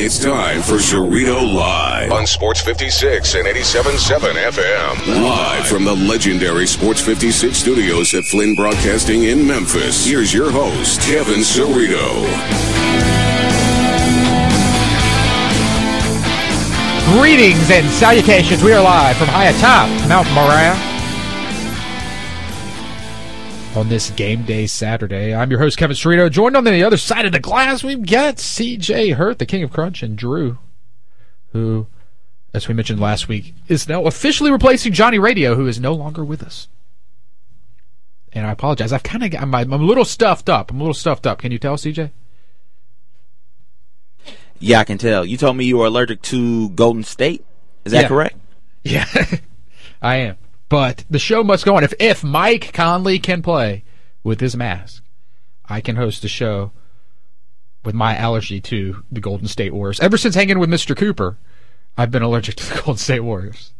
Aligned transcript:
It's 0.00 0.16
time 0.16 0.62
for 0.62 0.74
Cerrito 0.74 1.52
Live 1.52 2.12
on 2.12 2.24
Sports 2.24 2.60
56 2.60 3.34
and 3.34 3.48
87.7 3.48 4.32
FM. 4.52 5.24
Live 5.24 5.66
from 5.66 5.84
the 5.84 5.92
legendary 5.92 6.68
Sports 6.68 7.00
56 7.00 7.58
studios 7.58 8.14
at 8.14 8.24
Flinn 8.24 8.54
Broadcasting 8.54 9.24
in 9.24 9.44
Memphis. 9.44 10.06
Here's 10.06 10.32
your 10.32 10.52
host, 10.52 11.00
Kevin 11.00 11.40
Cerrito. 11.40 12.14
Greetings 17.18 17.68
and 17.72 17.90
salutations. 17.90 18.62
We 18.62 18.72
are 18.74 18.80
live 18.80 19.16
from 19.16 19.26
high 19.26 19.48
atop 19.48 19.88
Mount 20.08 20.30
Moriah 20.30 20.97
on 23.76 23.88
this 23.88 24.10
game 24.10 24.42
day 24.42 24.66
Saturday. 24.66 25.34
I'm 25.34 25.50
your 25.50 25.60
host, 25.60 25.78
Kevin 25.78 25.96
Cerrito. 25.96 26.30
Joined 26.30 26.56
on 26.56 26.64
the 26.64 26.82
other 26.82 26.96
side 26.96 27.26
of 27.26 27.32
the 27.32 27.40
glass, 27.40 27.84
we've 27.84 28.06
got 28.06 28.36
CJ 28.36 29.14
Hurt, 29.14 29.38
the 29.38 29.46
king 29.46 29.62
of 29.62 29.72
crunch, 29.72 30.02
and 30.02 30.16
Drew, 30.16 30.58
who, 31.52 31.86
as 32.52 32.68
we 32.68 32.74
mentioned 32.74 33.00
last 33.00 33.28
week, 33.28 33.54
is 33.68 33.88
now 33.88 34.04
officially 34.04 34.50
replacing 34.50 34.92
Johnny 34.92 35.18
Radio, 35.18 35.54
who 35.54 35.66
is 35.66 35.78
no 35.78 35.92
longer 35.92 36.24
with 36.24 36.42
us. 36.42 36.68
And 38.32 38.46
I 38.46 38.52
apologize. 38.52 38.92
I've 38.92 39.02
kind 39.02 39.24
of 39.24 39.34
I'm, 39.40 39.54
I'm 39.54 39.72
a 39.72 39.76
little 39.76 40.04
stuffed 40.04 40.48
up. 40.48 40.70
I'm 40.70 40.78
a 40.78 40.82
little 40.82 40.94
stuffed 40.94 41.26
up. 41.26 41.38
Can 41.38 41.52
you 41.52 41.58
tell, 41.58 41.76
CJ? 41.76 42.10
Yeah, 44.58 44.80
I 44.80 44.84
can 44.84 44.98
tell. 44.98 45.24
You 45.24 45.36
told 45.36 45.56
me 45.56 45.64
you 45.64 45.78
were 45.78 45.86
allergic 45.86 46.22
to 46.22 46.70
Golden 46.70 47.04
State. 47.04 47.44
Is 47.84 47.92
that 47.92 48.02
yeah. 48.02 48.08
correct? 48.08 48.36
Yeah, 48.84 49.06
I 50.02 50.16
am. 50.16 50.36
But 50.68 51.04
the 51.08 51.18
show 51.18 51.42
must 51.42 51.64
go 51.64 51.76
on. 51.76 51.84
If 51.84 51.94
if 51.98 52.22
Mike 52.22 52.72
Conley 52.72 53.18
can 53.18 53.42
play 53.42 53.84
with 54.22 54.40
his 54.40 54.56
mask, 54.56 55.02
I 55.66 55.80
can 55.80 55.96
host 55.96 56.22
the 56.22 56.28
show 56.28 56.72
with 57.84 57.94
my 57.94 58.16
allergy 58.16 58.60
to 58.60 59.04
the 59.10 59.20
Golden 59.20 59.48
State 59.48 59.72
Warriors. 59.72 60.00
Ever 60.00 60.18
since 60.18 60.34
hanging 60.34 60.58
with 60.58 60.68
Mr. 60.68 60.96
Cooper, 60.96 61.38
I've 61.96 62.10
been 62.10 62.22
allergic 62.22 62.56
to 62.56 62.68
the 62.68 62.74
Golden 62.84 62.96
State 62.96 63.20
Warriors. 63.20 63.72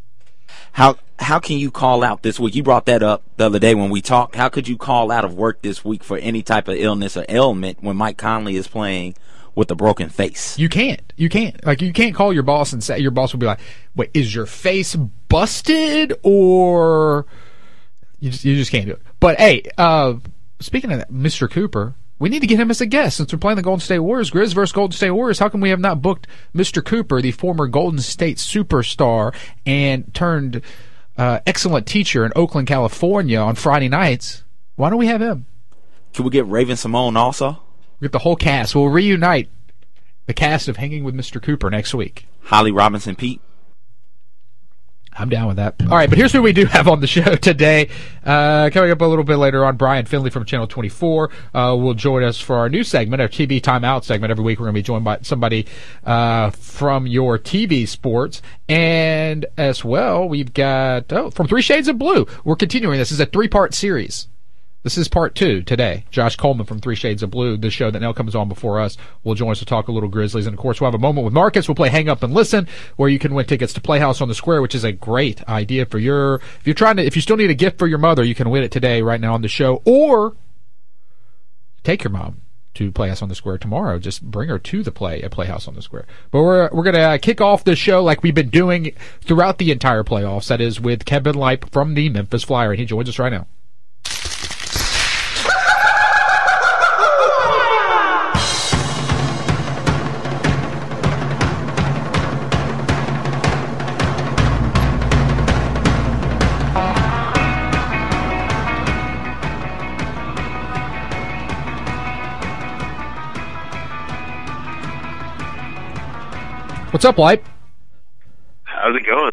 How 0.72 0.96
how 1.18 1.38
can 1.38 1.58
you 1.58 1.70
call 1.70 2.02
out 2.02 2.22
this 2.22 2.40
week? 2.40 2.54
You 2.54 2.62
brought 2.62 2.86
that 2.86 3.02
up 3.02 3.22
the 3.36 3.46
other 3.46 3.58
day 3.58 3.74
when 3.74 3.90
we 3.90 4.00
talked. 4.00 4.36
How 4.36 4.48
could 4.48 4.68
you 4.68 4.76
call 4.76 5.10
out 5.10 5.24
of 5.24 5.34
work 5.34 5.62
this 5.62 5.84
week 5.84 6.02
for 6.02 6.16
any 6.18 6.42
type 6.42 6.68
of 6.68 6.76
illness 6.76 7.16
or 7.16 7.26
ailment 7.28 7.82
when 7.82 7.96
Mike 7.96 8.16
Conley 8.16 8.56
is 8.56 8.68
playing 8.68 9.14
with 9.58 9.70
a 9.72 9.74
broken 9.74 10.08
face. 10.08 10.56
You 10.56 10.68
can't. 10.68 11.12
You 11.16 11.28
can't. 11.28 11.66
Like 11.66 11.82
you 11.82 11.92
can't 11.92 12.14
call 12.14 12.32
your 12.32 12.44
boss 12.44 12.72
and 12.72 12.82
say 12.82 13.00
your 13.00 13.10
boss 13.10 13.32
will 13.32 13.40
be 13.40 13.46
like, 13.46 13.58
"Wait, 13.96 14.08
is 14.14 14.32
your 14.32 14.46
face 14.46 14.96
busted 15.28 16.14
or 16.22 17.26
you 18.20 18.30
just 18.30 18.44
you 18.44 18.56
just 18.56 18.70
can't 18.70 18.86
do 18.86 18.92
it." 18.92 19.02
But 19.20 19.38
hey, 19.38 19.62
uh, 19.76 20.14
speaking 20.60 20.92
of 20.92 20.98
that, 20.98 21.12
Mr. 21.12 21.50
Cooper, 21.50 21.94
we 22.18 22.28
need 22.28 22.40
to 22.40 22.46
get 22.46 22.58
him 22.58 22.70
as 22.70 22.80
a 22.80 22.86
guest 22.86 23.16
since 23.16 23.32
we're 23.32 23.38
playing 23.38 23.56
the 23.56 23.62
Golden 23.62 23.80
State 23.80 24.00
Warriors. 24.00 24.30
Grizz 24.30 24.54
versus 24.54 24.72
Golden 24.72 24.96
State 24.96 25.10
Warriors. 25.10 25.38
How 25.38 25.48
come 25.48 25.60
we 25.60 25.70
have 25.70 25.80
not 25.80 26.02
booked 26.02 26.26
Mr. 26.54 26.84
Cooper, 26.84 27.20
the 27.20 27.30
former 27.30 27.66
Golden 27.66 28.00
State 28.00 28.38
superstar 28.38 29.34
and 29.64 30.12
turned 30.14 30.62
uh, 31.16 31.40
excellent 31.46 31.86
teacher 31.86 32.24
in 32.24 32.32
Oakland, 32.34 32.66
California, 32.66 33.38
on 33.38 33.54
Friday 33.54 33.88
nights? 33.88 34.42
Why 34.76 34.90
don't 34.90 34.98
we 34.98 35.06
have 35.06 35.22
him? 35.22 35.46
Can 36.12 36.24
we 36.24 36.30
get 36.30 36.46
Raven-Symoné 36.46 37.16
also? 37.16 37.60
We 38.00 38.06
get 38.06 38.12
the 38.12 38.20
whole 38.20 38.36
cast. 38.36 38.74
We'll 38.74 38.88
reunite 38.88 39.48
the 40.26 40.34
cast 40.34 40.68
of 40.68 40.76
Hanging 40.76 41.04
with 41.04 41.14
Mr. 41.14 41.42
Cooper 41.42 41.70
next 41.70 41.94
week. 41.94 42.26
Holly 42.42 42.70
Robinson 42.72 43.14
Peete. 43.14 43.40
I'm 45.18 45.28
down 45.28 45.48
with 45.48 45.56
that. 45.56 45.74
All 45.82 45.88
right, 45.88 46.08
but 46.08 46.16
here's 46.16 46.32
who 46.32 46.42
we 46.42 46.52
do 46.52 46.64
have 46.66 46.86
on 46.86 47.00
the 47.00 47.06
show 47.06 47.34
today. 47.36 47.88
Uh, 48.24 48.70
coming 48.72 48.90
up 48.90 49.00
a 49.00 49.04
little 49.04 49.24
bit 49.24 49.36
later 49.36 49.64
on, 49.64 49.76
Brian 49.76 50.06
Finley 50.06 50.30
from 50.30 50.44
Channel 50.44 50.68
24 50.68 51.30
uh, 51.54 51.76
will 51.78 51.94
join 51.94 52.22
us 52.22 52.40
for 52.40 52.56
our 52.56 52.68
new 52.68 52.84
segment, 52.84 53.20
our 53.20 53.28
TV 53.28 53.60
Timeout 53.60 54.04
segment. 54.04 54.30
Every 54.30 54.44
week 54.44 54.60
we're 54.60 54.66
going 54.66 54.74
to 54.74 54.78
be 54.78 54.82
joined 54.82 55.04
by 55.04 55.18
somebody 55.22 55.66
uh, 56.04 56.50
from 56.50 57.06
your 57.06 57.38
TV 57.38 57.86
sports. 57.88 58.42
And 58.68 59.46
as 59.56 59.84
well, 59.84 60.28
we've 60.28 60.54
got, 60.54 61.12
oh, 61.12 61.30
from 61.30 61.48
Three 61.48 61.62
Shades 61.62 61.88
of 61.88 61.98
Blue. 61.98 62.26
We're 62.44 62.56
continuing. 62.56 62.98
This 62.98 63.10
is 63.10 63.20
a 63.20 63.26
three 63.26 63.48
part 63.48 63.74
series. 63.74 64.28
This 64.84 64.96
is 64.96 65.08
part 65.08 65.34
two 65.34 65.62
today. 65.62 66.04
Josh 66.10 66.36
Coleman 66.36 66.64
from 66.64 66.78
Three 66.78 66.94
Shades 66.94 67.24
of 67.24 67.32
Blue, 67.32 67.56
the 67.56 67.68
show 67.68 67.90
that 67.90 67.98
now 67.98 68.12
comes 68.12 68.36
on 68.36 68.48
before 68.48 68.80
us, 68.80 68.96
will 69.24 69.34
join 69.34 69.50
us 69.50 69.58
to 69.58 69.64
talk 69.64 69.88
a 69.88 69.92
little 69.92 70.08
Grizzlies. 70.08 70.46
And 70.46 70.54
of 70.54 70.60
course, 70.60 70.80
we'll 70.80 70.90
have 70.90 70.98
a 70.98 71.02
moment 71.02 71.24
with 71.24 71.34
Marcus. 71.34 71.66
We'll 71.66 71.74
play 71.74 71.88
Hang 71.88 72.08
Up 72.08 72.22
and 72.22 72.32
Listen, 72.32 72.68
where 72.96 73.08
you 73.08 73.18
can 73.18 73.34
win 73.34 73.46
tickets 73.46 73.72
to 73.72 73.80
Playhouse 73.80 74.20
on 74.20 74.28
the 74.28 74.36
Square, 74.36 74.62
which 74.62 74.76
is 74.76 74.84
a 74.84 74.92
great 74.92 75.46
idea 75.48 75.84
for 75.84 75.98
your, 75.98 76.36
if 76.36 76.60
you're 76.64 76.74
trying 76.74 76.96
to, 76.96 77.04
if 77.04 77.16
you 77.16 77.22
still 77.22 77.36
need 77.36 77.50
a 77.50 77.54
gift 77.54 77.78
for 77.78 77.88
your 77.88 77.98
mother, 77.98 78.22
you 78.22 78.36
can 78.36 78.50
win 78.50 78.62
it 78.62 78.70
today, 78.70 79.02
right 79.02 79.20
now 79.20 79.34
on 79.34 79.42
the 79.42 79.48
show, 79.48 79.82
or 79.84 80.36
take 81.82 82.04
your 82.04 82.12
mom 82.12 82.42
to 82.74 82.92
Playhouse 82.92 83.20
on 83.20 83.28
the 83.28 83.34
Square 83.34 83.58
tomorrow. 83.58 83.98
Just 83.98 84.22
bring 84.22 84.48
her 84.48 84.60
to 84.60 84.84
the 84.84 84.92
play 84.92 85.20
at 85.22 85.32
Playhouse 85.32 85.66
on 85.66 85.74
the 85.74 85.82
Square. 85.82 86.06
But 86.30 86.42
we're 86.42 86.70
we're 86.72 86.84
gonna 86.84 86.98
uh, 87.00 87.18
kick 87.18 87.40
off 87.40 87.64
the 87.64 87.74
show 87.74 88.04
like 88.04 88.22
we've 88.22 88.34
been 88.34 88.50
doing 88.50 88.92
throughout 89.22 89.58
the 89.58 89.72
entire 89.72 90.04
playoffs. 90.04 90.46
That 90.46 90.60
is 90.60 90.80
with 90.80 91.04
Kevin 91.04 91.34
Lipe 91.34 91.68
from 91.72 91.94
the 91.94 92.08
Memphis 92.08 92.44
Flyer, 92.44 92.70
and 92.70 92.78
he 92.78 92.86
joins 92.86 93.08
us 93.08 93.18
right 93.18 93.32
now. 93.32 93.48
What's 116.98 117.06
up, 117.06 117.18
Lipe? 117.18 117.46
How's 118.64 118.96
it 118.96 119.06
going? 119.06 119.30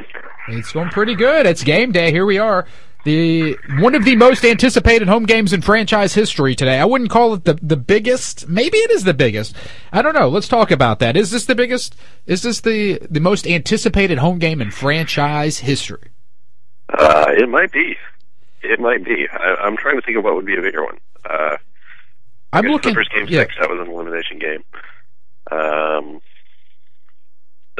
It's 0.49 0.71
going 0.71 0.89
pretty 0.89 1.15
good. 1.15 1.47
It's 1.47 1.63
game 1.63 1.91
day. 1.91 2.11
Here 2.11 2.23
we 2.23 2.37
are. 2.37 2.67
The 3.05 3.57
one 3.79 3.95
of 3.95 4.05
the 4.05 4.15
most 4.15 4.45
anticipated 4.45 5.07
home 5.07 5.25
games 5.25 5.51
in 5.51 5.63
franchise 5.63 6.13
history 6.13 6.53
today. 6.53 6.77
I 6.77 6.85
wouldn't 6.85 7.09
call 7.09 7.33
it 7.33 7.43
the 7.43 7.55
the 7.55 7.75
biggest. 7.75 8.47
Maybe 8.47 8.77
it 8.77 8.91
is 8.91 9.03
the 9.03 9.15
biggest. 9.15 9.55
I 9.91 10.03
don't 10.03 10.13
know. 10.13 10.29
Let's 10.29 10.47
talk 10.47 10.69
about 10.69 10.99
that. 10.99 11.17
Is 11.17 11.31
this 11.31 11.47
the 11.47 11.55
biggest? 11.55 11.95
Is 12.27 12.43
this 12.43 12.61
the 12.61 12.99
the 13.09 13.19
most 13.19 13.47
anticipated 13.47 14.19
home 14.19 14.37
game 14.37 14.61
in 14.61 14.69
franchise 14.69 15.57
history? 15.57 16.11
Uh, 16.93 17.25
it 17.29 17.49
might 17.49 17.71
be. 17.71 17.95
It 18.61 18.79
might 18.79 19.03
be. 19.03 19.25
I, 19.27 19.65
am 19.65 19.75
trying 19.75 19.95
to 19.95 20.05
think 20.05 20.19
of 20.19 20.23
what 20.23 20.35
would 20.35 20.45
be 20.45 20.55
a 20.55 20.61
bigger 20.61 20.83
one. 20.83 20.99
Uh, 21.27 21.57
I'm 22.53 22.65
looking. 22.65 22.93
First 22.93 23.11
game 23.11 23.25
yeah. 23.27 23.39
six. 23.39 23.55
That 23.59 23.71
was 23.71 23.79
an 23.79 23.91
elimination 23.91 24.37
game. 24.37 24.63
Um, 25.49 26.21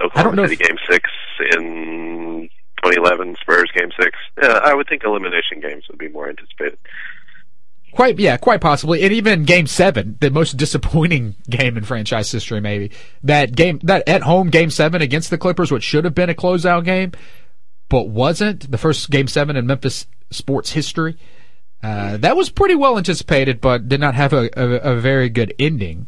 Oklahoma 0.04 0.20
I 0.20 0.24
don't 0.24 0.36
know 0.36 0.48
City 0.48 0.64
if, 0.64 0.70
game 0.70 0.78
six 0.90 1.10
in 1.58 2.50
2011, 2.84 3.36
Spurs 3.42 3.72
game 3.76 3.90
six. 4.00 4.18
Yeah, 4.42 4.60
I 4.64 4.74
would 4.74 4.88
think 4.88 5.04
elimination 5.04 5.60
games 5.62 5.86
would 5.90 5.98
be 5.98 6.10
more 6.10 6.30
anticipated. 6.30 6.78
Quite, 7.94 8.20
yeah, 8.20 8.36
quite 8.36 8.60
possibly, 8.60 9.04
and 9.04 9.14
even 9.14 9.46
Game 9.46 9.68
Seven, 9.68 10.18
the 10.20 10.30
most 10.30 10.58
disappointing 10.58 11.36
game 11.50 11.78
in 11.78 11.86
franchise 11.86 12.30
history, 12.30 12.60
maybe 12.60 12.92
that 13.24 13.56
game, 13.56 13.80
that 13.84 14.08
at 14.08 14.22
home 14.22 14.50
Game 14.50 14.70
Seven 14.70 15.02
against 15.02 15.30
the 15.30 15.38
Clippers, 15.38 15.72
which 15.72 15.84
should 15.84 16.04
have 16.04 16.14
been 16.14 16.30
a 16.30 16.34
closeout 16.34 16.84
game, 16.84 17.14
but 17.88 18.10
wasn't 18.10 18.70
the 18.70 18.78
first 18.78 19.10
Game 19.10 19.30
Seven 19.30 19.56
in 19.56 19.66
Memphis 19.66 20.08
sports 20.30 20.74
history. 20.74 21.18
Uh, 21.82 22.18
that 22.18 22.36
was 22.36 22.50
pretty 22.50 22.76
well 22.76 22.98
anticipated, 22.98 23.62
but 23.62 23.88
did 23.88 24.02
not 24.02 24.16
have 24.16 24.34
a, 24.34 24.50
a, 24.58 24.94
a 24.94 24.96
very 25.00 25.30
good 25.30 25.54
ending. 25.58 26.08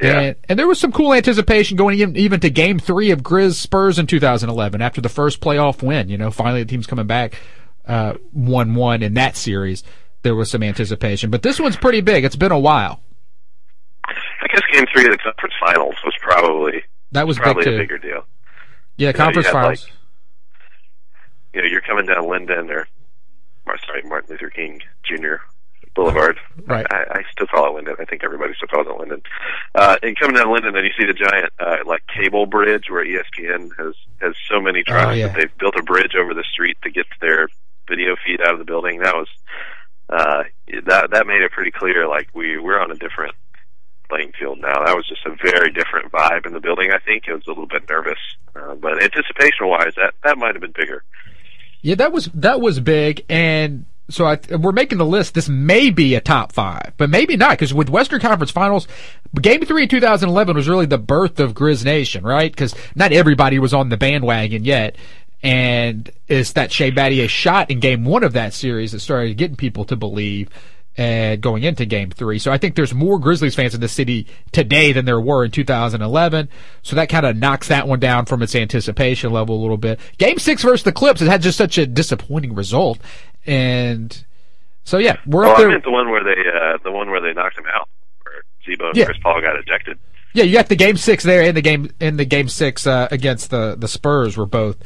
Yeah. 0.00 0.20
And, 0.20 0.36
and, 0.48 0.58
there 0.58 0.66
was 0.66 0.80
some 0.80 0.90
cool 0.92 1.14
anticipation 1.14 1.76
going 1.76 1.98
even, 2.00 2.16
even 2.16 2.40
to 2.40 2.50
game 2.50 2.78
three 2.80 3.10
of 3.12 3.22
Grizz 3.22 3.54
Spurs 3.54 3.98
in 3.98 4.06
2011 4.06 4.82
after 4.82 5.00
the 5.00 5.08
first 5.08 5.40
playoff 5.40 5.82
win. 5.82 6.08
You 6.08 6.18
know, 6.18 6.30
finally 6.32 6.62
the 6.64 6.68
team's 6.68 6.86
coming 6.86 7.06
back, 7.06 7.40
uh, 7.86 8.14
1-1 8.36 9.02
in 9.02 9.14
that 9.14 9.36
series. 9.36 9.84
There 10.22 10.34
was 10.34 10.50
some 10.50 10.62
anticipation, 10.62 11.30
but 11.30 11.42
this 11.42 11.60
one's 11.60 11.76
pretty 11.76 12.00
big. 12.00 12.24
It's 12.24 12.34
been 12.36 12.50
a 12.52 12.58
while. 12.58 13.00
I 14.06 14.46
guess 14.52 14.62
game 14.72 14.84
three 14.92 15.04
of 15.04 15.12
the 15.12 15.18
conference 15.18 15.54
finals 15.64 15.94
was 16.04 16.14
probably, 16.20 16.82
that 17.12 17.26
was 17.26 17.38
probably 17.38 17.64
big 17.64 17.68
a 17.68 17.76
too. 17.76 17.78
bigger 17.82 17.98
deal. 17.98 18.26
Yeah, 18.96 19.08
You 19.08 19.14
conference 19.14 19.46
had, 19.46 19.52
finals. 19.52 19.84
like, 19.84 19.92
you 21.54 21.62
know, 21.62 21.68
you're 21.68 21.80
coming 21.82 22.06
down 22.06 22.28
Linden 22.28 22.70
or, 22.70 22.88
or 23.66 23.78
sorry, 23.86 24.02
Martin 24.02 24.30
Luther 24.32 24.50
King 24.50 24.80
Jr. 25.04 25.36
Boulevard. 25.94 26.38
Right. 26.66 26.86
I, 26.90 27.04
I 27.10 27.22
still 27.30 27.46
call 27.46 27.68
it 27.68 27.74
Linden. 27.76 27.96
I 28.00 28.04
think 28.04 28.24
everybody 28.24 28.52
still 28.56 28.68
calls 28.68 28.86
it 28.88 28.98
Linden. 28.98 29.22
Uh, 29.74 29.96
and 30.02 30.18
coming 30.18 30.36
down 30.36 30.52
Linden, 30.52 30.74
then 30.74 30.84
you 30.84 30.90
see 30.98 31.06
the 31.06 31.12
giant, 31.14 31.52
uh, 31.58 31.76
like 31.86 32.02
cable 32.06 32.46
bridge 32.46 32.84
where 32.90 33.04
ESPN 33.04 33.70
has, 33.78 33.94
has 34.20 34.34
so 34.50 34.60
many 34.60 34.82
tribes 34.82 35.08
Oh, 35.08 35.12
yeah. 35.12 35.28
that 35.28 35.36
they've 35.36 35.58
built 35.58 35.76
a 35.78 35.82
bridge 35.82 36.14
over 36.20 36.34
the 36.34 36.44
street 36.52 36.76
to 36.82 36.90
get 36.90 37.06
their 37.20 37.48
video 37.88 38.16
feed 38.26 38.40
out 38.40 38.52
of 38.54 38.58
the 38.58 38.64
building. 38.64 39.00
That 39.00 39.14
was, 39.14 39.28
uh, 40.10 40.42
that, 40.86 41.10
that 41.12 41.26
made 41.26 41.42
it 41.42 41.52
pretty 41.52 41.70
clear, 41.70 42.08
like 42.08 42.28
we, 42.34 42.58
we're 42.58 42.80
on 42.80 42.90
a 42.90 42.96
different 42.96 43.34
playing 44.08 44.32
field 44.38 44.58
now. 44.60 44.84
That 44.84 44.96
was 44.96 45.06
just 45.08 45.24
a 45.26 45.34
very 45.42 45.70
different 45.72 46.10
vibe 46.12 46.44
in 46.46 46.52
the 46.52 46.60
building, 46.60 46.90
I 46.92 46.98
think. 46.98 47.24
It 47.28 47.32
was 47.34 47.44
a 47.46 47.50
little 47.50 47.66
bit 47.66 47.88
nervous. 47.88 48.18
Uh, 48.56 48.74
but 48.74 49.02
anticipation 49.02 49.66
wise, 49.68 49.94
that, 49.96 50.14
that 50.24 50.38
might 50.38 50.54
have 50.54 50.60
been 50.60 50.74
bigger. 50.76 51.02
Yeah, 51.82 51.96
that 51.96 52.12
was 52.12 52.30
that 52.32 52.62
was 52.62 52.80
big, 52.80 53.26
and 53.28 53.84
so 54.10 54.26
I, 54.26 54.38
we're 54.58 54.72
making 54.72 54.98
the 54.98 55.06
list. 55.06 55.34
This 55.34 55.48
may 55.48 55.90
be 55.90 56.14
a 56.14 56.20
top 56.20 56.52
five, 56.52 56.92
but 56.96 57.08
maybe 57.08 57.36
not 57.36 57.50
because 57.50 57.72
with 57.72 57.88
Western 57.88 58.20
Conference 58.20 58.50
Finals, 58.50 58.86
Game 59.40 59.64
Three 59.64 59.84
in 59.84 59.88
2011 59.88 60.54
was 60.54 60.68
really 60.68 60.86
the 60.86 60.98
birth 60.98 61.40
of 61.40 61.54
Grizz 61.54 61.84
Nation, 61.84 62.22
right? 62.22 62.52
Because 62.52 62.74
not 62.94 63.12
everybody 63.12 63.58
was 63.58 63.72
on 63.72 63.88
the 63.88 63.96
bandwagon 63.96 64.64
yet, 64.64 64.96
and 65.42 66.10
it's 66.28 66.52
that 66.52 66.70
Shane 66.70 66.94
Battier 66.94 67.28
shot 67.28 67.70
in 67.70 67.80
Game 67.80 68.04
One 68.04 68.24
of 68.24 68.34
that 68.34 68.52
series 68.52 68.92
that 68.92 69.00
started 69.00 69.36
getting 69.36 69.56
people 69.56 69.84
to 69.86 69.96
believe. 69.96 70.50
And 70.96 71.40
going 71.40 71.64
into 71.64 71.86
Game 71.86 72.12
Three, 72.12 72.38
so 72.38 72.52
I 72.52 72.58
think 72.58 72.76
there's 72.76 72.94
more 72.94 73.18
Grizzlies 73.18 73.56
fans 73.56 73.74
in 73.74 73.80
the 73.80 73.88
city 73.88 74.28
today 74.52 74.92
than 74.92 75.06
there 75.06 75.20
were 75.20 75.44
in 75.44 75.50
2011. 75.50 76.48
So 76.82 76.94
that 76.94 77.08
kind 77.08 77.26
of 77.26 77.36
knocks 77.36 77.66
that 77.66 77.88
one 77.88 77.98
down 77.98 78.26
from 78.26 78.42
its 78.42 78.54
anticipation 78.54 79.32
level 79.32 79.56
a 79.56 79.60
little 79.60 79.76
bit. 79.76 79.98
Game 80.18 80.38
Six 80.38 80.62
versus 80.62 80.84
the 80.84 80.92
Clips, 80.92 81.20
it 81.20 81.26
had 81.26 81.42
just 81.42 81.58
such 81.58 81.78
a 81.78 81.86
disappointing 81.86 82.54
result, 82.54 83.00
and 83.46 84.24
so 84.84 84.98
yeah, 84.98 85.16
we're 85.26 85.46
oh, 85.46 85.52
up 85.52 85.58
I 85.58 85.66
meant 85.66 85.84
the 85.84 85.90
one 85.90 86.10
where 86.10 86.24
they 86.24 86.40
uh, 86.40 86.78
the 86.82 86.92
one 86.92 87.10
where 87.10 87.20
they 87.20 87.32
knocked 87.32 87.58
him 87.58 87.64
out, 87.72 87.88
where 88.22 88.42
Z-Bo 88.66 88.88
and 88.88 88.96
Yeah. 88.96 89.06
Chris 89.06 89.18
Paul 89.22 89.40
got 89.40 89.56
ejected. 89.58 89.98
Yeah, 90.34 90.44
you 90.44 90.52
got 90.52 90.68
the 90.68 90.76
game 90.76 90.96
six 90.96 91.22
there, 91.22 91.42
and 91.42 91.56
the 91.56 91.62
game 91.62 91.90
in 92.00 92.16
the 92.16 92.24
game 92.24 92.48
six 92.48 92.86
uh, 92.86 93.08
against 93.10 93.50
the 93.50 93.76
the 93.78 93.88
Spurs 93.88 94.36
were 94.36 94.46
both 94.46 94.76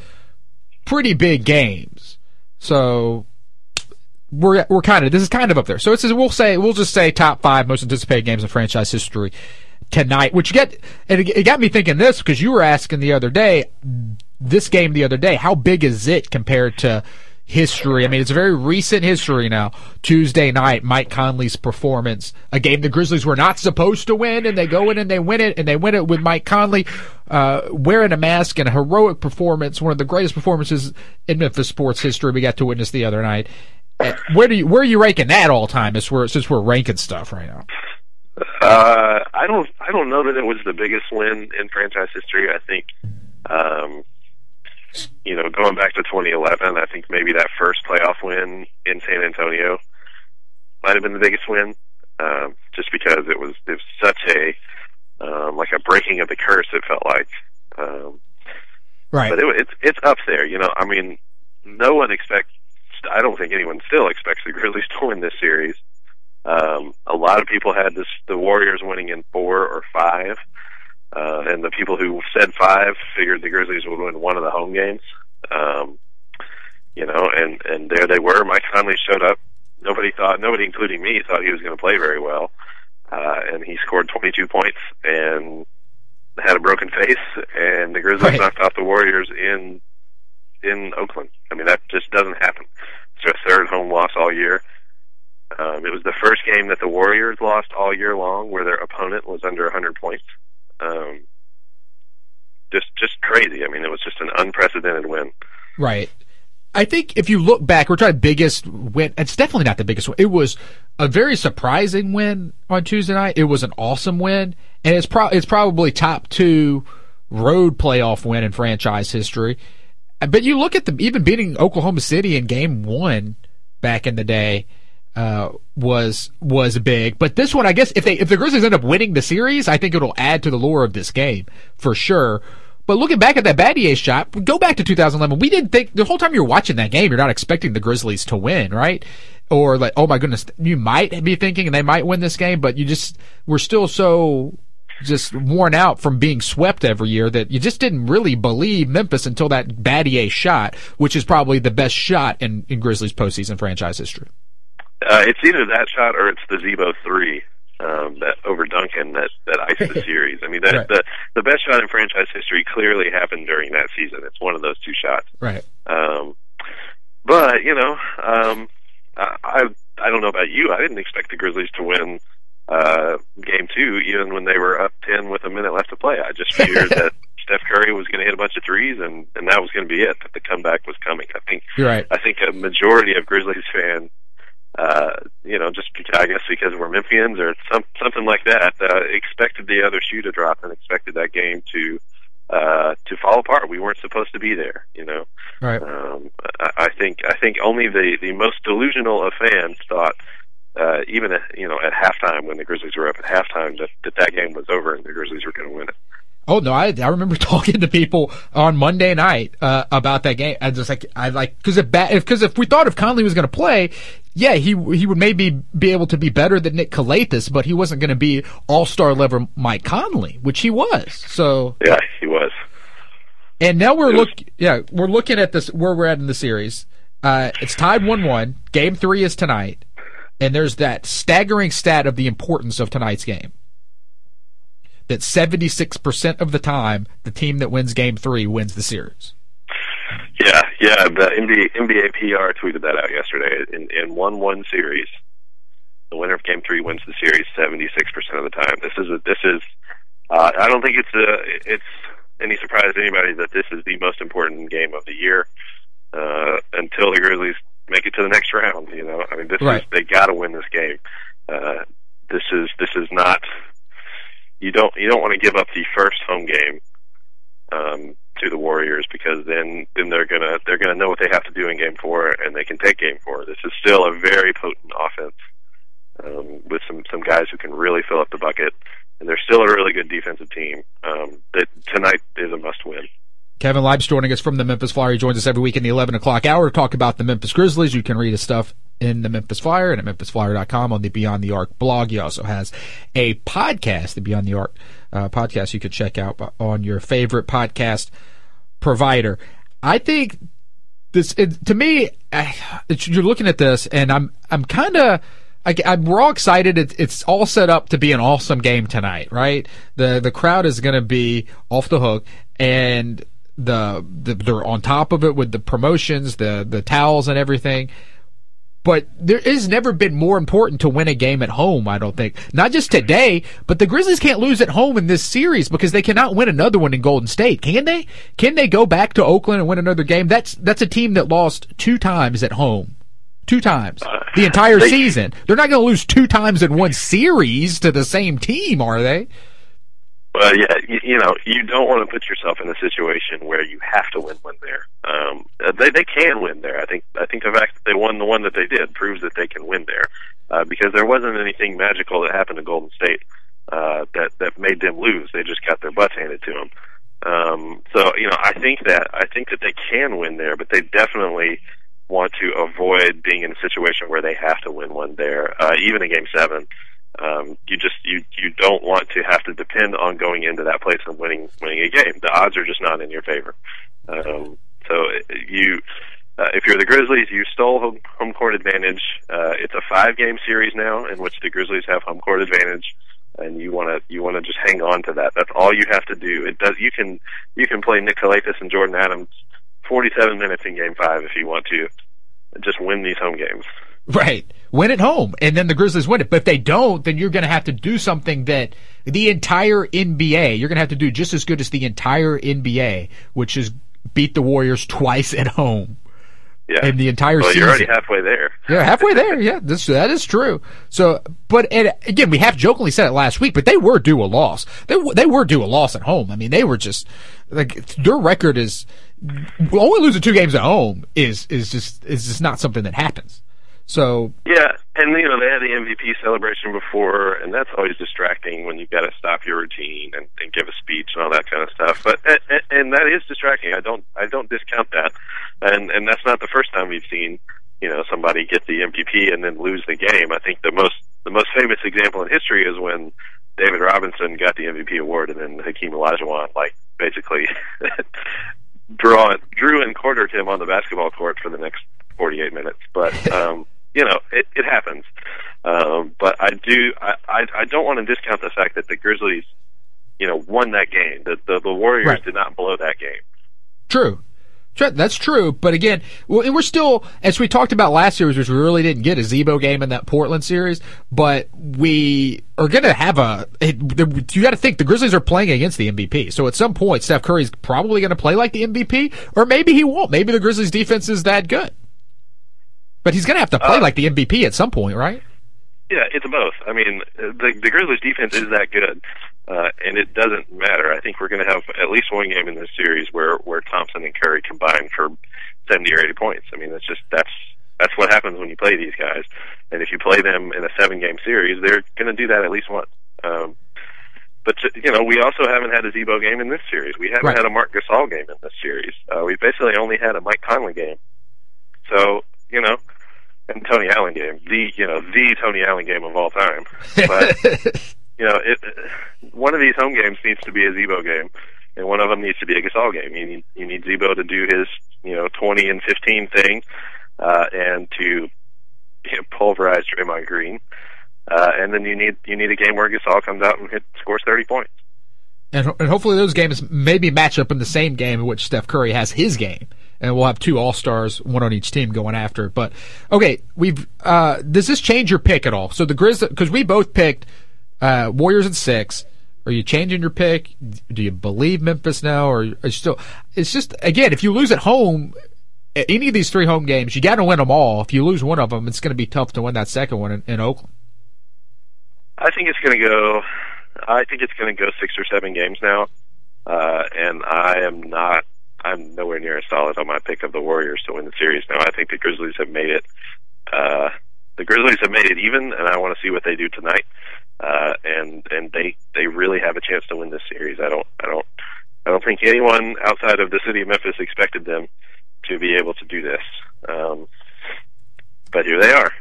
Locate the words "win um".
51.49-52.55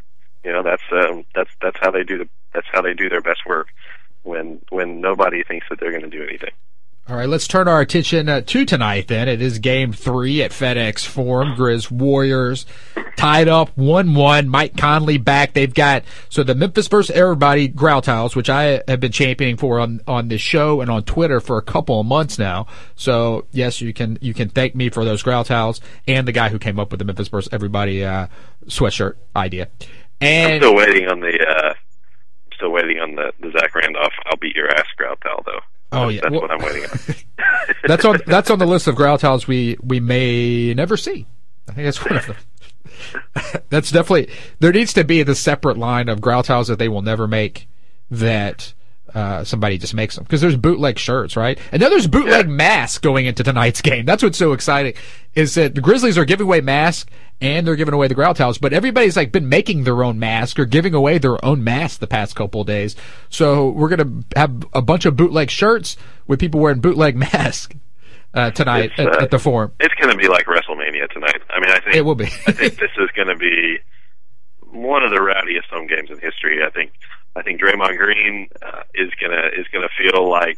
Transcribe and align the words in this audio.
You 0.43 0.53
know 0.53 0.63
that's 0.63 0.83
um, 0.91 1.25
that's 1.33 1.49
that's 1.61 1.77
how 1.81 1.91
they 1.91 2.03
do 2.03 2.19
the 2.19 2.29
that's 2.53 2.67
how 2.71 2.81
they 2.81 2.93
do 2.93 3.09
their 3.09 3.21
best 3.21 3.45
work 3.45 3.69
when 4.23 4.61
when 4.69 5.01
nobody 5.01 5.43
thinks 5.43 5.65
that 5.69 5.79
they're 5.79 5.91
going 5.91 6.09
to 6.09 6.09
do 6.09 6.23
anything. 6.23 6.51
All 7.09 7.15
right, 7.15 7.29
let's 7.29 7.47
turn 7.47 7.69
our 7.69 7.79
attention 7.79 8.27
uh, 8.27 8.41
to 8.41 8.65
tonight 8.65 9.07
then. 9.07 9.29
It 9.29 9.41
is 9.41 9.59
game 9.59 9.93
three 9.93 10.43
at 10.43 10.51
FedEx 10.51 11.05
Forum. 11.05 11.55
Grizz 11.55 11.89
Warriors 11.89 12.65
tied 13.15 13.47
up 13.47 13.73
1-1. 13.77 14.47
Mike 14.47 14.75
Conley 14.75 15.17
back. 15.17 15.53
They've 15.53 15.73
got, 15.73 16.03
so 16.27 16.43
the 16.43 16.53
Memphis 16.53 16.89
versus 16.89 17.15
everybody 17.15 17.69
growl 17.69 18.01
towels, 18.01 18.35
which 18.35 18.49
I 18.49 18.83
have 18.89 18.99
been 18.99 19.13
championing 19.13 19.55
for 19.55 19.79
on, 19.79 20.01
on 20.05 20.27
this 20.27 20.41
show 20.41 20.81
and 20.81 20.91
on 20.91 21.03
Twitter 21.03 21.39
for 21.39 21.57
a 21.57 21.61
couple 21.61 22.01
of 22.01 22.05
months 22.05 22.37
now. 22.37 22.67
So 22.97 23.45
yes, 23.53 23.79
you 23.79 23.93
can, 23.93 24.17
you 24.19 24.33
can 24.33 24.49
thank 24.49 24.75
me 24.75 24.89
for 24.89 25.05
those 25.05 25.23
growl 25.23 25.45
towels 25.45 25.79
and 26.09 26.27
the 26.27 26.33
guy 26.33 26.49
who 26.49 26.59
came 26.59 26.77
up 26.77 26.91
with 26.91 26.99
the 26.99 27.05
Memphis 27.05 27.29
versus 27.29 27.47
everybody, 27.53 28.03
uh, 28.03 28.27
sweatshirt 28.65 29.13
idea. 29.33 29.69
And 30.19 30.55
I'm 30.55 30.59
still 30.59 30.75
waiting 30.75 31.07
on 31.07 31.21
the, 31.21 31.39
uh, 31.47 31.73
still 32.53 32.71
waiting 32.73 32.99
on 32.99 33.15
the, 33.15 33.31
the 33.39 33.57
Zach 33.57 33.73
Randolph. 33.73 34.11
I'll 34.25 34.37
beat 34.37 34.57
your 34.57 34.69
ass 34.71 34.87
growl 34.97 35.15
though. 35.23 35.46
Oh 35.97 36.09
yeah, 36.09 36.21
that's 36.21 36.31
well, 36.31 36.41
what 36.41 36.51
I'm 36.51 36.61
waiting 36.61 36.89
on. 36.89 36.99
that's 37.87 38.05
on 38.05 38.19
that's 38.25 38.49
on 38.49 38.59
the 38.59 38.65
list 38.65 38.87
of 38.87 38.95
growl 38.95 39.17
towels 39.17 39.47
we 39.47 39.77
we 39.81 39.99
may 39.99 40.73
never 40.73 40.97
see. 40.97 41.25
I 41.69 41.73
think 41.73 41.85
that's 41.85 42.03
one 42.03 42.17
of 42.17 42.27
them. 42.27 42.35
that's 43.69 43.91
definitely 43.91 44.33
there 44.59 44.71
needs 44.71 44.93
to 44.93 45.03
be 45.03 45.23
the 45.23 45.35
separate 45.35 45.77
line 45.77 46.09
of 46.09 46.21
growl 46.21 46.43
tiles 46.43 46.67
that 46.67 46.79
they 46.79 46.89
will 46.89 47.01
never 47.01 47.27
make 47.27 47.67
that 48.09 48.73
uh, 49.17 49.43
somebody 49.43 49.77
just 49.77 49.93
makes 49.95 50.15
them 50.15 50.23
because 50.25 50.41
there's 50.41 50.55
bootleg 50.55 50.99
shirts, 50.99 51.35
right? 51.35 51.57
And 51.71 51.81
then 51.81 51.89
there's 51.89 52.05
bootleg 52.07 52.45
Yeah. 52.45 52.51
masks 52.53 52.99
going 52.99 53.25
into 53.25 53.43
tonight's 53.43 53.81
game. 53.89 54.05
That's 54.05 54.21
what's 54.21 54.37
so 54.37 54.53
exciting 54.53 54.93
is 55.33 55.55
that 55.55 55.73
the 55.75 55.81
Grizzlies 55.81 56.17
are 56.17 56.25
giving 56.25 56.45
away 56.45 56.61
masks 56.61 57.09
and 57.41 57.65
they're 57.65 57.75
giving 57.75 57.93
away 57.93 58.07
the 58.07 58.13
growl 58.15 58.33
towels, 58.33 58.57
but 58.57 58.73
everybody's 58.73 59.15
like 59.17 59.31
been 59.31 59.49
making 59.49 59.83
their 59.85 60.03
own 60.03 60.19
mask 60.19 60.59
or 60.59 60.65
giving 60.65 60.93
away 60.93 61.17
their 61.17 61.43
own 61.43 61.63
mask 61.63 61.99
the 61.99 62.07
past 62.07 62.35
couple 62.35 62.61
of 62.61 62.67
days. 62.67 62.95
So 63.29 63.69
we're 63.69 63.89
gonna 63.89 64.23
have 64.35 64.63
a 64.73 64.81
bunch 64.81 65.05
of 65.05 65.15
bootleg 65.15 65.49
shirts 65.49 65.97
with 66.27 66.39
people 66.39 66.59
wearing 66.59 66.79
bootleg 66.81 67.15
masks 67.33 67.75
uh, 68.33 68.51
tonight 68.51 68.91
at, 68.97 69.07
uh, 69.07 69.21
at 69.23 69.31
the 69.31 69.39
forum. 69.39 69.71
It's 69.79 69.93
going 69.95 70.11
to 70.11 70.17
be 70.17 70.27
like 70.27 70.45
WrestleMania 70.45 71.09
tonight. 71.11 71.41
I 71.49 71.59
mean, 71.59 71.71
I 71.71 71.79
think 71.79 71.95
It 71.95 72.01
will 72.01 72.13
be. 72.13 72.25
I 72.25 72.51
think 72.51 72.75
this 72.79 72.91
is 72.99 73.09
going 73.15 73.29
to 73.29 73.35
be 73.35 73.77
one 74.69 75.01
of 75.01 75.09
the 75.11 75.21
rowdiest 75.21 75.67
home 75.69 75.87
games 75.87 76.09
in 76.11 76.19
history. 76.19 76.61
I 76.63 76.69
think 76.69 76.91
I 77.37 77.43
think 77.43 77.61
Draymond 77.61 77.97
Green 77.97 78.49
uh, 78.65 78.81
is 78.95 79.11
gonna 79.21 79.49
is 79.55 79.67
gonna 79.71 79.89
feel 79.95 80.27
like 80.27 80.57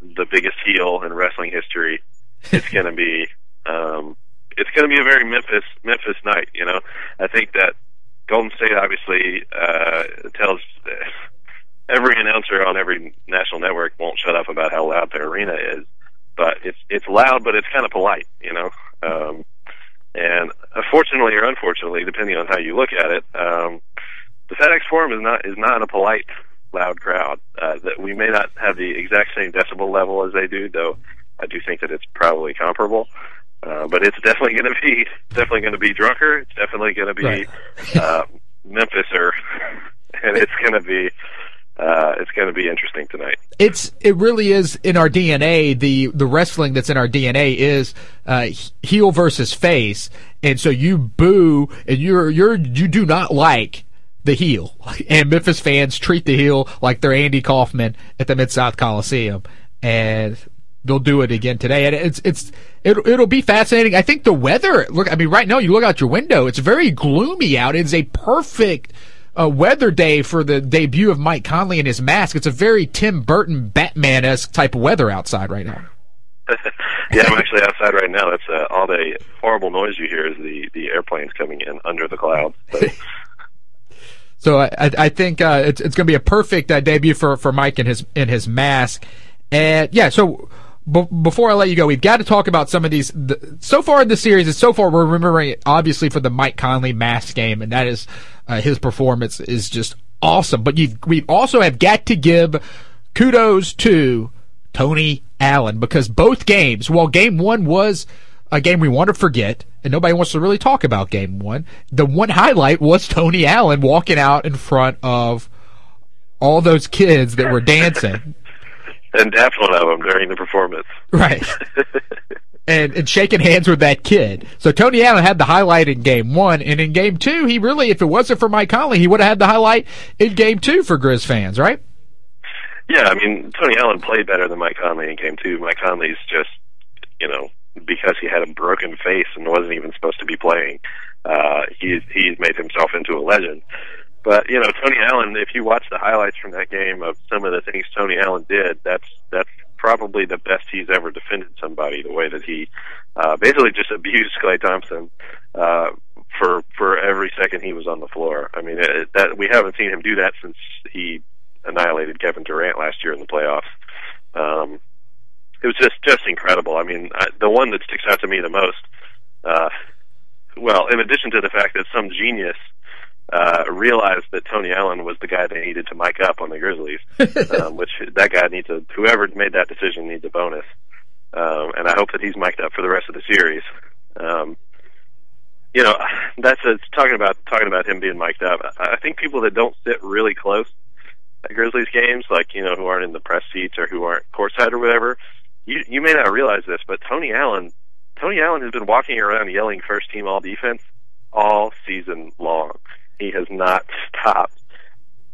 the 0.00 0.26
biggest 0.28 0.56
heel 0.66 1.02
in 1.02 1.12
wrestling 1.12 1.52
history. 1.52 2.02
It's 2.50 2.68
gonna 2.70 2.92
be 2.92 3.28
um, 3.66 4.16
it's 4.56 4.70
gonna 4.74 4.88
be 4.88 4.98
a 4.98 5.04
very 5.04 5.24
Memphis 5.24 5.64
Memphis 5.84 6.16
night. 6.24 6.48
You 6.54 6.64
know, 6.64 6.80
I 7.20 7.28
think 7.28 7.52
that 7.52 7.74
Golden 8.26 8.50
State 8.56 8.72
obviously 8.72 9.44
uh, 9.52 10.02
tells 10.34 10.60
every 11.88 12.20
announcer 12.20 12.66
on 12.66 12.76
every 12.76 13.14
national 13.28 13.60
network 13.60 13.92
won't 14.00 14.18
shut 14.18 14.34
up 14.34 14.48
about 14.48 14.72
how 14.72 14.88
loud 14.88 15.12
their 15.12 15.28
arena 15.28 15.54
is, 15.54 15.84
but 16.36 16.58
it's 16.64 16.78
it's 16.90 17.06
loud, 17.06 17.44
but 17.44 17.54
it's 17.54 17.68
kind 17.72 17.84
of 17.84 17.92
polite. 17.92 18.26
You 18.40 18.54
know. 18.54 18.70
Um, 19.04 19.44
and 20.14 20.52
fortunately 20.90 21.34
or 21.36 21.44
unfortunately, 21.44 22.04
depending 22.04 22.36
on 22.36 22.46
how 22.46 22.58
you 22.58 22.76
look 22.76 22.90
at 22.92 23.10
it, 23.10 23.24
um, 23.34 23.80
the 24.56 24.64
FedEx 24.64 24.80
Forum 24.90 25.12
is 25.12 25.20
not 25.20 25.46
is 25.46 25.56
not 25.56 25.82
a 25.82 25.86
polite, 25.86 26.26
loud 26.72 27.00
crowd. 27.00 27.40
Uh, 27.60 27.78
that 27.84 27.98
we 28.00 28.14
may 28.14 28.28
not 28.28 28.50
have 28.60 28.76
the 28.76 28.90
exact 28.90 29.30
same 29.36 29.52
decibel 29.52 29.90
level 29.90 30.24
as 30.26 30.32
they 30.32 30.46
do, 30.46 30.68
though. 30.68 30.96
I 31.40 31.46
do 31.46 31.58
think 31.64 31.80
that 31.80 31.90
it's 31.90 32.04
probably 32.14 32.54
comparable. 32.54 33.08
Uh, 33.62 33.86
but 33.86 34.04
it's 34.04 34.16
definitely 34.22 34.54
going 34.60 34.72
to 34.74 34.80
be 34.82 35.06
definitely 35.30 35.60
going 35.60 35.72
to 35.72 35.78
be 35.78 35.94
drunker. 35.94 36.38
It's 36.38 36.54
definitely 36.54 36.94
going 36.94 37.08
to 37.08 37.14
be 37.14 37.24
Right. 37.24 37.48
uh, 37.96 38.24
Memphiser, 38.68 39.30
and 40.22 40.36
it's 40.36 40.52
going 40.60 40.72
to 40.74 40.80
be 40.80 41.10
uh, 41.78 42.14
it's 42.18 42.30
going 42.32 42.48
to 42.48 42.52
be 42.52 42.68
interesting 42.68 43.06
tonight. 43.08 43.36
it's 43.58 43.92
it 44.00 44.16
really 44.16 44.50
is 44.52 44.76
in 44.82 44.96
our 44.96 45.08
DNA. 45.08 45.78
The 45.78 46.08
the 46.08 46.26
wrestling 46.26 46.72
that's 46.74 46.90
in 46.90 46.96
our 46.96 47.08
DNA 47.08 47.56
is 47.56 47.94
uh, 48.26 48.48
heel 48.82 49.10
versus 49.12 49.52
face, 49.54 50.10
and 50.42 50.58
so 50.60 50.68
you 50.68 50.98
boo 50.98 51.68
and 51.86 51.98
you're 51.98 52.30
you're 52.30 52.56
you 52.56 52.88
do 52.88 53.06
not 53.06 53.32
like 53.32 53.84
the 54.24 54.34
heel, 54.34 54.76
and 55.08 55.30
Memphis 55.30 55.60
fans 55.60 55.98
treat 55.98 56.24
the 56.24 56.36
heel 56.36 56.68
like 56.80 57.00
they're 57.00 57.12
Andy 57.12 57.42
Kaufman 57.42 57.96
at 58.18 58.26
the 58.26 58.36
Mid 58.36 58.50
South 58.50 58.76
Coliseum, 58.76 59.42
and 59.82 60.36
they'll 60.84 60.98
do 60.98 61.22
it 61.22 61.32
again 61.32 61.58
today. 61.58 61.86
And 61.86 61.94
it's 61.94 62.20
it's 62.24 62.52
it'll, 62.84 63.06
it'll 63.06 63.26
be 63.26 63.42
fascinating. 63.42 63.94
I 63.94 64.02
think 64.02 64.24
the 64.24 64.32
weather. 64.32 64.86
Look, 64.90 65.10
I 65.12 65.16
mean, 65.16 65.28
right 65.28 65.48
now 65.48 65.58
you 65.58 65.72
look 65.72 65.84
out 65.84 66.00
your 66.00 66.10
window, 66.10 66.46
it's 66.46 66.58
very 66.58 66.90
gloomy 66.90 67.58
out. 67.58 67.74
It's 67.76 67.94
a 67.94 68.04
perfect 68.04 68.92
a 69.34 69.48
weather 69.48 69.90
day 69.90 70.22
for 70.22 70.44
the 70.44 70.60
debut 70.60 71.10
of 71.10 71.18
Mike 71.18 71.44
Conley 71.44 71.78
and 71.78 71.86
his 71.86 72.02
mask. 72.02 72.36
It's 72.36 72.46
a 72.46 72.50
very 72.50 72.86
Tim 72.86 73.22
Burton 73.22 73.68
Batman 73.68 74.24
esque 74.24 74.52
type 74.52 74.74
of 74.74 74.80
weather 74.80 75.10
outside 75.10 75.50
right 75.50 75.66
now. 75.66 75.86
yeah, 77.12 77.22
I'm 77.26 77.38
actually 77.38 77.62
outside 77.62 77.94
right 77.94 78.10
now. 78.10 78.30
That's 78.30 78.42
uh, 78.48 78.66
all 78.70 78.86
the 78.86 79.18
horrible 79.40 79.70
noise 79.70 79.98
you 79.98 80.06
hear 80.08 80.26
is 80.26 80.36
the 80.36 80.68
the 80.74 80.90
airplanes 80.90 81.32
coming 81.32 81.60
in 81.60 81.78
under 81.84 82.08
the 82.08 82.16
clouds. 82.16 82.56
But 82.70 82.90
So 84.42 84.58
I, 84.58 84.90
I 84.98 85.08
think 85.08 85.40
uh, 85.40 85.62
it's 85.64 85.80
it's 85.80 85.94
going 85.94 86.04
to 86.04 86.10
be 86.10 86.16
a 86.16 86.20
perfect 86.20 86.68
uh, 86.72 86.80
debut 86.80 87.14
for, 87.14 87.36
for 87.36 87.52
Mike 87.52 87.78
and 87.78 87.86
his 87.86 88.04
in 88.16 88.28
his 88.28 88.48
mask. 88.48 89.04
And 89.52 89.88
yeah, 89.94 90.08
so 90.08 90.48
b- 90.90 91.06
before 91.22 91.48
I 91.48 91.54
let 91.54 91.68
you 91.68 91.76
go, 91.76 91.86
we've 91.86 92.00
got 92.00 92.16
to 92.16 92.24
talk 92.24 92.48
about 92.48 92.68
some 92.68 92.84
of 92.84 92.90
these. 92.90 93.12
The, 93.14 93.56
so 93.60 93.82
far 93.82 94.02
in 94.02 94.08
the 94.08 94.16
series, 94.16 94.48
and 94.48 94.56
so 94.56 94.72
far 94.72 94.90
we're 94.90 95.04
remembering 95.04 95.50
it 95.50 95.62
obviously 95.64 96.08
for 96.08 96.18
the 96.18 96.28
Mike 96.28 96.56
Conley 96.56 96.92
mask 96.92 97.36
game, 97.36 97.62
and 97.62 97.70
that 97.70 97.86
is 97.86 98.08
uh, 98.48 98.60
his 98.60 98.80
performance 98.80 99.38
is 99.38 99.70
just 99.70 99.94
awesome. 100.20 100.64
But 100.64 100.76
you 100.76 100.98
we 101.06 101.22
also 101.28 101.60
have 101.60 101.78
got 101.78 102.04
to 102.06 102.16
give 102.16 102.60
kudos 103.14 103.74
to 103.74 104.32
Tony 104.72 105.22
Allen 105.38 105.78
because 105.78 106.08
both 106.08 106.46
games, 106.46 106.90
while 106.90 107.06
game 107.06 107.38
one 107.38 107.64
was 107.64 108.08
a 108.52 108.60
game 108.60 108.78
we 108.78 108.88
want 108.88 109.08
to 109.08 109.14
forget, 109.14 109.64
and 109.82 109.90
nobody 109.90 110.12
wants 110.12 110.32
to 110.32 110.40
really 110.40 110.58
talk 110.58 110.84
about 110.84 111.10
game 111.10 111.38
one, 111.38 111.66
the 111.90 112.06
one 112.06 112.28
highlight 112.28 112.80
was 112.80 113.08
Tony 113.08 113.46
Allen 113.46 113.80
walking 113.80 114.18
out 114.18 114.44
in 114.44 114.54
front 114.54 114.98
of 115.02 115.48
all 116.38 116.60
those 116.60 116.86
kids 116.86 117.36
that 117.36 117.50
were 117.50 117.62
dancing. 117.62 118.34
and 119.14 119.32
definitely 119.32 119.76
of 119.78 119.88
them 119.88 120.02
during 120.02 120.28
the 120.28 120.36
performance. 120.36 120.86
Right. 121.10 121.44
And, 122.64 122.94
and 122.94 123.08
shaking 123.08 123.40
hands 123.40 123.66
with 123.66 123.80
that 123.80 124.04
kid. 124.04 124.46
So 124.58 124.70
Tony 124.70 125.02
Allen 125.02 125.24
had 125.24 125.36
the 125.36 125.46
highlight 125.46 125.88
in 125.88 126.02
game 126.02 126.32
one, 126.32 126.62
and 126.62 126.80
in 126.80 126.92
game 126.92 127.16
two, 127.16 127.44
he 127.46 127.58
really, 127.58 127.90
if 127.90 128.00
it 128.00 128.04
wasn't 128.04 128.38
for 128.38 128.48
Mike 128.48 128.68
Conley, 128.68 129.00
he 129.00 129.08
would 129.08 129.18
have 129.18 129.30
had 129.30 129.38
the 129.40 129.48
highlight 129.48 129.88
in 130.20 130.36
game 130.36 130.60
two 130.60 130.84
for 130.84 130.96
Grizz 130.96 131.26
fans, 131.26 131.58
right? 131.58 131.82
Yeah, 132.88 133.08
I 133.08 133.14
mean 133.14 133.50
Tony 133.60 133.76
Allen 133.78 134.00
played 134.00 134.28
better 134.28 134.46
than 134.46 134.60
Mike 134.60 134.76
Conley 134.80 135.10
in 135.10 135.16
game 135.16 135.36
two. 135.42 135.58
Mike 135.58 135.78
Conley's 135.82 136.16
just 136.28 136.50
you 137.20 137.26
know 137.26 137.48
because 137.74 138.16
he 138.20 138.28
had 138.28 138.42
a 138.42 138.52
broken 138.52 138.96
face 138.96 139.26
and 139.36 139.48
wasn't 139.48 139.72
even 139.72 139.92
supposed 139.92 140.18
to 140.20 140.26
be 140.26 140.36
playing. 140.36 140.80
Uh, 141.24 141.62
he's 141.78 142.02
he's 142.12 142.38
made 142.38 142.56
himself 142.56 142.90
into 142.94 143.16
a 143.16 143.22
legend. 143.22 143.62
But 144.24 144.48
you 144.48 144.58
know 144.60 144.70
Tony 144.82 144.96
Allen, 145.00 145.36
if 145.36 145.54
you 145.54 145.64
watch 145.64 145.84
the 145.90 145.98
highlights 145.98 146.36
from 146.36 146.52
that 146.52 146.70
game 146.70 147.02
of 147.02 147.16
some 147.28 147.44
of 147.44 147.52
the 147.52 147.60
things 147.70 147.86
Tony 147.96 148.16
Allen 148.18 148.46
did, 148.48 148.80
that's 148.84 149.08
that's 149.30 149.48
probably 149.76 150.26
the 150.26 150.38
best 150.38 150.64
he's 150.70 150.88
ever 150.92 151.10
defended 151.10 151.50
somebody. 151.60 152.02
The 152.02 152.12
way 152.12 152.28
that 152.28 152.44
he 152.44 152.68
uh, 153.16 153.36
basically 153.36 153.72
just 153.72 153.90
abused 153.90 154.34
Klay 154.42 154.60
Thompson 154.60 155.10
uh, 155.54 155.90
for 156.38 156.62
for 156.76 156.98
every 156.98 157.32
second 157.40 157.62
he 157.62 157.72
was 157.72 157.86
on 157.86 158.00
the 158.00 158.08
floor. 158.08 158.50
I 158.54 158.62
mean 158.62 158.78
it, 158.78 159.08
that 159.14 159.36
we 159.36 159.48
haven't 159.50 159.76
seen 159.76 159.90
him 159.90 160.02
do 160.02 160.16
that 160.16 160.34
since 160.40 160.56
he 160.92 161.22
annihilated 161.64 162.20
Kevin 162.20 162.42
Durant 162.42 162.78
last 162.78 163.02
year 163.02 163.12
in 163.12 163.20
the 163.20 163.26
playoffs. 163.26 163.62
Um, 164.34 164.80
it 165.62 165.66
was 165.66 165.76
just 165.76 165.94
just 166.04 166.26
incredible. 166.26 166.76
I 166.76 166.82
mean, 166.82 167.10
I, 167.14 167.26
the 167.40 167.50
one 167.50 167.70
that 167.70 167.82
sticks 167.84 168.04
out 168.08 168.20
to 168.20 168.28
me 168.28 168.40
the 168.40 168.50
most, 168.50 168.82
uh, 169.44 169.68
well, 170.56 170.88
in 170.92 171.00
addition 171.00 171.30
to 171.32 171.40
the 171.40 171.50
fact 171.50 171.74
that 171.74 171.86
some 171.94 172.10
genius 172.10 172.56
uh, 173.32 173.64
realized 173.70 174.26
that 174.32 174.44
Tony 174.44 174.72
Allen 174.72 175.04
was 175.04 175.16
the 175.20 175.26
guy 175.26 175.46
they 175.46 175.64
needed 175.64 175.86
to 175.88 175.94
mic 175.94 176.20
up 176.20 176.40
on 176.40 176.50
the 176.50 176.58
Grizzlies, 176.58 177.00
um, 177.60 177.76
which 177.76 177.90
that 178.14 178.30
guy 178.30 178.48
needs 178.48 178.68
a 178.68 178.82
whoever 178.94 179.28
made 179.34 179.52
that 179.52 179.68
decision 179.68 180.08
needs 180.08 180.24
a 180.24 180.30
bonus, 180.30 180.64
um, 181.32 181.72
and 181.76 181.88
I 181.88 181.94
hope 181.96 182.12
that 182.12 182.20
he's 182.20 182.36
mic'd 182.36 182.60
up 182.60 182.72
for 182.72 182.82
the 182.82 182.90
rest 182.90 183.08
of 183.08 183.14
the 183.14 183.22
series. 183.32 183.62
Um, 184.16 184.56
you 185.72 185.82
know, 185.82 185.94
that's 186.38 186.60
it's 186.64 186.84
talking 186.94 187.14
about 187.14 187.36
talking 187.48 187.68
about 187.68 187.88
him 187.88 188.00
being 188.00 188.18
mic'd 188.18 188.42
up. 188.42 188.60
I 188.78 188.96
think 188.96 189.16
people 189.16 189.40
that 189.42 189.54
don't 189.54 189.74
sit 189.84 190.02
really 190.02 190.34
close 190.34 190.70
at 191.44 191.54
Grizzlies 191.54 191.88
games, 191.92 192.24
like 192.30 192.54
you 192.54 192.62
know, 192.62 192.74
who 192.74 192.86
aren't 192.86 193.04
in 193.04 193.12
the 193.12 193.20
press 193.20 193.42
seats 193.52 193.78
or 193.78 193.86
who 193.86 194.04
aren't 194.04 194.30
courtside 194.32 194.72
or 194.72 194.78
whatever, 194.78 195.16
you 195.66 195.82
you 195.88 196.00
may 196.00 196.12
not 196.12 196.32
realize 196.32 196.62
this, 196.66 196.80
but 196.86 197.00
Tony 197.08 197.32
Allen, 197.32 197.72
Tony 198.20 198.40
Allen 198.40 198.62
has 198.62 198.70
been 198.70 198.86
walking 198.86 199.18
around 199.18 199.50
yelling 199.50 199.80
first 199.80 200.10
team 200.10 200.26
all 200.26 200.40
defense 200.40 200.82
all 201.32 201.72
season 201.86 202.32
long. 202.38 202.72
He 203.18 203.30
has 203.32 203.46
not 203.50 203.86
stopped. 204.08 204.58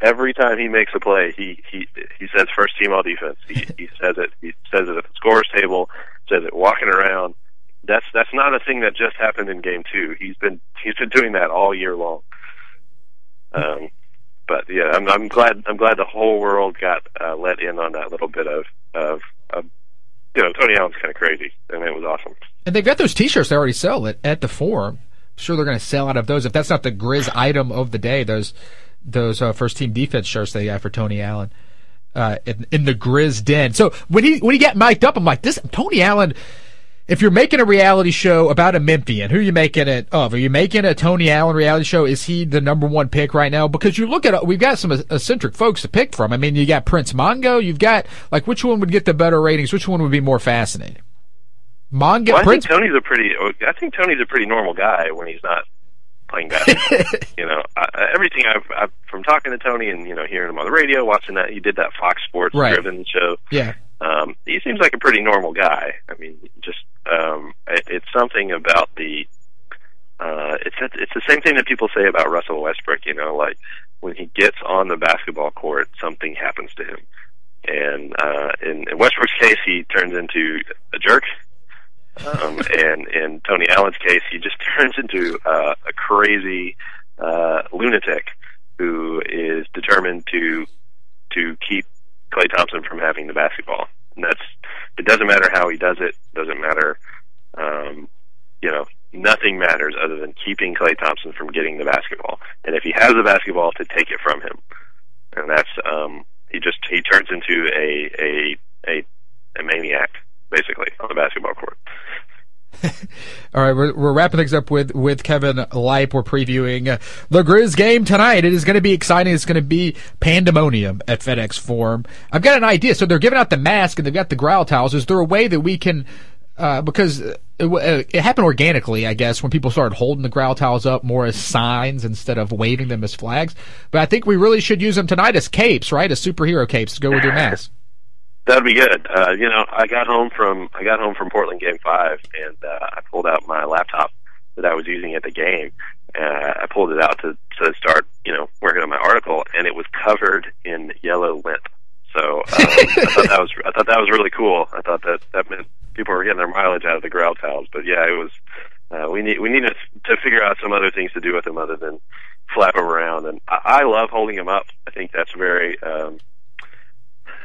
Every 0.00 0.32
time 0.32 0.58
he 0.58 0.68
makes 0.68 0.92
a 0.94 1.00
play, 1.00 1.32
he 1.36 1.62
he 1.70 1.88
he 2.18 2.28
says 2.36 2.46
first 2.54 2.78
team 2.78 2.92
all 2.92 3.02
defense. 3.02 3.38
He 3.48 3.66
he 3.76 3.88
says 4.00 4.16
it. 4.18 4.30
He 4.40 4.52
says 4.70 4.88
it 4.88 4.96
at 4.96 5.04
the 5.04 5.10
scores 5.14 5.48
table. 5.54 5.90
Says 6.28 6.44
it 6.44 6.54
walking 6.54 6.88
around. 6.88 7.34
That's 7.84 8.04
that's 8.12 8.32
not 8.32 8.54
a 8.54 8.60
thing 8.60 8.80
that 8.80 8.94
just 8.94 9.16
happened 9.16 9.48
in 9.48 9.60
game 9.60 9.82
two. 9.90 10.14
He's 10.18 10.36
been 10.36 10.60
he's 10.82 10.94
been 10.94 11.08
doing 11.08 11.32
that 11.32 11.50
all 11.50 11.74
year 11.74 11.96
long. 11.96 12.20
Um, 13.52 13.88
but 14.46 14.64
yeah, 14.68 14.90
I'm 14.92 15.08
I'm 15.08 15.28
glad 15.28 15.64
I'm 15.66 15.76
glad 15.76 15.96
the 15.96 16.04
whole 16.04 16.38
world 16.38 16.76
got 16.78 17.06
uh, 17.20 17.36
let 17.36 17.60
in 17.60 17.78
on 17.78 17.92
that 17.92 18.10
little 18.12 18.28
bit 18.28 18.46
of 18.46 18.64
of, 18.94 19.20
of 19.50 19.64
you 20.34 20.42
know 20.42 20.52
Tony 20.52 20.76
Allen's 20.76 20.94
kind 20.96 21.10
of 21.10 21.16
crazy, 21.16 21.52
and 21.70 21.82
it 21.82 21.94
was 21.94 22.04
awesome. 22.04 22.34
And 22.66 22.74
they've 22.74 22.84
got 22.84 22.98
those 22.98 23.14
T-shirts 23.14 23.48
they 23.48 23.56
already 23.56 23.72
sell 23.72 24.06
at, 24.06 24.18
at 24.22 24.40
the 24.40 24.48
Forum. 24.48 24.98
sure, 25.36 25.56
they're 25.56 25.64
going 25.64 25.78
to 25.78 25.84
sell 25.84 26.08
out 26.08 26.16
of 26.16 26.26
those. 26.26 26.44
If 26.44 26.52
that's 26.52 26.70
not 26.70 26.82
the 26.82 26.92
Grizz 26.92 27.30
item 27.34 27.72
of 27.72 27.90
the 27.90 27.98
day, 27.98 28.24
those 28.24 28.54
those 29.04 29.40
uh, 29.40 29.52
first 29.52 29.76
team 29.76 29.92
defense 29.92 30.26
shirts 30.26 30.52
they 30.52 30.66
got 30.66 30.80
for 30.80 30.90
Tony 30.90 31.20
Allen. 31.20 31.52
Uh, 32.14 32.36
in, 32.46 32.66
in 32.72 32.84
the 32.84 32.94
Grizz 32.94 33.44
den. 33.44 33.74
So 33.74 33.90
when 34.08 34.24
he 34.24 34.38
when 34.38 34.54
he 34.54 34.58
got 34.58 34.76
mic'd 34.76 35.04
up, 35.04 35.16
I'm 35.16 35.24
like, 35.24 35.42
this 35.42 35.58
Tony 35.70 36.02
Allen 36.02 36.34
if 37.08 37.22
you're 37.22 37.30
making 37.30 37.58
a 37.58 37.64
reality 37.64 38.10
show 38.10 38.50
about 38.50 38.74
a 38.74 38.80
Memphian, 38.80 39.30
who 39.30 39.38
are 39.38 39.42
you 39.42 39.52
making 39.52 39.88
it 39.88 40.08
of? 40.12 40.34
Are 40.34 40.38
you 40.38 40.50
making 40.50 40.84
a 40.84 40.94
Tony 40.94 41.30
Allen 41.30 41.56
reality 41.56 41.84
show? 41.84 42.04
Is 42.04 42.24
he 42.24 42.44
the 42.44 42.60
number 42.60 42.86
one 42.86 43.08
pick 43.08 43.32
right 43.32 43.50
now? 43.50 43.66
Because 43.66 43.96
you 43.96 44.06
look 44.06 44.26
at 44.26 44.46
we've 44.46 44.58
got 44.58 44.78
some 44.78 44.92
eccentric 44.92 45.54
folks 45.54 45.80
to 45.82 45.88
pick 45.88 46.14
from. 46.14 46.34
I 46.34 46.36
mean, 46.36 46.54
you 46.54 46.66
got 46.66 46.84
Prince 46.84 47.14
Mongo. 47.14 47.62
You've 47.62 47.78
got 47.78 48.06
like 48.30 48.46
which 48.46 48.62
one 48.62 48.78
would 48.80 48.92
get 48.92 49.06
the 49.06 49.14
better 49.14 49.40
ratings? 49.40 49.72
Which 49.72 49.88
one 49.88 50.02
would 50.02 50.12
be 50.12 50.20
more 50.20 50.38
fascinating? 50.38 51.02
Mongo. 51.90 52.28
Well, 52.28 52.36
I 52.36 52.44
Prince? 52.44 52.66
think 52.66 52.78
Tony's 52.78 52.94
a 52.94 53.00
pretty. 53.00 53.30
I 53.66 53.72
think 53.72 53.94
Tony's 53.94 54.20
a 54.20 54.26
pretty 54.26 54.46
normal 54.46 54.74
guy 54.74 55.10
when 55.10 55.28
he's 55.28 55.42
not 55.42 55.64
playing 56.28 56.48
basketball. 56.48 57.20
you 57.38 57.46
know, 57.46 57.62
I, 57.74 58.10
everything 58.14 58.44
I've, 58.46 58.70
I've 58.76 58.92
from 59.10 59.22
talking 59.22 59.52
to 59.52 59.58
Tony 59.58 59.88
and 59.88 60.06
you 60.06 60.14
know 60.14 60.26
hearing 60.28 60.50
him 60.50 60.58
on 60.58 60.66
the 60.66 60.72
radio, 60.72 61.06
watching 61.06 61.36
that 61.36 61.48
he 61.48 61.60
did 61.60 61.76
that 61.76 61.92
Fox 61.98 62.22
Sports 62.28 62.54
right. 62.54 62.74
driven 62.74 63.06
show. 63.10 63.36
Yeah. 63.50 63.74
Um, 64.00 64.36
he 64.46 64.60
seems 64.60 64.78
like 64.78 64.92
a 64.92 64.98
pretty 64.98 65.22
normal 65.22 65.52
guy. 65.52 65.94
I 66.08 66.14
mean, 66.18 66.38
just 66.60 66.78
um, 67.10 67.52
it, 67.66 67.84
it's 67.88 68.12
something 68.12 68.52
about 68.52 68.90
the. 68.96 69.26
Uh, 70.20 70.56
it's 70.66 70.76
it's 70.94 71.14
the 71.14 71.22
same 71.28 71.40
thing 71.40 71.54
that 71.54 71.66
people 71.66 71.88
say 71.94 72.06
about 72.08 72.30
Russell 72.30 72.60
Westbrook. 72.60 73.06
You 73.06 73.14
know, 73.14 73.36
like 73.36 73.58
when 74.00 74.14
he 74.14 74.30
gets 74.34 74.56
on 74.66 74.88
the 74.88 74.96
basketball 74.96 75.50
court, 75.50 75.88
something 76.00 76.34
happens 76.34 76.72
to 76.74 76.84
him. 76.84 76.98
And 77.66 78.14
uh, 78.20 78.50
in, 78.62 78.84
in 78.90 78.98
Westbrook's 78.98 79.32
case, 79.40 79.58
he 79.64 79.84
turns 79.84 80.14
into 80.16 80.60
a 80.94 80.98
jerk. 80.98 81.24
Um, 82.26 82.60
and 82.78 83.06
in 83.08 83.40
Tony 83.46 83.68
Allen's 83.68 83.96
case, 83.98 84.22
he 84.30 84.38
just 84.38 84.56
turns 84.78 84.94
into 84.98 85.38
uh, 85.44 85.74
a 85.86 85.92
crazy 85.92 86.76
uh, 87.18 87.62
lunatic 87.72 88.28
who 88.78 89.20
is 89.26 89.66
determined 89.74 90.24
to 90.32 90.66
to 91.32 91.56
keep 91.68 91.84
Klay 92.32 92.48
Thompson 92.54 92.82
from 92.82 92.98
having 92.98 93.26
the 93.26 93.34
basketball. 93.34 93.86
And 94.16 94.24
that's 94.24 94.40
it. 94.98 95.06
Doesn't 95.06 95.26
matter 95.26 95.48
how 95.52 95.68
he 95.68 95.76
does 95.76 95.96
it. 96.00 96.14
Doesn't 96.34 96.60
matter. 96.60 96.98
Um, 97.56 98.08
you 98.62 98.70
know, 98.70 98.86
nothing 99.12 99.58
matters 99.58 99.94
other 100.02 100.18
than 100.18 100.34
keeping 100.44 100.74
Klay 100.74 100.98
Thompson 100.98 101.32
from 101.32 101.48
getting 101.48 101.78
the 101.78 101.84
basketball. 101.84 102.40
And 102.64 102.74
if 102.74 102.82
he 102.82 102.92
has 102.96 103.12
the 103.12 103.22
basketball, 103.22 103.72
to 103.72 103.84
take 103.84 104.10
it 104.10 104.20
from 104.22 104.40
him. 104.40 104.58
And 105.36 105.48
that's 105.48 105.68
um, 105.84 106.24
he 106.50 106.60
just 106.60 106.78
he 106.90 107.02
turns 107.02 107.28
into 107.30 107.68
a 107.74 108.10
a 108.18 108.56
a, 108.88 109.04
a 109.58 109.62
maniac 109.62 110.10
basically 110.50 110.88
on 111.00 111.08
the 111.08 111.14
basketball 111.14 111.54
court. 111.54 111.78
All 113.54 113.62
right, 113.62 113.72
we're, 113.72 113.94
we're 113.94 114.12
wrapping 114.12 114.38
things 114.38 114.54
up 114.54 114.70
with, 114.70 114.94
with 114.94 115.22
Kevin 115.22 115.66
Lipe. 115.72 116.14
We're 116.14 116.22
previewing 116.22 116.88
uh, 116.88 116.98
the 117.28 117.42
Grizz 117.42 117.76
game 117.76 118.04
tonight. 118.04 118.44
It 118.44 118.52
is 118.52 118.64
going 118.64 118.74
to 118.74 118.80
be 118.80 118.92
exciting. 118.92 119.34
It's 119.34 119.44
going 119.44 119.56
to 119.56 119.62
be 119.62 119.96
pandemonium 120.20 121.02
at 121.08 121.20
FedEx 121.20 121.58
Forum. 121.58 122.04
I've 122.30 122.42
got 122.42 122.56
an 122.56 122.64
idea. 122.64 122.94
So 122.94 123.06
they're 123.06 123.18
giving 123.18 123.38
out 123.38 123.50
the 123.50 123.56
mask 123.56 123.98
and 123.98 124.06
they've 124.06 124.14
got 124.14 124.30
the 124.30 124.36
growl 124.36 124.64
towels. 124.64 124.94
Is 124.94 125.06
there 125.06 125.18
a 125.18 125.24
way 125.24 125.48
that 125.48 125.60
we 125.60 125.76
can, 125.76 126.06
uh, 126.56 126.82
because 126.82 127.20
it, 127.20 127.36
it, 127.58 128.20
happened 128.20 128.44
organically, 128.44 129.06
I 129.06 129.14
guess, 129.14 129.42
when 129.42 129.50
people 129.50 129.70
started 129.70 129.96
holding 129.96 130.22
the 130.22 130.28
growl 130.28 130.54
towels 130.54 130.86
up 130.86 131.02
more 131.02 131.26
as 131.26 131.36
signs 131.36 132.04
instead 132.04 132.38
of 132.38 132.52
waving 132.52 132.88
them 132.88 133.02
as 133.02 133.14
flags. 133.14 133.54
But 133.90 134.02
I 134.02 134.06
think 134.06 134.26
we 134.26 134.36
really 134.36 134.60
should 134.60 134.80
use 134.80 134.94
them 134.94 135.06
tonight 135.06 135.34
as 135.34 135.48
capes, 135.48 135.90
right? 135.90 136.10
As 136.10 136.24
superhero 136.24 136.68
capes 136.68 136.94
to 136.94 137.00
go 137.00 137.10
with 137.10 137.24
your 137.24 137.32
mask. 137.32 137.72
That'd 138.48 138.64
be 138.64 138.72
good. 138.72 139.06
Uh, 139.14 139.32
you 139.32 139.46
know, 139.46 139.66
I 139.70 139.86
got 139.86 140.06
home 140.06 140.30
from 140.34 140.70
I 140.72 140.82
got 140.82 141.00
home 141.00 141.14
from 141.14 141.28
Portland 141.28 141.60
Game 141.60 141.76
Five, 141.84 142.20
and 142.32 142.56
uh, 142.64 142.78
I 142.96 143.02
pulled 143.10 143.26
out 143.26 143.46
my 143.46 143.66
laptop 143.66 144.10
that 144.56 144.64
I 144.64 144.74
was 144.74 144.86
using 144.86 145.14
at 145.14 145.22
the 145.22 145.30
game. 145.30 145.70
Uh, 146.18 146.54
I 146.62 146.66
pulled 146.70 146.90
it 146.90 146.98
out 146.98 147.18
to 147.18 147.36
to 147.58 147.74
start, 147.74 148.08
you 148.24 148.32
know, 148.32 148.48
working 148.62 148.82
on 148.82 148.88
my 148.88 148.96
article, 148.96 149.44
and 149.54 149.66
it 149.66 149.74
was 149.74 149.84
covered 149.92 150.50
in 150.64 150.94
yellow 151.02 151.42
lint. 151.44 151.60
So 152.16 152.38
um, 152.38 152.44
I 152.52 152.86
thought 152.86 153.28
that 153.28 153.38
was 153.38 153.52
I 153.66 153.70
thought 153.70 153.86
that 153.86 154.00
was 154.00 154.08
really 154.10 154.30
cool. 154.30 154.66
I 154.72 154.80
thought 154.80 155.02
that 155.02 155.20
that 155.34 155.50
meant 155.50 155.66
people 155.92 156.14
were 156.14 156.24
getting 156.24 156.38
their 156.38 156.48
mileage 156.48 156.86
out 156.86 156.96
of 156.96 157.02
the 157.02 157.10
growl 157.10 157.34
towels. 157.34 157.66
But 157.70 157.84
yeah, 157.84 158.08
it 158.08 158.16
was. 158.16 158.30
Uh, 158.90 159.10
we 159.10 159.20
need 159.20 159.40
we 159.40 159.50
need 159.50 159.64
to, 159.64 159.74
to 160.06 160.16
figure 160.22 160.42
out 160.42 160.56
some 160.62 160.72
other 160.72 160.90
things 160.90 161.12
to 161.12 161.20
do 161.20 161.34
with 161.34 161.44
them 161.44 161.58
other 161.58 161.76
than 161.76 162.00
flap 162.54 162.76
them 162.76 162.86
around. 162.86 163.26
And 163.26 163.42
I, 163.46 163.58
I 163.62 163.84
love 163.84 164.08
holding 164.08 164.36
them 164.36 164.48
up. 164.48 164.64
I 164.86 164.90
think 164.90 165.12
that's 165.12 165.32
very 165.32 165.78
um, 165.82 166.18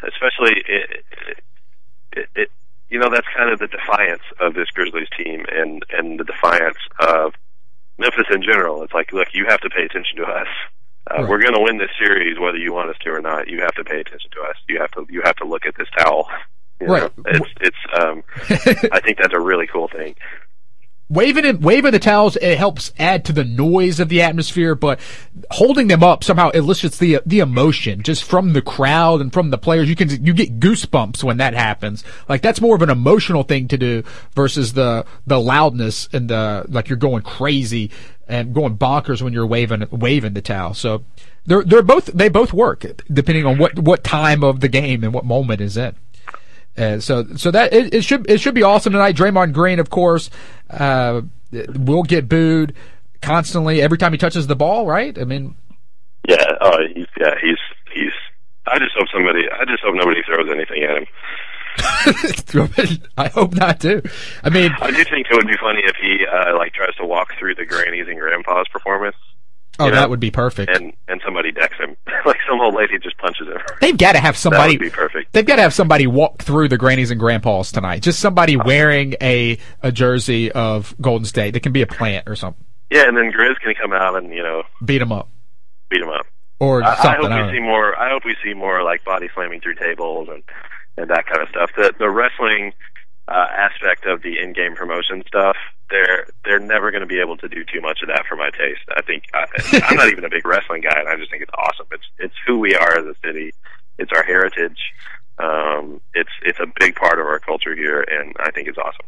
especially 0.07 0.63
it, 0.67 1.05
it, 2.11 2.29
it, 2.35 2.51
you 2.89 2.99
know 2.99 3.09
that's 3.09 3.27
kind 3.35 3.51
of 3.51 3.59
the 3.59 3.67
defiance 3.67 4.23
of 4.39 4.53
this 4.53 4.69
Grizzlies 4.69 5.07
team 5.17 5.45
and 5.51 5.83
and 5.91 6.19
the 6.19 6.23
defiance 6.23 6.77
of 6.99 7.33
Memphis 7.97 8.27
in 8.33 8.41
general. 8.41 8.83
It's 8.83 8.93
like, 8.93 9.13
look, 9.13 9.29
you 9.33 9.45
have 9.47 9.61
to 9.61 9.69
pay 9.69 9.83
attention 9.83 10.17
to 10.17 10.23
us. 10.23 10.47
Uh, 11.09 11.21
right. 11.21 11.29
We're 11.29 11.41
going 11.41 11.53
to 11.53 11.61
win 11.61 11.77
this 11.77 11.91
series, 11.99 12.39
whether 12.39 12.57
you 12.57 12.73
want 12.73 12.89
us 12.89 12.95
to 13.03 13.11
or 13.11 13.21
not. 13.21 13.47
You 13.47 13.61
have 13.61 13.73
to 13.75 13.83
pay 13.83 13.99
attention 13.99 14.31
to 14.31 14.41
us. 14.41 14.55
You 14.67 14.79
have 14.79 14.91
to 14.91 15.05
you 15.09 15.21
have 15.23 15.35
to 15.37 15.45
look 15.45 15.65
at 15.65 15.75
this 15.77 15.87
towel. 15.97 16.27
You 16.79 16.87
right. 16.87 17.17
Know? 17.17 17.23
It's 17.27 17.49
it's. 17.61 17.77
Um, 17.99 18.23
I 18.91 18.99
think 18.99 19.17
that's 19.17 19.33
a 19.33 19.39
really 19.39 19.67
cool 19.67 19.87
thing 19.87 20.15
waving 21.13 21.45
it, 21.45 21.61
waving 21.61 21.91
the 21.91 21.99
towels, 21.99 22.35
it 22.37 22.57
helps 22.57 22.91
add 22.97 23.23
to 23.25 23.33
the 23.33 23.43
noise 23.43 23.99
of 23.99 24.09
the 24.09 24.21
atmosphere, 24.21 24.75
but 24.75 24.99
holding 25.51 25.87
them 25.87 26.03
up 26.03 26.23
somehow 26.23 26.49
elicits 26.49 26.97
the 26.97 27.19
the 27.25 27.39
emotion 27.39 28.01
just 28.03 28.23
from 28.23 28.53
the 28.53 28.61
crowd 28.61 29.21
and 29.21 29.31
from 29.31 29.49
the 29.49 29.57
players. 29.57 29.89
You 29.89 29.95
can 29.95 30.25
you 30.25 30.33
get 30.33 30.59
goosebumps 30.59 31.23
when 31.23 31.37
that 31.37 31.53
happens. 31.53 32.03
Like 32.27 32.41
that's 32.41 32.61
more 32.61 32.75
of 32.75 32.81
an 32.81 32.89
emotional 32.89 33.43
thing 33.43 33.67
to 33.69 33.77
do 33.77 34.03
versus 34.33 34.73
the 34.73 35.05
the 35.27 35.39
loudness 35.39 36.09
and 36.11 36.29
the 36.29 36.65
like 36.69 36.89
you're 36.89 36.97
going 36.97 37.23
crazy 37.23 37.91
and 38.27 38.53
going 38.53 38.77
bonkers 38.77 39.21
when 39.21 39.33
you're 39.33 39.45
waving 39.45 39.87
waving 39.91 40.33
the 40.33 40.41
towel. 40.41 40.73
So 40.73 41.03
they're 41.45 41.63
they're 41.63 41.81
both 41.81 42.05
they 42.05 42.29
both 42.29 42.53
work 42.53 42.85
depending 43.11 43.45
on 43.45 43.57
what 43.57 43.77
what 43.79 44.03
time 44.03 44.43
of 44.43 44.59
the 44.59 44.69
game 44.69 45.03
and 45.03 45.13
what 45.13 45.25
moment 45.25 45.61
is 45.61 45.77
in. 45.77 45.95
And 46.75 47.03
so, 47.03 47.25
so 47.35 47.51
that 47.51 47.71
it, 47.73 47.93
it, 47.93 48.03
should 48.03 48.29
it 48.29 48.39
should 48.39 48.55
be 48.55 48.63
awesome 48.63 48.93
tonight. 48.93 49.15
Draymond 49.15 49.53
Green, 49.53 49.79
of 49.79 49.89
course, 49.89 50.29
uh, 50.69 51.21
will 51.51 52.03
get 52.03 52.27
booed 52.27 52.73
constantly 53.21 53.81
every 53.81 53.97
time 53.97 54.11
he 54.11 54.17
touches 54.17 54.47
the 54.47 54.55
ball. 54.55 54.87
Right? 54.87 55.17
I 55.19 55.23
mean, 55.23 55.55
yeah, 56.27 56.45
uh, 56.59 56.77
he's 56.93 57.07
yeah, 57.19 57.35
he's 57.41 57.59
he's. 57.93 58.13
I 58.65 58.79
just 58.79 58.91
hope 58.97 59.07
somebody. 59.13 59.43
I 59.51 59.65
just 59.65 59.83
hope 59.83 59.93
nobody 59.95 60.21
throws 60.25 60.49
anything 60.49 60.83
at 60.83 60.97
him. 60.97 61.05
I 63.17 63.27
hope 63.29 63.53
not 63.53 63.79
too. 63.79 64.01
I 64.43 64.49
mean, 64.49 64.71
I 64.79 64.91
do 64.91 65.03
think 65.03 65.27
it 65.29 65.35
would 65.35 65.47
be 65.47 65.57
funny 65.59 65.81
if 65.83 65.95
he 65.97 66.25
uh, 66.25 66.55
like 66.57 66.73
tries 66.73 66.95
to 66.95 67.05
walk 67.05 67.33
through 67.37 67.55
the 67.55 67.65
grannies 67.65 68.07
and 68.07 68.17
grandpas 68.19 68.67
performance 68.69 69.15
Oh, 69.79 69.89
know, 69.89 69.95
that 69.95 70.09
would 70.09 70.19
be 70.19 70.29
perfect. 70.29 70.75
And 70.75 70.93
and 71.07 71.19
somebody 71.25 71.51
decks 71.51 71.77
him, 71.77 71.97
like 72.25 72.37
some 72.47 72.61
old 72.61 72.75
lady 72.75 72.99
just 72.99 73.17
punches 73.17 73.47
him. 73.47 73.57
They've 73.81 73.97
got 73.97 74.13
to 74.13 74.19
have 74.19 74.37
somebody. 74.37 74.73
That 74.73 74.79
would 74.79 74.91
be 74.91 74.95
perfect. 74.95 75.33
They've 75.33 75.45
got 75.45 75.55
to 75.55 75.63
have 75.63 75.73
somebody 75.73 76.07
walk 76.07 76.41
through 76.41 76.69
the 76.69 76.77
grannies 76.77 77.11
and 77.11 77.19
grandpas 77.19 77.71
tonight. 77.71 78.03
Just 78.03 78.19
somebody 78.19 78.55
uh-huh. 78.55 78.63
wearing 78.65 79.15
a 79.21 79.57
a 79.81 79.91
jersey 79.91 80.51
of 80.51 80.95
Golden 81.01 81.25
State. 81.25 81.51
That 81.51 81.61
can 81.61 81.71
be 81.71 81.81
a 81.81 81.87
plant 81.87 82.27
or 82.27 82.35
something. 82.35 82.63
Yeah, 82.91 83.07
and 83.07 83.17
then 83.17 83.31
Grizz 83.31 83.59
can 83.59 83.73
come 83.73 83.93
out 83.93 84.15
and 84.15 84.31
you 84.31 84.43
know 84.43 84.63
beat 84.83 85.01
him 85.01 85.11
up. 85.11 85.29
Beat 85.89 86.01
him 86.01 86.09
up. 86.09 86.25
Or 86.59 86.83
I, 86.83 86.95
something. 87.01 87.31
I 87.31 87.39
hope 87.39 87.51
we 87.51 87.57
see 87.57 87.63
more. 87.63 87.99
I 87.99 88.09
hope 88.09 88.25
we 88.25 88.35
see 88.43 88.53
more 88.53 88.83
like 88.83 89.03
body 89.03 89.29
slamming 89.33 89.61
through 89.61 89.75
tables 89.75 90.29
and 90.29 90.43
and 90.97 91.09
that 91.09 91.25
kind 91.25 91.41
of 91.41 91.49
stuff. 91.49 91.71
The 91.75 91.93
the 91.97 92.09
wrestling 92.09 92.73
uh, 93.27 93.47
aspect 93.51 94.05
of 94.05 94.21
the 94.21 94.39
in-game 94.39 94.75
promotion 94.75 95.23
stuff, 95.27 95.55
they're 95.89 96.27
they're 96.43 96.59
never 96.59 96.91
going 96.91 97.01
to 97.01 97.07
be 97.07 97.19
able 97.19 97.37
to 97.37 97.47
do 97.47 97.63
too 97.63 97.81
much 97.81 98.01
of 98.01 98.07
that 98.07 98.25
for 98.27 98.35
my 98.35 98.49
taste. 98.49 98.81
I 98.95 99.01
think 99.01 99.25
I, 99.33 99.45
I'm 99.89 99.97
not 99.97 100.09
even 100.09 100.25
a 100.25 100.29
big 100.29 100.45
wrestling 100.45 100.81
guy, 100.81 100.99
and 100.99 101.07
I 101.07 101.15
just 101.15 101.31
think 101.31 101.43
it's 101.43 101.51
awesome. 101.57 101.87
It's 101.91 102.03
it's 102.19 102.35
who 102.45 102.59
we 102.59 102.75
are 102.75 102.99
as 102.99 103.05
a 103.05 103.15
city. 103.25 103.53
It's 103.97 104.11
our 104.11 104.23
heritage. 104.23 104.79
Um, 105.37 106.01
it's 106.13 106.31
it's 106.43 106.59
a 106.59 106.67
big 106.79 106.95
part 106.95 107.19
of 107.19 107.25
our 107.25 107.39
culture 107.39 107.75
here, 107.75 108.01
and 108.01 108.35
I 108.39 108.51
think 108.51 108.67
it's 108.67 108.77
awesome. 108.77 109.05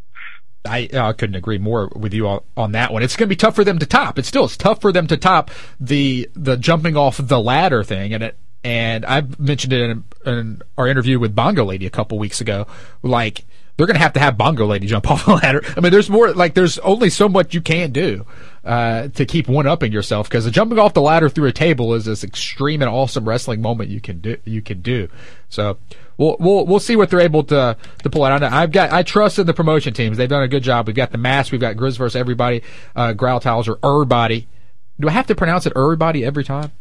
I, 0.67 0.89
I 0.93 1.13
couldn't 1.13 1.36
agree 1.36 1.60
more 1.60 1.91
with 1.95 2.13
you 2.13 2.28
on, 2.28 2.41
on 2.58 2.71
that 2.71 2.91
one. 2.91 3.04
It's 3.04 3.15
going 3.15 3.28
to 3.28 3.30
be 3.30 3.36
tough 3.36 3.54
for 3.54 3.63
them 3.63 3.78
to 3.78 3.86
top. 3.86 4.17
It's 4.17 4.28
still 4.28 4.45
it's 4.45 4.58
tough 4.58 4.82
for 4.82 4.91
them 4.91 5.08
to 5.08 5.17
top 5.17 5.51
the 5.80 6.30
the 6.34 6.58
jumping 6.58 6.97
off 6.97 7.17
the 7.17 7.39
ladder 7.39 7.84
thing, 7.84 8.13
and 8.13 8.23
it 8.23 8.38
and 8.63 9.06
I've 9.06 9.39
mentioned 9.39 9.73
it 9.73 9.89
in, 9.91 10.04
in 10.25 10.62
our 10.78 10.88
interview 10.88 11.19
with 11.19 11.36
Bongo 11.36 11.63
Lady 11.63 11.86
a 11.86 11.91
couple 11.91 12.17
weeks 12.17 12.41
ago. 12.41 12.65
Like 13.04 13.45
they're 13.78 13.88
going 13.88 13.96
to 13.96 14.02
have 14.02 14.14
to 14.14 14.20
have 14.20 14.38
Bongo 14.38 14.66
Lady 14.66 14.88
jump 14.88 15.10
off 15.12 15.26
the 15.26 15.34
ladder. 15.34 15.62
I 15.76 15.80
mean, 15.80 15.92
there's 15.92 16.10
more 16.10 16.34
like 16.34 16.54
there's 16.54 16.80
only 16.80 17.10
so 17.10 17.28
much 17.28 17.54
you 17.54 17.62
can 17.62 17.92
do 17.92 18.26
uh, 18.64 19.10
to 19.10 19.26
keep 19.26 19.48
one 19.48 19.68
upping 19.68 19.92
yourself 19.92 20.30
because 20.30 20.50
jumping 20.52 20.80
off 20.80 20.94
the 20.94 21.02
ladder 21.02 21.30
through 21.30 21.48
a 21.48 21.52
table 21.52 21.94
is 21.94 22.06
this 22.06 22.24
extreme 22.24 22.82
and 22.82 22.90
awesome 22.90 23.28
wrestling 23.28 23.62
moment 23.62 23.90
you 23.90 24.00
can 24.00 24.20
do. 24.20 24.38
You 24.46 24.62
can 24.62 24.82
do. 24.82 25.08
So 25.50 25.78
we'll 26.18 26.38
we'll 26.40 26.66
we'll 26.66 26.80
see 26.80 26.96
what 26.96 27.10
they're 27.10 27.22
able 27.22 27.44
to 27.46 27.78
to 28.04 28.10
pull 28.10 28.24
out. 28.24 28.42
I've 28.44 28.72
got 28.72 28.92
I 28.92 29.04
trust 29.04 29.40
in 29.40 29.48
the 29.48 29.54
promotion 29.54 29.94
teams. 29.94 30.18
They've 30.18 30.30
done 30.30 30.44
a 30.44 30.48
good 30.48 30.64
job. 30.64 30.88
We've 30.88 30.96
got 30.96 31.12
the 31.12 31.18
mask. 31.18 31.52
We've 31.52 31.62
got 31.62 31.76
Grizz 31.76 31.98
versus 31.98 32.16
everybody. 32.16 32.64
Uh, 32.96 33.14
Growl 33.14 33.40
Towels 33.40 33.68
or 33.68 33.78
everybody. 33.84 34.48
Do 35.00 35.10
I 35.10 35.12
have 35.12 35.28
to 35.28 35.36
pronounce 35.36 35.66
it 35.66 35.74
everybody 35.76 36.24
every 36.24 36.46
time? 36.46 36.72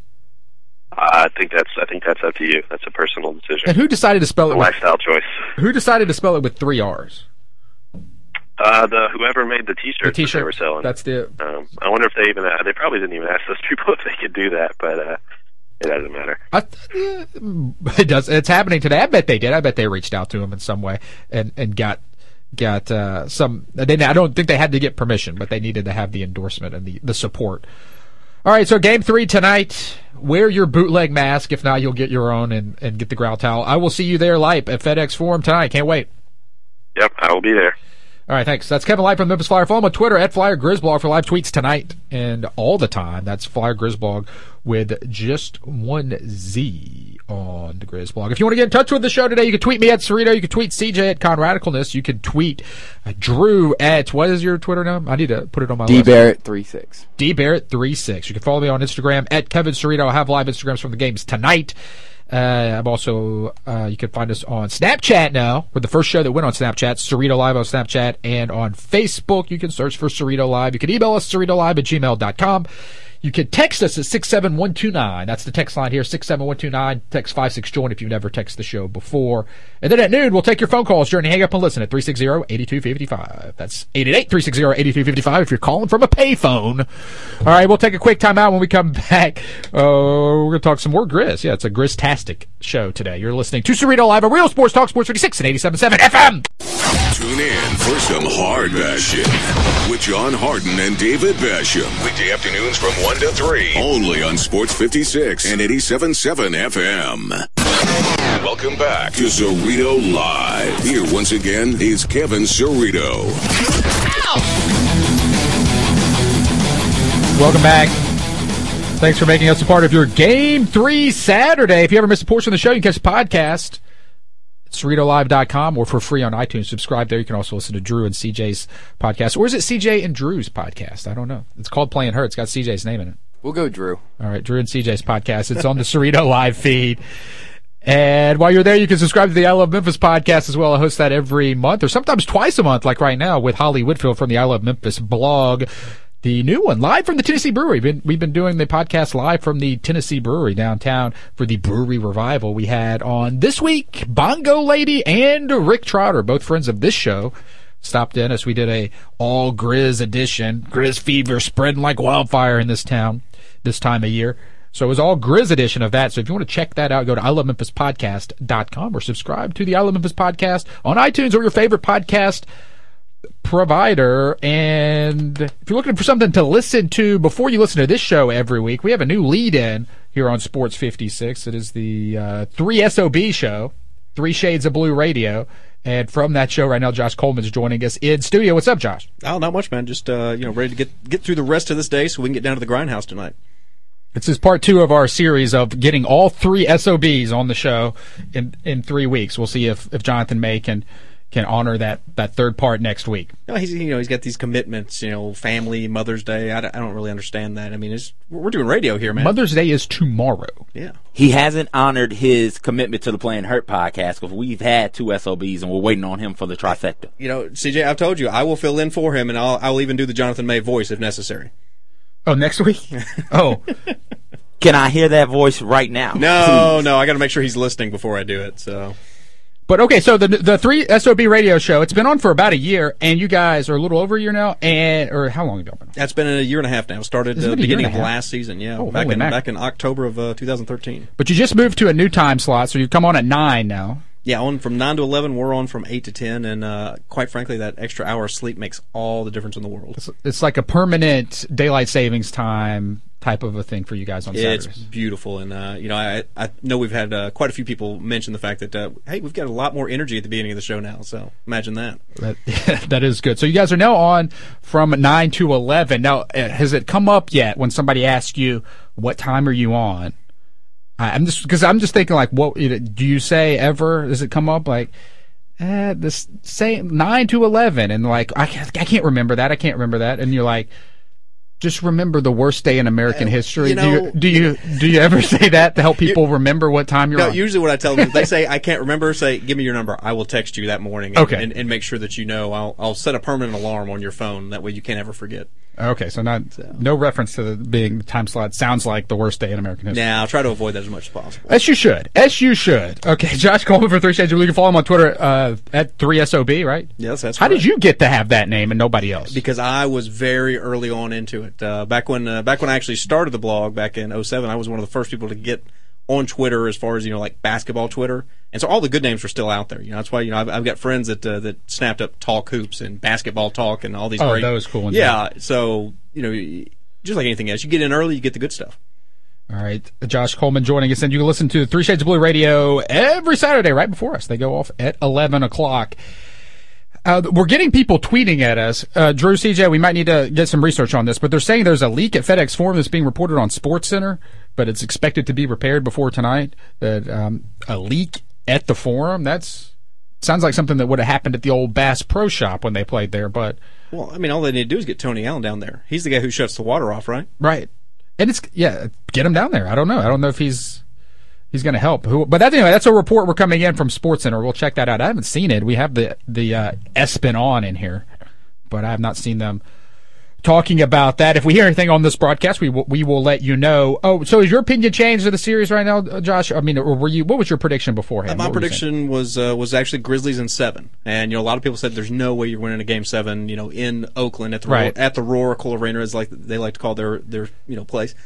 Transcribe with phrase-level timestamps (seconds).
[0.97, 2.63] I think that's I think that's up to you.
[2.71, 3.69] That's a personal decision.
[3.69, 4.59] And who decided to spell a it?
[4.59, 5.23] With, lifestyle choice.
[5.57, 7.25] who decided to spell it with three R's?
[8.57, 10.83] Uh, the whoever made the T-shirts, the t-shirt, they were selling.
[10.83, 11.27] That's the.
[11.41, 14.01] Um, I wonder if they even uh, they probably didn't even ask those people if
[14.05, 15.17] they could do that, but uh,
[15.81, 16.39] it doesn't matter.
[16.53, 16.63] I,
[16.95, 17.25] yeah,
[17.99, 18.29] it does.
[18.29, 19.01] It's happening today.
[19.01, 19.53] I bet they did.
[19.53, 22.01] I bet they reached out to him in some way and and got
[22.55, 23.67] got uh, some.
[23.75, 26.23] They, I don't think they had to get permission, but they needed to have the
[26.23, 27.67] endorsement and the the support.
[28.47, 29.97] All right, so game three tonight.
[30.19, 31.51] Wear your bootleg mask.
[31.51, 33.63] If not, you'll get your own and, and get the growl towel.
[33.65, 35.71] I will see you there live at FedEx Forum tonight.
[35.71, 36.09] Can't wait.
[36.95, 37.75] Yep, I will be there.
[38.29, 38.69] All right, thanks.
[38.69, 39.65] That's Kevin Lipe from Memphis Flyer.
[39.65, 43.25] Follow him on Twitter at Flyer Grizzblog for live tweets tonight and all the time.
[43.25, 44.27] That's Flyer Grizzblog
[44.63, 48.33] with just one Z on the Grizzblog.
[48.33, 49.91] If you want to get in touch with the show today, you can tweet me
[49.91, 50.35] at Cerrito.
[50.35, 51.95] You can tweet CJ at Con Radicalness.
[51.95, 52.63] You can tweet
[53.07, 55.09] uh, Drew at what is your Twitter name?
[55.09, 56.07] I need to put it on my D list.
[56.07, 57.07] Barrett three six.
[57.17, 58.29] D Barrett three six.
[58.29, 60.09] You can follow me on Instagram at Kevin Cerrito.
[60.09, 61.75] I have live Instagrams from the games tonight.
[62.33, 65.69] Uh, I'm also uh, you can find us on Snapchat now.
[65.73, 69.51] We're the first show that went on Snapchat, Cerrito Live on Snapchat, and on Facebook.
[69.51, 70.75] You can search for Cerrito Live.
[70.75, 72.67] You can email us CerritoLive at gmail.com.
[73.25, 75.27] You can text us at 67129.
[75.27, 77.01] That's the text line here, 67129.
[77.09, 79.47] Text 56 join if you've never texted the show before.
[79.81, 81.89] And then at noon, we'll take your phone calls during Hang Up and Listen at
[81.89, 83.57] 360-8255.
[83.57, 86.87] That's 888-360-8255 if you're calling from a payphone.
[87.41, 89.39] All right, we'll take a quick time out when we come back.
[89.73, 91.45] Uh, we're going to talk some more Grizz.
[91.45, 93.18] Yeah, it's a Grizz-tastic show today.
[93.18, 96.44] You're listening to Cerrito Live a Real Sports Talk Sports 56 and 87.7 FM.
[97.14, 101.88] Tune in for some hard bashing with John Harden and David Basham.
[102.05, 103.74] Weekday afternoons from 1 to 3.
[103.77, 107.31] Only on Sports 56 and 87.7 FM.
[108.42, 109.12] Welcome back.
[109.14, 110.79] To Cerrito Live.
[110.81, 113.24] Here once again is Kevin Cerrito.
[117.38, 118.13] Welcome back.
[118.97, 121.83] Thanks for making us a part of your Game 3 Saturday.
[121.85, 123.81] If you ever miss a portion of the show, you can catch the podcast
[124.65, 126.67] at CerritoLive.com or for free on iTunes.
[126.67, 127.19] Subscribe there.
[127.19, 128.67] You can also listen to Drew and CJ's
[128.99, 129.37] podcast.
[129.37, 131.07] Or is it CJ and Drew's podcast?
[131.07, 131.45] I don't know.
[131.59, 132.27] It's called Playing Hurt.
[132.27, 133.15] It's got CJ's name in it.
[133.43, 133.99] We'll go Drew.
[134.21, 135.55] All right, Drew and CJ's podcast.
[135.55, 136.99] It's on the Cerrito Live feed.
[137.83, 140.73] And while you're there, you can subscribe to the I Love Memphis podcast as well.
[140.73, 143.83] I host that every month or sometimes twice a month, like right now with Holly
[143.83, 145.65] Whitfield from the I Love Memphis blog.
[146.25, 147.81] The new one, live from the Tennessee Brewery.
[147.81, 151.59] We've been, we've been doing the podcast live from the Tennessee Brewery downtown for the
[151.59, 154.07] brewery revival we had on this week.
[154.09, 157.35] Bongo Lady and Rick Trotter, both friends of this show,
[157.83, 160.67] stopped in as we did a all Grizz edition.
[160.71, 163.21] Grizz fever spreading like wildfire in this town
[163.63, 164.39] this time of year.
[164.73, 166.15] So it was all Grizz edition of that.
[166.15, 169.77] So if you want to check that out, go to ilovememphispodcast.com or subscribe to the
[169.77, 172.45] I Love Memphis podcast on iTunes or your favorite podcast
[173.43, 174.37] provider.
[174.43, 178.31] And if you're looking for something to listen to before you listen to this show
[178.31, 181.47] every week, we have a new lead in here on Sports 56.
[181.47, 183.73] It is the uh, 3SOB show,
[184.15, 185.47] Three Shades of Blue Radio.
[185.85, 188.55] And from that show right now, Josh Coleman's joining us in studio.
[188.55, 189.09] What's up, Josh?
[189.23, 189.85] Oh, not much, man.
[189.85, 192.23] Just uh, you know, ready to get get through the rest of this day so
[192.23, 193.35] we can get down to the grindhouse tonight.
[194.15, 197.95] This is part two of our series of getting all three SOBs on the show
[198.33, 199.37] in in three weeks.
[199.37, 200.85] We'll see if, if Jonathan May can
[201.31, 203.31] can honor that, that third part next week.
[203.49, 206.53] No, he's you know he's got these commitments, you know, family, Mother's Day.
[206.53, 207.73] I, don't- I don't really understand that.
[207.73, 209.25] I mean, it's we're doing radio here, man.
[209.25, 210.67] Mother's Day is tomorrow.
[210.75, 210.93] yeah.
[211.13, 215.63] He hasn't honored his commitment to the Playing Hurt podcast because we've had two SOBs
[215.63, 217.09] and we're waiting on him for the trifecta.
[217.19, 219.81] You know, CJ, I've told you I will fill in for him, and I'll I'll
[219.81, 221.51] even do the Jonathan May voice if necessary.
[222.27, 222.81] Oh, next week?
[223.33, 223.61] oh,
[224.61, 226.15] Can I hear that voice right now?
[226.15, 228.59] No, no, I got to make sure he's listening before I do it.
[228.61, 228.95] So
[229.66, 230.00] but okay.
[230.00, 231.83] So the the three SOB radio show.
[231.83, 234.20] It's been on for about a year, and you guys are a little over a
[234.20, 234.57] year now.
[234.61, 235.88] And or how long have you been?
[235.88, 235.92] on?
[235.94, 237.03] that's been a year and a half now.
[237.03, 238.61] Started uh, been a year beginning of last season.
[238.61, 239.31] Yeah, Oh, back in mac.
[239.31, 241.09] back in October of uh, 2013.
[241.16, 243.66] But you just moved to a new time slot, so you come on at nine
[243.68, 244.03] now.
[244.25, 245.37] Yeah, on from nine to eleven.
[245.37, 248.57] We're on from eight to ten, and uh, quite frankly, that extra hour of sleep
[248.57, 249.97] makes all the difference in the world.
[250.25, 254.35] It's like a permanent daylight savings time type of a thing for you guys on
[254.35, 254.85] It's Saturdays.
[254.85, 258.01] beautiful, and uh, you know, I I know we've had uh, quite a few people
[258.01, 260.53] mention the fact that uh, hey, we've got a lot more energy at the beginning
[260.53, 261.03] of the show now.
[261.03, 262.01] So imagine that.
[262.17, 263.39] That, that is good.
[263.39, 264.31] So you guys are now on
[264.63, 266.01] from nine to eleven.
[266.01, 268.63] Now, uh, has it come up yet when somebody asks you
[268.95, 270.15] what time are you on?
[270.99, 274.07] I'm just because I'm just thinking like, what do you say ever?
[274.07, 274.91] Does it come up like?
[275.61, 279.53] Uh, this say nine to eleven, and like I can't, I can't remember that.
[279.53, 280.69] I can't remember that, and you're like,
[281.64, 283.70] just remember the worst day in American history.
[283.70, 286.70] you know- do you do you do you ever say that to help people remember
[286.70, 287.35] what time you're No, on?
[287.35, 289.96] usually what I tell them, they say I can't remember, say give me your number.
[290.00, 291.16] I will text you that morning.
[291.16, 291.42] And, Okay.
[291.42, 292.53] and, and make sure that you know.
[292.53, 294.50] I'll I'll set a permanent alarm on your phone.
[294.50, 295.48] That way you can't ever forget.
[295.77, 296.42] okay, so not
[296.81, 298.55] no reference to the being the time slot.
[298.55, 300.05] Sounds like the worst day in American history.
[300.05, 301.48] Now I'll try to avoid that as much as possible.
[301.50, 302.11] As you should.
[302.14, 303.05] As you should.
[303.05, 304.31] Okay, Josh Coleman for Three Shades.
[304.31, 306.88] You can follow him on Twitter uh, at 3SOB, right?
[306.96, 307.64] Yes, that's How did correct.
[307.66, 309.33] you get to have that name and nobody else?
[309.33, 311.54] because I was very early on into it.
[311.62, 314.57] Uh, back when uh, back when I actually started the blog back in 07, I
[314.57, 315.64] was one of the first people to get
[316.07, 318.27] on Twitter as far as you know like basketball Twitter.
[318.53, 319.81] And so all the good names were still out there.
[319.81, 322.19] You know, that's why you know I've, I've got friends that uh, that snapped up
[322.21, 324.21] Talk Hoops and Basketball Talk and all these.
[324.21, 326.64] Oh, great, those cool ones, Yeah, so you know,
[327.03, 328.79] just like anything else, you get in early, you get the good stuff.
[329.51, 332.19] All right, Josh Coleman joining us, and you can listen to Three Shades of Blue
[332.19, 334.27] Radio every Saturday right before us.
[334.27, 335.97] They go off at 11 o'clock.
[337.05, 338.85] Uh, we're getting people tweeting at us.
[338.95, 341.64] Uh, Drew, CJ, we might need to get some research on this, but they're saying
[341.64, 344.19] there's a leak at FedEx Forum that's being reported on Sports Center,
[344.57, 346.57] but it's expected to be repaired before tonight.
[346.81, 349.23] That um, a leak at the Forum.
[349.23, 349.73] That's
[350.23, 352.85] sounds like something that would have happened at the old Bass Pro Shop when they
[352.85, 353.59] played there, but
[353.90, 355.85] Well, I mean, all they need to do is get Tony Allen down there.
[355.88, 357.29] He's the guy who shuts the water off, right?
[357.38, 357.69] Right.
[358.19, 359.67] And it's yeah, get him down there.
[359.67, 359.99] I don't know.
[359.99, 360.84] I don't know if he's
[361.55, 362.05] he's going to help.
[362.05, 362.27] Who?
[362.27, 364.43] But that, anyway, that's a report we're coming in from Sports Center.
[364.43, 365.01] We'll check that out.
[365.01, 365.62] I haven't seen it.
[365.62, 368.07] We have the the uh, ESPN on in here,
[368.69, 369.62] but I have not seen them
[370.43, 371.37] talking about that.
[371.37, 374.01] If we hear anything on this broadcast, we will, we will let you know.
[374.03, 376.51] Oh, so is your opinion changed of the series right now, uh, Josh?
[376.51, 377.25] I mean, or were you?
[377.25, 378.37] What was your prediction beforehand?
[378.37, 378.53] My you saying?
[378.53, 381.77] prediction was uh, was actually Grizzlies in seven, and you know a lot of people
[381.77, 384.69] said there's no way you're winning a game seven, you know, in Oakland at the
[384.69, 384.99] Right.
[384.99, 388.17] at the Oracle Arena is like they like to call their their you know place.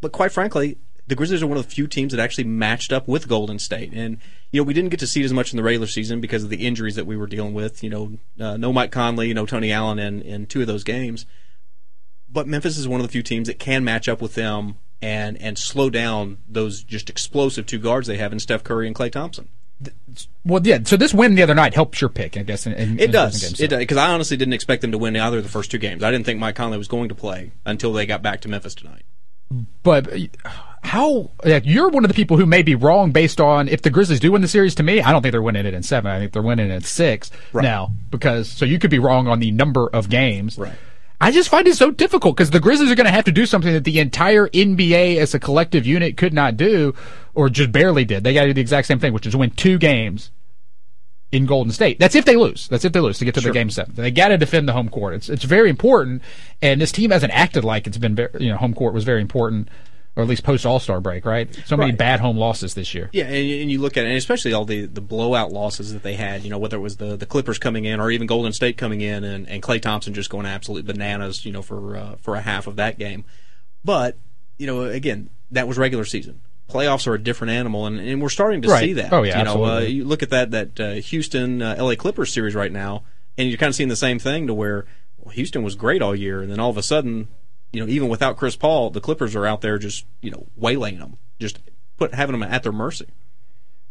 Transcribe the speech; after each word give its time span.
But 0.00 0.12
quite 0.12 0.30
frankly, 0.30 0.78
the 1.12 1.16
Grizzlies 1.16 1.42
are 1.42 1.46
one 1.46 1.58
of 1.58 1.64
the 1.66 1.70
few 1.70 1.86
teams 1.86 2.14
that 2.14 2.22
actually 2.22 2.44
matched 2.44 2.90
up 2.90 3.06
with 3.06 3.28
Golden 3.28 3.58
State, 3.58 3.92
and 3.92 4.16
you 4.50 4.58
know 4.58 4.64
we 4.64 4.72
didn't 4.72 4.88
get 4.88 5.00
to 5.00 5.06
see 5.06 5.20
it 5.20 5.26
as 5.26 5.32
much 5.34 5.52
in 5.52 5.58
the 5.58 5.62
regular 5.62 5.86
season 5.86 6.22
because 6.22 6.42
of 6.42 6.48
the 6.48 6.66
injuries 6.66 6.94
that 6.96 7.04
we 7.04 7.18
were 7.18 7.26
dealing 7.26 7.52
with. 7.52 7.84
You 7.84 7.90
know, 7.90 8.18
uh, 8.40 8.56
no 8.56 8.72
Mike 8.72 8.92
Conley, 8.92 9.34
no 9.34 9.44
Tony 9.44 9.70
Allen 9.70 9.98
in 9.98 10.22
in 10.22 10.46
two 10.46 10.62
of 10.62 10.66
those 10.66 10.84
games. 10.84 11.26
But 12.30 12.46
Memphis 12.46 12.78
is 12.78 12.88
one 12.88 12.98
of 12.98 13.06
the 13.06 13.12
few 13.12 13.22
teams 13.22 13.46
that 13.48 13.58
can 13.58 13.84
match 13.84 14.08
up 14.08 14.22
with 14.22 14.36
them 14.36 14.76
and 15.02 15.36
and 15.36 15.58
slow 15.58 15.90
down 15.90 16.38
those 16.48 16.82
just 16.82 17.10
explosive 17.10 17.66
two 17.66 17.78
guards 17.78 18.08
they 18.08 18.16
have 18.16 18.32
in 18.32 18.38
Steph 18.40 18.64
Curry 18.64 18.86
and 18.86 18.96
Klay 18.96 19.12
Thompson. 19.12 19.50
Well, 20.46 20.66
yeah. 20.66 20.78
So 20.84 20.96
this 20.96 21.12
win 21.12 21.34
the 21.34 21.42
other 21.42 21.54
night 21.54 21.74
helps 21.74 22.00
your 22.00 22.08
pick, 22.08 22.38
I 22.38 22.42
guess. 22.42 22.66
In, 22.66 22.72
in, 22.72 22.98
It 22.98 23.04
in 23.04 23.10
does. 23.10 23.38
games. 23.38 23.60
It 23.60 23.68
does 23.68 23.80
because 23.80 23.98
I 23.98 24.14
honestly 24.14 24.38
didn't 24.38 24.54
expect 24.54 24.80
them 24.80 24.92
to 24.92 24.98
win 24.98 25.14
either 25.14 25.36
of 25.36 25.42
the 25.42 25.50
first 25.50 25.70
two 25.70 25.76
games. 25.76 26.02
I 26.02 26.10
didn't 26.10 26.24
think 26.24 26.40
Mike 26.40 26.56
Conley 26.56 26.78
was 26.78 26.88
going 26.88 27.10
to 27.10 27.14
play 27.14 27.52
until 27.66 27.92
they 27.92 28.06
got 28.06 28.22
back 28.22 28.40
to 28.40 28.48
Memphis 28.48 28.74
tonight. 28.74 29.02
But 29.82 30.08
how? 30.82 31.30
Like, 31.44 31.64
you're 31.66 31.88
one 31.88 32.04
of 32.04 32.08
the 32.08 32.14
people 32.14 32.36
who 32.36 32.46
may 32.46 32.62
be 32.62 32.74
wrong 32.74 33.12
based 33.12 33.40
on 33.40 33.68
if 33.68 33.82
the 33.82 33.90
Grizzlies 33.90 34.20
do 34.20 34.32
win 34.32 34.42
the 34.42 34.48
series. 34.48 34.74
To 34.76 34.82
me, 34.82 35.00
I 35.00 35.12
don't 35.12 35.22
think 35.22 35.32
they're 35.32 35.42
winning 35.42 35.66
it 35.66 35.74
in 35.74 35.82
seven. 35.82 36.10
I 36.10 36.18
think 36.18 36.32
they're 36.32 36.42
winning 36.42 36.70
it 36.70 36.74
in 36.74 36.82
six 36.82 37.30
Right. 37.52 37.62
now 37.62 37.92
because 38.10 38.48
so 38.48 38.64
you 38.64 38.78
could 38.78 38.90
be 38.90 38.98
wrong 38.98 39.28
on 39.28 39.38
the 39.40 39.50
number 39.50 39.88
of 39.88 40.08
games. 40.08 40.58
Right. 40.58 40.72
I 41.20 41.30
just 41.30 41.48
find 41.50 41.68
it 41.68 41.76
so 41.76 41.92
difficult 41.92 42.36
because 42.36 42.50
the 42.50 42.58
Grizzlies 42.58 42.90
are 42.90 42.96
going 42.96 43.06
to 43.06 43.12
have 43.12 43.26
to 43.26 43.32
do 43.32 43.46
something 43.46 43.72
that 43.72 43.84
the 43.84 44.00
entire 44.00 44.48
NBA 44.48 45.18
as 45.18 45.34
a 45.34 45.38
collective 45.38 45.86
unit 45.86 46.16
could 46.16 46.32
not 46.34 46.56
do, 46.56 46.94
or 47.32 47.48
just 47.48 47.70
barely 47.70 48.04
did. 48.04 48.24
They 48.24 48.34
got 48.34 48.42
to 48.42 48.48
do 48.48 48.54
the 48.54 48.60
exact 48.60 48.88
same 48.88 48.98
thing, 48.98 49.12
which 49.12 49.24
is 49.26 49.36
win 49.36 49.50
two 49.50 49.78
games 49.78 50.32
in 51.32 51.46
Golden 51.46 51.72
State. 51.72 51.98
That's 51.98 52.14
if 52.14 52.24
they 52.26 52.36
lose. 52.36 52.68
That's 52.68 52.84
if 52.84 52.92
they 52.92 53.00
lose 53.00 53.18
to 53.18 53.24
get 53.24 53.34
to 53.34 53.40
the 53.40 53.50
game 53.50 53.70
seven. 53.70 53.94
They 53.96 54.10
got 54.10 54.28
to 54.28 54.38
defend 54.38 54.68
the 54.68 54.72
home 54.74 54.88
court. 54.90 55.14
It's 55.14 55.28
it's 55.28 55.44
very 55.44 55.70
important, 55.70 56.22
and 56.60 56.80
this 56.80 56.92
team 56.92 57.10
hasn't 57.10 57.32
acted 57.32 57.64
like 57.64 57.86
it's 57.86 57.98
been. 57.98 58.14
Very, 58.14 58.30
you 58.38 58.50
know, 58.50 58.56
home 58.58 58.74
court 58.74 58.92
was 58.94 59.04
very 59.04 59.20
important, 59.22 59.68
or 60.14 60.22
at 60.22 60.28
least 60.28 60.44
post 60.44 60.66
All 60.66 60.78
Star 60.78 61.00
break, 61.00 61.24
right? 61.24 61.48
So 61.64 61.76
many 61.76 61.90
Right. 61.92 61.98
bad 61.98 62.20
home 62.20 62.36
losses 62.36 62.74
this 62.74 62.92
year. 62.94 63.08
Yeah, 63.14 63.24
and, 63.24 63.34
and 63.34 63.70
you 63.70 63.80
look 63.80 63.96
at 63.96 64.04
it, 64.04 64.08
and 64.08 64.16
especially 64.18 64.52
all 64.52 64.66
the, 64.66 64.84
the 64.84 65.00
blowout 65.00 65.52
losses 65.52 65.92
that 65.94 66.02
they 66.02 66.14
had. 66.14 66.44
You 66.44 66.50
know, 66.50 66.58
whether 66.58 66.76
it 66.76 66.80
was 66.80 66.98
the, 66.98 67.16
the 67.16 67.26
Clippers 67.26 67.58
coming 67.58 67.86
in 67.86 67.98
or 67.98 68.10
even 68.10 68.26
Golden 68.26 68.52
State 68.52 68.76
coming 68.76 69.00
in, 69.00 69.24
and, 69.24 69.48
and 69.48 69.62
Klay 69.62 69.80
Thompson 69.80 70.12
just 70.12 70.28
going 70.28 70.44
absolutely 70.44 70.92
bananas. 70.92 71.46
You 71.46 71.52
know, 71.52 71.62
for 71.62 71.96
uh, 71.96 72.16
for 72.20 72.34
a 72.36 72.42
half 72.42 72.66
of 72.66 72.76
that 72.76 72.98
game. 72.98 73.24
But 73.84 74.18
you 74.58 74.66
know, 74.66 74.82
again, 74.82 75.30
that 75.50 75.66
was 75.66 75.78
regular 75.78 76.04
season. 76.04 76.40
Playoffs 76.72 77.06
are 77.06 77.14
a 77.14 77.22
different 77.22 77.52
animal, 77.52 77.86
and, 77.86 77.98
and 78.00 78.22
we're 78.22 78.28
starting 78.30 78.62
to 78.62 78.68
Right. 78.68 78.80
see 78.80 78.92
that. 78.94 79.12
Oh, 79.12 79.22
yeah, 79.22 79.38
you 79.38 79.44
know, 79.44 79.64
uh, 79.64 79.68
absolutely. 79.68 79.92
you 79.94 80.04
look 80.04 80.22
at 80.22 80.30
that 80.30 80.50
that 80.52 80.80
uh, 80.80 80.92
Houston 80.94 81.60
uh, 81.62 81.74
L.A. 81.76 81.96
Clippers 81.96 82.32
series 82.32 82.54
right 82.54 82.72
now, 82.72 83.02
and 83.36 83.48
you're 83.48 83.58
kind 83.58 83.68
of 83.68 83.74
seeing 83.74 83.88
the 83.88 83.96
same 83.96 84.18
thing 84.18 84.46
to 84.46 84.54
where 84.54 84.86
well, 85.18 85.32
Houston 85.34 85.62
was 85.62 85.74
great 85.74 86.00
all 86.02 86.14
year, 86.16 86.40
and 86.40 86.50
then 86.50 86.58
all 86.58 86.70
of 86.70 86.76
a 86.78 86.82
sudden, 86.82 87.28
you 87.72 87.80
know, 87.84 87.90
even 87.90 88.08
without 88.08 88.36
Chris 88.36 88.56
Paul, 88.56 88.90
the 88.90 89.00
Clippers 89.00 89.36
are 89.36 89.46
out 89.46 89.60
there 89.60 89.78
just 89.78 90.06
you 90.20 90.30
know 90.30 90.46
waylaying 90.58 90.98
them, 90.98 91.18
just 91.38 91.58
put 91.98 92.14
having 92.14 92.32
them 92.38 92.42
at 92.42 92.62
their 92.62 92.72
mercy. 92.72 93.06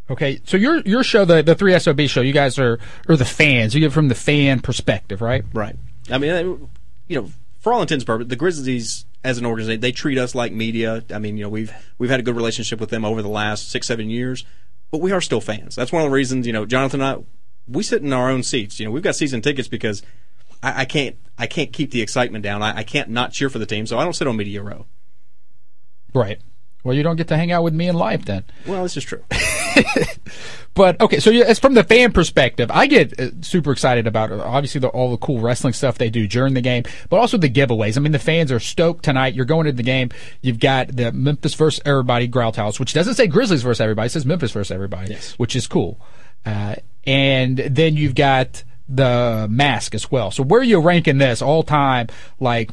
Okay, 0.09 0.41
so 0.43 0.57
your 0.57 0.81
your 0.81 1.03
show, 1.03 1.23
the 1.23 1.41
the 1.41 1.55
three 1.55 1.77
SOB 1.79 2.01
show, 2.01 2.21
you 2.21 2.33
guys 2.33 2.59
are 2.59 2.79
are 3.07 3.15
the 3.15 3.25
fans. 3.25 3.73
You 3.73 3.81
get 3.81 3.93
from 3.93 4.07
the 4.09 4.15
fan 4.15 4.59
perspective, 4.59 5.21
right? 5.21 5.45
Right. 5.53 5.75
I 6.09 6.17
mean, 6.17 6.31
uh, 6.31 6.67
you 7.07 7.21
know, 7.21 7.29
for 7.59 7.71
all 7.71 7.81
intents 7.81 8.01
and 8.01 8.07
purposes, 8.07 8.29
the 8.29 8.35
Grizzlies 8.35 9.05
as 9.23 9.37
an 9.37 9.45
organization, 9.45 9.81
they 9.81 9.91
treat 9.91 10.17
us 10.17 10.33
like 10.33 10.51
media. 10.51 11.03
I 11.13 11.19
mean, 11.19 11.37
you 11.37 11.43
know, 11.43 11.49
we've 11.49 11.73
we've 11.97 12.09
had 12.09 12.19
a 12.19 12.23
good 12.23 12.35
relationship 12.35 12.79
with 12.79 12.89
them 12.89 13.05
over 13.05 13.21
the 13.21 13.29
last 13.29 13.69
six, 13.69 13.87
seven 13.87 14.09
years, 14.09 14.45
but 14.89 14.99
we 14.99 15.11
are 15.11 15.21
still 15.21 15.41
fans. 15.41 15.75
That's 15.75 15.91
one 15.91 16.03
of 16.03 16.09
the 16.09 16.13
reasons, 16.13 16.47
you 16.47 16.53
know, 16.53 16.65
Jonathan 16.65 17.01
and 17.01 17.19
I, 17.19 17.23
we 17.67 17.83
sit 17.83 18.01
in 18.01 18.13
our 18.13 18.29
own 18.29 18.43
seats. 18.43 18.79
You 18.79 18.85
know, 18.85 18.91
we've 18.91 19.03
got 19.03 19.15
season 19.15 19.41
tickets 19.41 19.67
because 19.67 20.01
I, 20.63 20.81
I 20.81 20.85
can't 20.85 21.17
I 21.37 21.47
can't 21.47 21.71
keep 21.71 21.91
the 21.91 22.01
excitement 22.01 22.43
down. 22.43 22.61
I, 22.63 22.77
I 22.77 22.83
can't 22.83 23.09
not 23.09 23.31
cheer 23.31 23.49
for 23.49 23.59
the 23.59 23.65
team, 23.65 23.85
so 23.85 23.97
I 23.97 24.03
don't 24.03 24.13
sit 24.13 24.27
on 24.27 24.37
media 24.37 24.61
row. 24.61 24.85
Right. 26.13 26.39
Well, 26.83 26.95
you 26.95 27.03
don't 27.03 27.15
get 27.15 27.27
to 27.27 27.37
hang 27.37 27.51
out 27.51 27.63
with 27.63 27.73
me 27.73 27.87
in 27.87 27.95
life 27.95 28.25
then. 28.25 28.43
Well, 28.65 28.83
this 28.83 28.97
is 28.97 29.03
true. 29.03 29.23
But 30.73 31.01
okay, 31.01 31.19
so 31.19 31.31
yeah, 31.31 31.45
it's 31.49 31.59
from 31.59 31.73
the 31.73 31.83
fan 31.83 32.13
perspective. 32.13 32.71
I 32.71 32.87
get 32.87 33.19
uh, 33.19 33.31
super 33.41 33.73
excited 33.73 34.07
about 34.07 34.31
uh, 34.31 34.41
obviously 34.41 34.79
the, 34.79 34.87
all 34.87 35.11
the 35.11 35.17
cool 35.17 35.39
wrestling 35.41 35.73
stuff 35.73 35.97
they 35.97 36.09
do 36.09 36.27
during 36.27 36.53
the 36.53 36.61
game, 36.61 36.83
but 37.09 37.19
also 37.19 37.37
the 37.37 37.49
giveaways. 37.49 37.97
I 37.97 37.99
mean, 37.99 38.13
the 38.13 38.19
fans 38.19 38.53
are 38.53 38.59
stoked 38.59 39.03
tonight. 39.03 39.33
You're 39.33 39.43
going 39.43 39.67
into 39.67 39.75
the 39.75 39.83
game. 39.83 40.11
You've 40.41 40.59
got 40.59 40.87
the 40.95 41.11
Memphis 41.11 41.55
versus 41.55 41.81
everybody 41.85 42.27
Growl 42.27 42.53
House, 42.53 42.79
which 42.79 42.93
doesn't 42.93 43.15
say 43.15 43.27
Grizzlies 43.27 43.63
versus 43.63 43.81
everybody. 43.81 44.05
It 44.05 44.11
says 44.11 44.25
Memphis 44.25 44.51
versus 44.53 44.71
everybody, 44.71 45.11
Yes. 45.11 45.33
which 45.33 45.57
is 45.57 45.67
cool. 45.67 45.99
Uh, 46.45 46.75
and 47.05 47.57
then 47.57 47.97
you've 47.97 48.15
got 48.15 48.63
the 48.87 49.47
mask 49.49 49.93
as 49.93 50.09
well. 50.09 50.31
So 50.31 50.41
where 50.41 50.61
are 50.61 50.63
you 50.63 50.79
ranking 50.79 51.17
this 51.17 51.41
all 51.41 51.63
time? 51.63 52.07
Like 52.39 52.71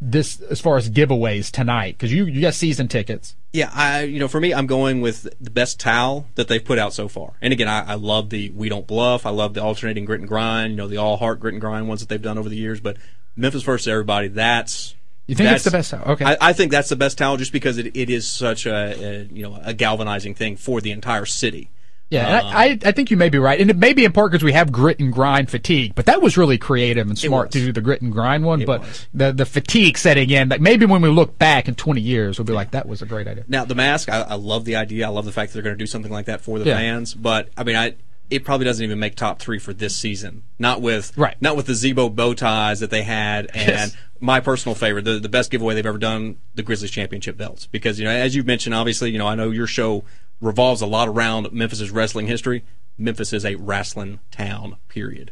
this 0.00 0.40
as 0.42 0.60
far 0.60 0.76
as 0.76 0.88
giveaways 0.90 1.50
tonight? 1.50 1.96
Because 1.96 2.12
you 2.12 2.24
you 2.26 2.40
got 2.40 2.54
season 2.54 2.88
tickets. 2.88 3.34
Yeah, 3.52 3.70
I 3.72 4.02
you 4.02 4.20
know 4.20 4.28
for 4.28 4.40
me, 4.40 4.52
I'm 4.54 4.66
going 4.66 5.00
with 5.00 5.28
the 5.40 5.50
best 5.50 5.80
towel 5.80 6.26
that 6.34 6.48
they've 6.48 6.64
put 6.64 6.78
out 6.78 6.92
so 6.92 7.08
far. 7.08 7.34
And 7.40 7.52
again, 7.52 7.68
I, 7.68 7.92
I 7.92 7.94
love 7.94 8.30
the 8.30 8.50
we 8.50 8.68
don't 8.68 8.86
bluff. 8.86 9.26
I 9.26 9.30
love 9.30 9.54
the 9.54 9.62
alternating 9.62 10.04
grit 10.04 10.20
and 10.20 10.28
grind. 10.28 10.72
You 10.72 10.76
know, 10.76 10.88
the 10.88 10.98
all 10.98 11.16
heart 11.16 11.40
grit 11.40 11.54
and 11.54 11.60
grind 11.60 11.88
ones 11.88 12.00
that 12.00 12.08
they've 12.08 12.22
done 12.22 12.38
over 12.38 12.48
the 12.48 12.56
years. 12.56 12.80
But 12.80 12.96
Memphis 13.36 13.62
versus 13.62 13.88
everybody, 13.88 14.28
that's 14.28 14.94
You 15.26 15.34
think 15.34 15.50
it's 15.50 15.64
the 15.64 15.70
best 15.70 15.90
towel? 15.90 16.12
Okay. 16.12 16.24
I, 16.24 16.36
I 16.40 16.52
think 16.52 16.72
that's 16.72 16.88
the 16.88 16.96
best 16.96 17.18
towel 17.18 17.36
just 17.36 17.52
because 17.52 17.78
it, 17.78 17.96
it 17.96 18.10
is 18.10 18.28
such 18.28 18.66
a, 18.66 18.74
a 18.74 19.22
you 19.24 19.42
know 19.42 19.60
a 19.62 19.74
galvanizing 19.74 20.34
thing 20.34 20.56
for 20.56 20.80
the 20.80 20.90
entire 20.90 21.26
city. 21.26 21.70
Yeah, 22.10 22.26
and 22.26 22.34
I, 22.34 22.38
uh, 22.38 22.52
I, 22.56 22.78
I 22.86 22.92
think 22.92 23.10
you 23.10 23.16
may 23.18 23.28
be 23.28 23.38
right, 23.38 23.60
and 23.60 23.68
it 23.70 23.76
may 23.76 23.92
be 23.92 24.04
in 24.06 24.12
part 24.12 24.32
because 24.32 24.42
we 24.42 24.52
have 24.52 24.72
grit 24.72 24.98
and 24.98 25.12
grind 25.12 25.50
fatigue. 25.50 25.94
But 25.94 26.06
that 26.06 26.22
was 26.22 26.38
really 26.38 26.56
creative 26.56 27.06
and 27.06 27.18
smart 27.18 27.50
to 27.50 27.58
do 27.58 27.70
the 27.72 27.82
grit 27.82 28.00
and 28.00 28.10
grind 28.12 28.44
one. 28.44 28.64
but 28.64 28.80
was. 28.80 29.06
the 29.12 29.32
the 29.32 29.44
fatigue 29.44 29.98
setting 29.98 30.30
in, 30.30 30.48
like 30.48 30.60
maybe 30.62 30.86
when 30.86 31.02
we 31.02 31.10
look 31.10 31.38
back 31.38 31.68
in 31.68 31.74
20 31.74 32.00
years, 32.00 32.38
we'll 32.38 32.46
be 32.46 32.52
like, 32.54 32.70
that 32.70 32.86
was 32.88 33.02
a 33.02 33.06
great 33.06 33.26
idea. 33.28 33.44
Now 33.46 33.64
the 33.66 33.74
mask, 33.74 34.08
I, 34.08 34.22
I 34.22 34.34
love 34.34 34.64
the 34.64 34.76
idea. 34.76 35.06
I 35.06 35.10
love 35.10 35.26
the 35.26 35.32
fact 35.32 35.52
that 35.52 35.54
they're 35.54 35.62
going 35.62 35.76
to 35.76 35.82
do 35.82 35.86
something 35.86 36.10
like 36.12 36.26
that 36.26 36.40
for 36.40 36.58
the 36.58 36.64
Yeah. 36.64 36.76
fans. 36.76 37.12
But 37.12 37.50
I 37.58 37.64
mean, 37.64 37.76
I 37.76 37.94
it 38.30 38.44
probably 38.44 38.64
doesn't 38.66 38.84
even 38.84 38.98
make 38.98 39.14
top 39.14 39.38
three 39.38 39.58
for 39.58 39.72
this 39.72 39.96
season. 39.96 40.42
Not 40.58 40.80
with 40.82 41.16
Right. 41.16 41.36
not 41.42 41.56
with 41.56 41.66
the 41.66 41.74
Z-Bo 41.74 42.08
bow 42.10 42.32
ties 42.34 42.80
that 42.80 42.90
they 42.90 43.02
had, 43.02 43.46
and 43.54 43.68
Yes. 43.68 43.96
my 44.20 44.40
personal 44.40 44.74
favorite, 44.74 45.04
the 45.04 45.18
the 45.18 45.28
best 45.28 45.50
giveaway 45.50 45.74
they've 45.74 45.84
ever 45.84 45.98
done, 45.98 46.36
the 46.54 46.62
Grizzlies 46.62 46.90
championship 46.90 47.36
belts. 47.36 47.66
Because 47.66 47.98
you 47.98 48.06
know, 48.06 48.10
as 48.10 48.34
you've 48.34 48.46
mentioned, 48.46 48.74
obviously, 48.74 49.10
you 49.10 49.18
know, 49.18 49.26
I 49.26 49.34
know 49.34 49.50
your 49.50 49.66
show 49.66 50.04
revolves 50.40 50.80
a 50.80 50.86
lot 50.86 51.08
around 51.08 51.52
Memphis's 51.52 51.90
wrestling 51.90 52.26
history. 52.26 52.64
Memphis 52.96 53.32
is 53.32 53.44
a 53.44 53.54
wrestling 53.56 54.18
town. 54.30 54.76
Period. 54.88 55.30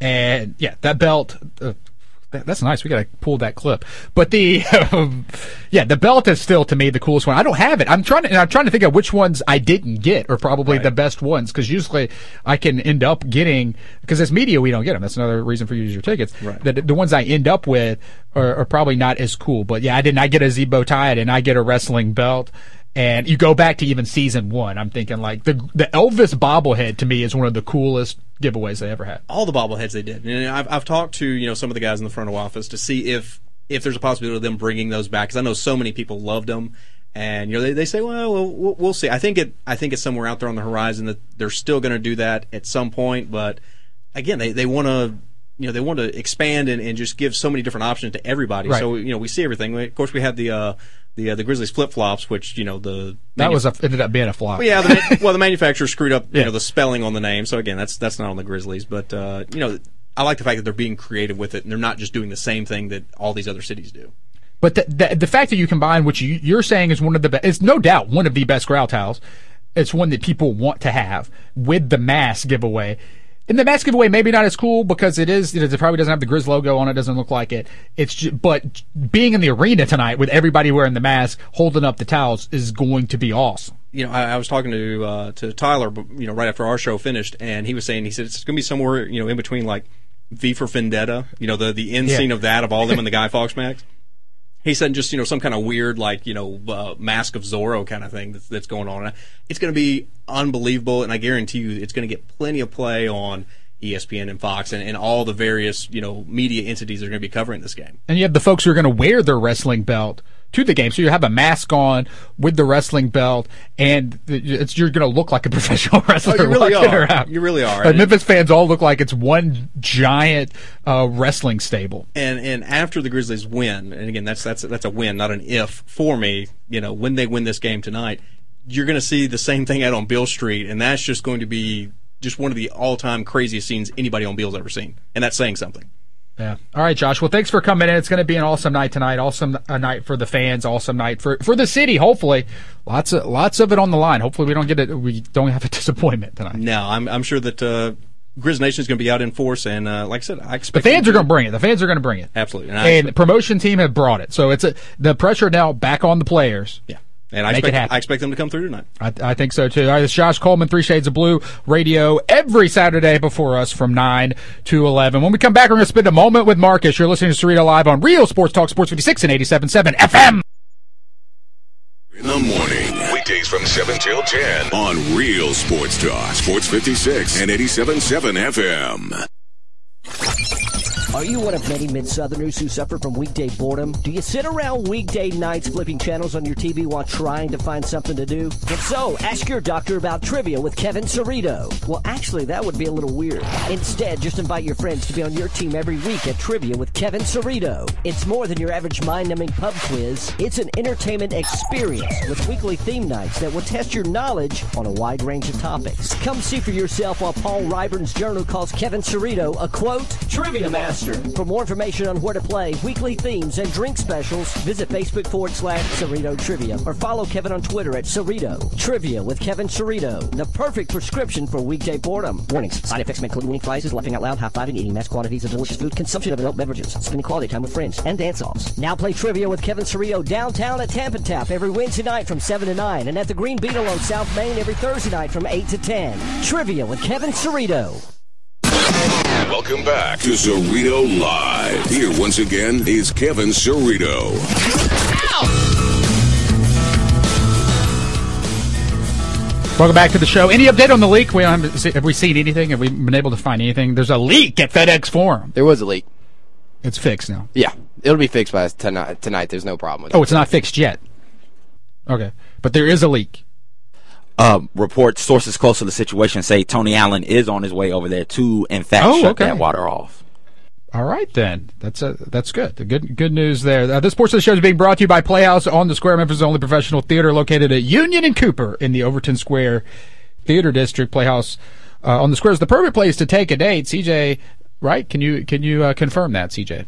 And 0.00 0.54
yeah, 0.58 0.74
that 0.80 0.98
belt. 0.98 1.36
Uh, 1.60 1.74
that, 2.30 2.46
that's 2.46 2.62
nice. 2.62 2.84
We 2.84 2.90
gotta 2.90 3.06
pull 3.20 3.38
that 3.38 3.56
clip. 3.56 3.84
But 4.14 4.30
the 4.30 4.62
um, 4.92 5.26
yeah, 5.70 5.84
the 5.84 5.96
belt 5.96 6.28
is 6.28 6.40
still 6.40 6.64
to 6.66 6.76
me 6.76 6.88
the 6.88 7.00
coolest 7.00 7.26
one. 7.26 7.36
I 7.36 7.42
don't 7.42 7.56
have 7.56 7.80
it. 7.80 7.90
I'm 7.90 8.02
trying 8.04 8.22
to. 8.22 8.28
And 8.28 8.38
I'm 8.38 8.48
trying 8.48 8.66
to 8.66 8.70
think 8.70 8.84
of 8.84 8.94
which 8.94 9.12
ones 9.12 9.42
I 9.48 9.58
didn't 9.58 9.96
get, 9.96 10.26
or 10.28 10.36
probably 10.38 10.76
Right. 10.76 10.84
the 10.84 10.92
best 10.92 11.22
ones, 11.22 11.50
because 11.50 11.68
usually 11.68 12.08
I 12.46 12.56
can 12.56 12.80
end 12.80 13.02
up 13.02 13.28
getting 13.28 13.74
because 14.00 14.20
as 14.20 14.30
media 14.30 14.60
we 14.60 14.70
don't 14.70 14.84
get 14.84 14.92
them. 14.92 15.02
That's 15.02 15.16
another 15.16 15.42
reason 15.42 15.66
for 15.66 15.74
you 15.74 15.82
to 15.82 15.86
use 15.86 15.92
your 15.94 16.02
tickets. 16.02 16.40
Right. 16.40 16.62
The, 16.62 16.72
the 16.74 16.94
ones 16.94 17.12
I 17.12 17.24
end 17.24 17.48
up 17.48 17.66
with 17.66 17.98
are, 18.36 18.54
are 18.54 18.64
probably 18.64 18.96
not 18.96 19.18
as 19.18 19.34
cool. 19.34 19.64
But 19.64 19.82
yeah, 19.82 19.96
I 19.96 20.00
didn't. 20.00 20.18
I 20.18 20.28
get 20.28 20.40
a 20.40 20.50
Z-Bo 20.50 20.84
tie, 20.84 21.10
I 21.10 21.14
didn't. 21.16 21.30
I 21.30 21.40
get 21.40 21.56
a 21.56 21.62
wrestling 21.62 22.12
belt. 22.12 22.50
And 22.96 23.28
you 23.28 23.36
go 23.36 23.54
back 23.54 23.78
to 23.78 23.86
even 23.86 24.04
season 24.04 24.48
one. 24.48 24.76
I'm 24.76 24.90
thinking 24.90 25.18
like 25.18 25.44
the 25.44 25.54
the 25.74 25.88
Elvis 25.92 26.34
bobblehead 26.34 26.96
to 26.98 27.06
me 27.06 27.22
is 27.22 27.34
one 27.34 27.46
of 27.46 27.54
the 27.54 27.62
coolest 27.62 28.18
giveaways 28.42 28.80
they 28.80 28.90
ever 28.90 29.04
had. 29.04 29.20
all 29.28 29.46
the 29.46 29.52
bobbleheads 29.52 29.92
they 29.92 30.02
did. 30.02 30.24
And 30.24 30.48
I've, 30.48 30.66
I've 30.70 30.84
talked 30.84 31.14
to 31.16 31.26
you 31.26 31.46
know 31.46 31.54
some 31.54 31.70
of 31.70 31.74
the 31.74 31.80
guys 31.80 32.00
in 32.00 32.04
the 32.04 32.10
front 32.10 32.28
of 32.28 32.34
office 32.34 32.66
to 32.68 32.76
see 32.78 33.10
if 33.12 33.40
if 33.68 33.84
there's 33.84 33.96
a 33.96 34.00
possibility 34.00 34.36
of 34.36 34.42
them 34.42 34.56
bringing 34.56 34.88
those 34.88 35.06
back 35.06 35.28
because 35.28 35.36
I 35.36 35.42
know 35.42 35.54
so 35.54 35.76
many 35.76 35.92
people 35.92 36.20
loved 36.20 36.48
them. 36.48 36.74
And 37.14 37.50
you 37.50 37.56
know 37.56 37.62
they, 37.62 37.72
they 37.72 37.84
say, 37.84 38.00
well, 38.00 38.32
well, 38.32 38.74
we'll 38.76 38.94
see. 38.94 39.08
I 39.08 39.18
think 39.18 39.38
it 39.38 39.54
I 39.66 39.76
think 39.76 39.92
it's 39.92 40.02
somewhere 40.02 40.26
out 40.26 40.40
there 40.40 40.48
on 40.48 40.56
the 40.56 40.62
horizon 40.62 41.06
that 41.06 41.20
they're 41.38 41.50
still 41.50 41.80
going 41.80 41.92
to 41.92 41.98
do 41.98 42.16
that 42.16 42.46
at 42.52 42.66
some 42.66 42.90
point. 42.90 43.30
But 43.30 43.60
again, 44.14 44.38
they 44.38 44.52
they 44.52 44.66
want 44.66 44.88
to 44.88 45.14
you 45.58 45.66
know 45.66 45.72
they 45.72 45.80
want 45.80 45.98
to 45.98 46.18
expand 46.18 46.68
and, 46.68 46.80
and 46.80 46.96
just 46.96 47.16
give 47.16 47.36
so 47.36 47.50
many 47.50 47.62
different 47.62 47.84
options 47.84 48.12
to 48.14 48.26
everybody. 48.26 48.68
Right. 48.68 48.78
So 48.80 48.96
you 48.96 49.10
know 49.10 49.18
we 49.18 49.28
see 49.28 49.44
everything. 49.44 49.78
Of 49.78 49.94
course, 49.94 50.12
we 50.12 50.20
had 50.20 50.36
the 50.36 50.50
uh, 50.50 50.74
the 51.20 51.30
uh, 51.30 51.34
the 51.34 51.44
Grizzlies 51.44 51.70
flip 51.70 51.92
flops, 51.92 52.28
which 52.30 52.56
you 52.58 52.64
know 52.64 52.78
the 52.78 53.16
That 53.36 53.50
was 53.50 53.66
a, 53.66 53.72
ended 53.82 54.00
up 54.00 54.12
being 54.12 54.28
a 54.28 54.32
flop. 54.32 54.58
well, 54.58 54.66
yeah, 54.66 54.80
the, 54.82 55.18
well, 55.22 55.32
the 55.32 55.38
manufacturer 55.38 55.86
screwed 55.86 56.12
up, 56.12 56.24
you 56.32 56.40
Yeah. 56.40 56.46
know, 56.46 56.50
the 56.52 56.60
spelling 56.60 57.02
on 57.02 57.12
the 57.12 57.20
name. 57.20 57.46
So 57.46 57.58
again, 57.58 57.76
that's 57.76 57.96
that's 57.96 58.18
not 58.18 58.30
on 58.30 58.36
the 58.36 58.44
Grizzlies, 58.44 58.84
but 58.84 59.12
uh, 59.12 59.44
you 59.52 59.60
know, 59.60 59.78
I 60.16 60.22
like 60.22 60.38
the 60.38 60.44
fact 60.44 60.56
that 60.56 60.62
they're 60.64 60.72
being 60.72 60.96
creative 60.96 61.38
with 61.38 61.54
it 61.54 61.62
and 61.64 61.70
they're 61.70 61.78
not 61.78 61.98
just 61.98 62.12
doing 62.12 62.28
the 62.30 62.36
same 62.36 62.64
thing 62.66 62.88
that 62.88 63.04
all 63.16 63.32
these 63.34 63.48
other 63.48 63.62
cities 63.62 63.92
do. 63.92 64.12
But 64.60 64.74
the, 64.74 64.84
the 64.88 65.16
the 65.16 65.26
fact 65.26 65.50
that 65.50 65.56
you 65.56 65.66
combine 65.66 66.04
what 66.04 66.20
you, 66.20 66.38
you're 66.42 66.62
saying 66.62 66.90
is 66.90 67.00
one 67.00 67.16
of 67.16 67.22
the 67.22 67.28
best, 67.30 67.44
it's 67.44 67.62
no 67.62 67.78
doubt 67.78 68.08
one 68.08 68.26
of 68.26 68.34
the 68.34 68.44
best 68.44 68.66
growl 68.66 68.86
towels. 68.86 69.20
It's 69.76 69.94
one 69.94 70.10
that 70.10 70.20
people 70.22 70.52
want 70.52 70.80
to 70.82 70.90
have 70.90 71.30
with 71.54 71.90
the 71.90 71.96
mass 71.98 72.44
giveaway. 72.44 72.98
And 73.50 73.58
the 73.58 73.64
mask 73.64 73.84
giveaway 73.84 74.08
maybe 74.08 74.30
not 74.30 74.44
as 74.44 74.54
cool 74.56 74.84
because 74.84 75.18
it 75.18 75.28
is, 75.28 75.52
you 75.54 75.60
know, 75.60 75.66
it 75.66 75.76
probably 75.78 75.98
doesn't 75.98 76.10
have 76.10 76.20
the 76.20 76.26
Grizz 76.26 76.46
logo 76.46 76.78
on 76.78 76.88
it, 76.88 76.94
doesn't 76.94 77.16
look 77.16 77.30
like 77.32 77.52
it. 77.52 77.66
It's 77.96 78.14
ju- 78.14 78.30
but 78.30 78.82
being 79.10 79.34
in 79.34 79.40
the 79.40 79.50
arena 79.50 79.84
tonight 79.86 80.18
with 80.20 80.28
everybody 80.28 80.70
wearing 80.70 80.94
the 80.94 81.00
mask, 81.00 81.38
holding 81.54 81.82
up 81.84 81.96
the 81.98 82.04
towels 82.04 82.48
is 82.52 82.70
going 82.70 83.08
to 83.08 83.18
be 83.18 83.32
awesome. 83.32 83.76
You 83.92 84.06
know, 84.06 84.12
I, 84.12 84.22
I 84.22 84.36
was 84.36 84.46
talking 84.46 84.70
to 84.70 85.04
uh, 85.04 85.32
to 85.32 85.52
Tyler, 85.52 85.92
you 86.16 86.28
know, 86.28 86.32
right 86.32 86.48
after 86.48 86.64
our 86.64 86.78
show 86.78 86.96
finished, 86.96 87.34
and 87.40 87.66
he 87.66 87.74
was 87.74 87.84
saying 87.84 88.04
he 88.04 88.12
said 88.12 88.24
it's 88.26 88.44
going 88.44 88.54
to 88.54 88.58
be 88.58 88.62
somewhere, 88.62 89.04
you 89.06 89.20
know, 89.20 89.26
in 89.28 89.36
between 89.36 89.64
like 89.64 89.84
V 90.30 90.54
for 90.54 90.68
Vendetta, 90.68 91.26
you 91.40 91.48
know, 91.48 91.56
the 91.56 91.72
the 91.72 91.90
end 91.92 92.06
Yeah. 92.08 92.18
scene 92.18 92.30
of 92.30 92.42
that 92.42 92.62
of 92.62 92.72
all 92.72 92.86
them 92.86 93.00
in 93.00 93.04
the 93.04 93.10
Guy 93.10 93.26
Fawkes 93.26 93.56
max. 93.56 93.82
He 94.62 94.74
said 94.74 94.92
just 94.92 95.12
you 95.12 95.18
know 95.18 95.24
some 95.24 95.40
kind 95.40 95.54
of 95.54 95.64
weird 95.64 95.98
like 95.98 96.26
you 96.26 96.34
know 96.34 96.60
uh, 96.68 96.94
Mask 96.98 97.36
of 97.36 97.42
Zorro 97.42 97.86
kind 97.86 98.04
of 98.04 98.10
thing 98.10 98.32
that's, 98.32 98.48
that's 98.48 98.66
going 98.66 98.88
on. 98.88 99.12
It's 99.48 99.58
going 99.58 99.72
to 99.72 99.78
be 99.78 100.08
unbelievable, 100.28 101.02
and 101.02 101.12
I 101.12 101.16
guarantee 101.16 101.60
you 101.60 101.82
it's 101.82 101.92
going 101.92 102.06
to 102.08 102.14
get 102.14 102.28
plenty 102.28 102.60
of 102.60 102.70
play 102.70 103.08
on 103.08 103.46
ESPN 103.82 104.28
and 104.28 104.38
Fox 104.38 104.72
and, 104.72 104.82
and 104.82 104.96
all 104.96 105.24
the 105.24 105.32
various 105.32 105.88
you 105.90 106.00
know 106.00 106.24
media 106.28 106.68
entities 106.68 107.00
that 107.00 107.06
are 107.06 107.10
going 107.10 107.20
to 107.20 107.26
be 107.26 107.30
covering 107.30 107.62
this 107.62 107.74
game. 107.74 107.98
And 108.06 108.18
you 108.18 108.24
have 108.24 108.34
the 108.34 108.40
folks 108.40 108.64
who 108.64 108.70
are 108.70 108.74
going 108.74 108.84
to 108.84 108.90
wear 108.90 109.22
their 109.22 109.38
wrestling 109.38 109.82
belt 109.82 110.22
to 110.52 110.64
the 110.64 110.74
game. 110.74 110.90
So 110.90 111.02
you 111.02 111.10
have 111.10 111.24
a 111.24 111.30
mask 111.30 111.72
on 111.72 112.08
with 112.38 112.56
the 112.56 112.64
wrestling 112.64 113.08
belt, 113.08 113.48
and 113.78 114.18
it's, 114.26 114.76
you're 114.76 114.90
going 114.90 115.08
to 115.08 115.14
look 115.14 115.32
like 115.32 115.46
a 115.46 115.50
professional 115.58 116.02
wrestler. 116.08 116.36
Oh, 116.38 116.42
you 116.42 116.48
really 116.48 116.74
are. 116.74 117.02
around. 117.02 117.30
You 117.30 117.40
really 117.40 117.62
are. 117.62 117.84
Like, 117.84 117.96
Memphis 117.96 118.22
fans 118.22 118.50
all 118.50 118.66
look 118.66 118.80
like 118.80 119.00
it's 119.00 119.12
one 119.12 119.70
giant 119.78 120.52
uh, 120.86 121.08
wrestling 121.10 121.60
stable. 121.60 122.06
and 122.14 122.40
and 122.40 122.64
after 122.64 123.00
the 123.02 123.10
Grizzlies 123.10 123.46
win, 123.46 123.92
and 123.92 124.08
again 124.08 124.24
that's 124.24 124.42
that's 124.42 124.62
that's 124.62 124.84
a 124.84 124.90
win, 124.90 125.16
not 125.16 125.30
an 125.30 125.40
if 125.42 125.82
for 125.86 126.16
me. 126.16 126.48
You 126.68 126.80
know, 126.80 126.92
when 126.92 127.14
they 127.14 127.26
win 127.26 127.44
this 127.44 127.58
game 127.58 127.82
tonight, 127.82 128.20
you're 128.66 128.86
going 128.86 128.94
to 128.94 129.00
see 129.00 129.26
the 129.26 129.38
same 129.38 129.66
thing 129.66 129.82
out 129.82 129.94
on 129.94 130.06
Beale 130.06 130.26
Street, 130.26 130.68
and 130.68 130.80
that's 130.80 131.02
just 131.02 131.22
going 131.22 131.40
to 131.40 131.46
be 131.46 131.92
just 132.20 132.38
one 132.38 132.50
of 132.52 132.56
the 132.56 132.70
all-time 132.70 133.24
craziest 133.24 133.66
scenes 133.66 133.90
anybody 133.96 134.24
on 134.24 134.36
Beale's 134.36 134.54
ever 134.54 134.68
seen, 134.68 134.98
and 135.14 135.24
that's 135.24 135.36
saying 135.36 135.56
something. 135.56 135.90
Yeah. 136.40 136.56
All 136.74 136.82
right, 136.82 136.96
Josh. 136.96 137.20
Well, 137.20 137.28
thanks 137.28 137.50
for 137.50 137.60
coming 137.60 137.88
in. 137.88 137.94
It's 137.96 138.08
going 138.08 138.18
to 138.18 138.24
be 138.24 138.36
an 138.36 138.44
awesome 138.44 138.72
night 138.72 138.92
tonight. 138.92 139.18
Awesome 139.18 139.58
uh, 139.68 139.76
night 139.78 140.06
for 140.06 140.16
the 140.16 140.26
fans. 140.26 140.64
Awesome 140.64 140.96
night 140.96 141.20
for 141.20 141.36
for 141.42 141.54
the 141.54 141.66
city. 141.66 141.96
Hopefully, 141.96 142.46
lots 142.86 143.12
of 143.12 143.26
lots 143.26 143.60
of 143.60 143.72
it 143.72 143.78
on 143.78 143.90
the 143.90 143.98
line. 143.98 144.22
Hopefully, 144.22 144.48
we 144.48 144.54
don't 144.54 144.66
get 144.66 144.80
it. 144.80 144.88
We 144.94 145.20
don't 145.20 145.50
have 145.50 145.64
a 145.64 145.68
disappointment 145.80 146.36
tonight. 146.36 146.56
No, 146.56 146.82
I'm 146.82 147.08
I'm 147.08 147.22
sure 147.22 147.40
that 147.40 147.62
uh, 147.62 147.92
Grizz 148.38 148.58
Nation 148.58 148.80
is 148.80 148.88
going 148.88 148.96
to 148.96 149.04
be 149.04 149.10
out 149.10 149.20
in 149.20 149.32
force, 149.32 149.66
and 149.66 149.86
uh, 149.86 150.06
like 150.06 150.22
I 150.22 150.24
said, 150.24 150.40
I 150.40 150.54
expect 150.54 150.82
The 150.84 150.90
fans 150.90 151.06
are 151.08 151.12
going 151.12 151.26
to 151.26 151.28
bring 151.28 151.46
it. 151.46 151.50
The 151.50 151.60
fans 151.60 151.82
are 151.82 151.86
going 151.86 151.98
to 151.98 152.02
bring 152.02 152.20
it. 152.20 152.30
absolutely, 152.34 152.72
and, 152.72 153.08
And 153.08 153.16
promotion 153.16 153.58
team 153.58 153.78
have 153.78 153.92
brought 153.92 154.20
it. 154.22 154.32
So 154.32 154.50
it's 154.50 154.64
a, 154.64 154.74
the 154.98 155.14
pressure 155.14 155.50
now 155.50 155.72
back 155.74 156.04
on 156.04 156.18
the 156.18 156.24
players. 156.24 156.80
yeah, 156.86 156.98
and 157.32 157.46
I 157.46 157.52
Make 157.52 157.64
expect. 157.64 157.92
I 157.92 157.96
expect 157.96 158.20
them 158.20 158.30
to 158.30 158.36
come 158.36 158.50
through 158.50 158.64
tonight. 158.64 158.84
I, 159.00 159.12
I 159.22 159.34
think 159.34 159.52
so 159.52 159.68
too. 159.68 159.82
All 159.84 159.88
right, 159.94 160.02
it's 160.02 160.12
Josh 160.12 160.38
Coleman, 160.38 160.68
Three 160.68 160.82
Shades 160.82 161.06
of 161.06 161.14
Blue 161.14 161.40
Radio 161.66 162.18
every 162.28 162.68
Saturday 162.68 163.18
before 163.18 163.56
us 163.58 163.72
from 163.72 163.94
9 163.94 164.34
to 164.64 164.86
11. 164.86 165.22
When 165.22 165.32
we 165.32 165.38
come 165.38 165.52
back, 165.52 165.70
we're 165.70 165.76
going 165.76 165.82
to 165.82 165.86
spend 165.86 166.06
a 166.06 166.12
moment 166.12 166.46
with 166.46 166.58
Marcus. 166.58 166.98
You're 166.98 167.08
listening 167.08 167.32
to 167.32 167.46
Cerrito 167.46 167.64
Live 167.64 167.86
on 167.86 168.00
Real 168.00 168.26
Sports 168.26 168.52
Talk 168.52 168.68
Sports 168.68 168.90
56 168.90 169.24
and 169.24 169.32
87.7 169.32 169.94
FM. 169.96 170.40
In 172.18 172.26
the 172.26 172.38
morning 172.38 173.12
Weekdays 173.14 173.48
from 173.48 173.64
7 173.64 173.98
till 173.98 174.22
10. 174.22 174.72
on 174.72 175.16
Real 175.16 175.54
Sports 175.54 176.02
Talk, 176.02 176.34
Sports 176.34 176.66
56 176.68 177.40
and 177.40 177.50
87.7 177.50 179.26
FM. 180.04 180.79
Are 181.12 181.24
you 181.24 181.40
one 181.40 181.54
of 181.54 181.68
many 181.68 181.88
mid-southerners 181.88 182.56
who 182.56 182.68
suffer 182.68 182.96
from 182.96 183.14
weekday 183.14 183.48
boredom? 183.48 183.90
Do 183.90 184.12
you 184.12 184.22
sit 184.22 184.46
around 184.46 184.86
weekday 184.86 185.30
nights 185.30 185.66
flipping 185.68 185.98
channels 185.98 186.36
on 186.36 186.44
your 186.44 186.54
TV 186.54 186.86
while 186.86 187.02
trying 187.02 187.48
to 187.48 187.58
find 187.58 187.84
something 187.84 188.14
to 188.14 188.24
do? 188.24 188.46
If 188.46 188.80
so, 188.82 189.16
ask 189.18 189.48
your 189.48 189.60
doctor 189.60 189.96
about 189.96 190.22
trivia 190.22 190.60
with 190.60 190.76
Kevin 190.76 191.02
Cerrito. 191.02 191.68
Well, 191.88 192.00
actually, 192.04 192.44
that 192.44 192.64
would 192.64 192.78
be 192.78 192.84
a 192.84 192.92
little 192.92 193.12
weird. 193.12 193.42
Instead, 193.70 194.20
just 194.20 194.38
invite 194.38 194.62
your 194.62 194.76
friends 194.76 195.04
to 195.08 195.12
be 195.12 195.24
on 195.24 195.32
your 195.32 195.48
team 195.48 195.74
every 195.74 195.96
week 195.96 196.28
at 196.28 196.38
Trivia 196.38 196.76
with 196.76 196.92
Kevin 196.92 197.22
Cerrito. 197.22 197.92
It's 198.04 198.24
more 198.24 198.46
than 198.46 198.60
your 198.60 198.70
average 198.70 199.02
mind-numbing 199.02 199.48
pub 199.48 199.74
quiz. 199.74 200.32
It's 200.38 200.58
an 200.58 200.70
entertainment 200.78 201.32
experience 201.32 202.14
with 202.28 202.48
weekly 202.48 202.76
theme 202.76 203.08
nights 203.08 203.40
that 203.40 203.52
will 203.52 203.62
test 203.62 203.94
your 203.94 204.04
knowledge 204.04 204.64
on 204.76 204.86
a 204.86 204.92
wide 204.92 205.22
range 205.22 205.48
of 205.48 205.60
topics. 205.60 206.14
Come 206.22 206.40
see 206.40 206.60
for 206.60 206.70
yourself 206.70 207.20
while 207.20 207.32
Paul 207.32 207.64
Ryburn's 207.64 208.14
journal 208.14 208.44
calls 208.44 208.70
Kevin 208.70 209.00
Cerrito 209.00 209.56
a 209.60 209.66
quote 209.66 210.08
trivia 210.28 210.70
master. 210.70 210.99
For 211.00 211.44
more 211.46 211.62
information 211.62 212.08
on 212.08 212.20
where 212.20 212.34
to 212.34 212.40
play, 212.40 212.74
weekly 212.84 213.14
themes, 213.14 213.58
and 213.58 213.72
drink 213.72 213.96
specials, 213.96 214.52
visit 214.58 214.88
Facebook 214.90 215.26
forward 215.26 215.52
slash 215.52 215.82
Cerrito 215.98 216.38
Trivia 216.38 216.78
or 216.84 216.92
follow 216.92 217.24
Kevin 217.24 217.52
on 217.52 217.62
Twitter 217.62 217.96
at 217.96 218.04
Cerrito. 218.04 218.76
Trivia 218.76 219.22
with 219.22 219.40
Kevin 219.40 219.66
Cerrito, 219.66 220.30
the 220.36 220.44
perfect 220.44 220.90
prescription 220.90 221.46
for 221.46 221.62
weekday 221.62 221.96
boredom. 221.96 222.46
Warnings: 222.50 222.86
side 222.86 223.00
effects 223.00 223.22
may 223.22 223.26
include 223.26 223.44
winning 223.44 223.60
prizes, 223.60 223.94
laughing 223.94 224.14
out 224.14 224.22
loud, 224.22 224.38
high-fiving, 224.38 224.76
eating 224.76 224.92
mass 224.92 225.08
quantities 225.08 225.44
of 225.44 225.52
delicious 225.52 225.78
food, 225.78 225.96
consumption 225.96 226.32
of 226.32 226.40
adult 226.40 226.56
beverages, 226.56 226.92
spending 226.92 227.22
quality 227.22 227.48
time 227.48 227.62
with 227.62 227.72
friends, 227.72 228.00
and 228.04 228.18
dance-offs. 228.18 228.76
Now 228.76 228.94
play 228.94 229.14
trivia 229.14 229.48
with 229.48 229.62
Kevin 229.62 229.84
Cerrito 229.84 230.22
downtown 230.22 230.80
at 230.80 230.90
Tamp 230.90 231.16
& 231.16 231.24
Tap 231.24 231.50
every 231.50 231.70
Wednesday 231.70 232.02
night 232.02 232.26
from 232.26 232.40
7 232.40 232.68
to 232.68 232.74
9, 232.74 233.08
and 233.08 233.18
at 233.18 233.26
the 233.26 233.34
Green 233.34 233.56
Beetle 233.56 233.88
on 233.88 233.98
South 234.00 234.34
Main 234.36 234.58
every 234.58 234.74
Thursday 234.74 235.10
night 235.10 235.30
from 235.30 235.46
8 235.46 235.66
to 235.68 235.78
10. 235.78 236.42
Trivia 236.42 236.84
with 236.84 237.02
Kevin 237.02 237.30
Cerrito. 237.30 238.19
Welcome 239.60 239.84
back. 239.84 240.20
To 240.20 240.30
Cerrito 240.30 241.20
Live. 241.20 241.84
Here 241.84 242.08
once 242.18 242.38
again 242.38 242.82
is 242.88 243.12
Kevin 243.12 243.50
Cerrito. 243.50 244.30
Welcome 249.78 249.94
back 249.94 250.12
to 250.12 250.18
the 250.18 250.24
show. 250.24 250.48
Any 250.48 250.64
update 250.64 250.88
on 250.88 251.00
the 251.00 251.06
leak? 251.06 251.34
We 251.34 251.44
um, 251.44 251.60
have 251.60 252.04
we 252.04 252.14
seen 252.14 252.38
anything? 252.38 252.70
Have 252.70 252.80
we 252.80 252.88
been 252.88 253.14
able 253.14 253.30
to 253.32 253.36
find 253.36 253.60
anything? 253.60 253.96
There's 253.96 254.08
a 254.08 254.16
leak 254.16 254.58
at 254.60 254.70
FedEx 254.70 255.10
Forum. 255.10 255.52
There 255.54 255.66
was 255.66 255.82
a 255.82 255.86
leak. 255.86 256.06
It's 256.82 256.96
fixed 256.96 257.28
now. 257.28 257.50
Yeah, 257.52 257.74
It'll 258.02 258.16
be 258.16 258.28
fixed 258.28 258.54
by 258.54 258.66
tonight. 258.68 259.20
Tonight, 259.20 259.50
there's 259.50 259.66
no 259.66 259.76
problem 259.76 260.04
with 260.04 260.14
it. 260.14 260.16
Oh, 260.16 260.22
it's 260.22 260.32
not 260.32 260.48
fixed 260.48 260.78
yet. 260.78 261.00
Okay, 262.08 262.32
but 262.62 262.72
there 262.72 262.86
is 262.86 263.02
a 263.02 263.08
leak. 263.08 263.44
Uh, 264.40 264.60
reports 264.74 265.20
sources 265.20 265.58
close 265.58 265.80
to 265.80 265.84
the 265.84 265.92
situation 265.92 266.42
say 266.42 266.62
Tony 266.64 266.94
Allen 266.94 267.22
is 267.22 267.46
on 267.46 267.62
his 267.62 267.74
way 267.74 267.92
over 267.92 268.08
there 268.08 268.24
to, 268.24 268.66
in 268.70 268.82
fact, 268.82 269.04
Oh, 269.06 269.20
shut 269.20 269.32
okay. 269.32 269.44
that 269.44 269.58
water 269.58 269.86
off. 269.86 270.24
All 270.94 271.04
right, 271.04 271.30
then. 271.34 271.68
That's 271.78 272.00
a, 272.00 272.14
that's 272.14 272.50
good. 272.50 272.76
The 272.76 272.86
good 272.86 273.16
good 273.16 273.32
news 273.32 273.62
there. 273.62 273.82
Uh, 273.92 274.00
this 274.00 274.14
portion 274.14 274.36
of 274.36 274.38
the 274.38 274.42
show 274.42 274.54
is 274.54 274.60
being 274.60 274.78
brought 274.78 274.96
to 274.98 275.04
you 275.04 275.08
by 275.08 275.20
Playhouse 275.20 275.66
on 275.66 275.88
the 275.88 275.94
Square, 275.94 276.16
Memphis' 276.16 276.40
only 276.42 276.58
professional 276.58 277.02
theater 277.02 277.32
located 277.34 277.70
at 277.70 277.82
Union 277.82 278.24
and 278.24 278.34
Cooper 278.34 278.76
in 278.80 278.92
the 278.92 279.02
Overton 279.02 279.36
Square 279.36 279.84
Theater 280.46 280.72
District. 280.72 281.12
Playhouse 281.12 281.58
uh, 282.02 282.22
on 282.22 282.30
the 282.30 282.36
Square 282.36 282.54
is 282.54 282.58
the 282.60 282.66
perfect 282.66 282.94
place 282.94 283.16
to 283.16 283.26
take 283.26 283.50
a 283.50 283.56
date. 283.58 283.84
CJ, 283.84 284.38
right? 284.80 285.06
Can 285.08 285.20
you 285.20 285.44
can 285.44 285.62
you 285.62 285.84
uh, 285.84 285.92
confirm 285.94 286.32
that, 286.32 286.50
CJ? 286.50 286.86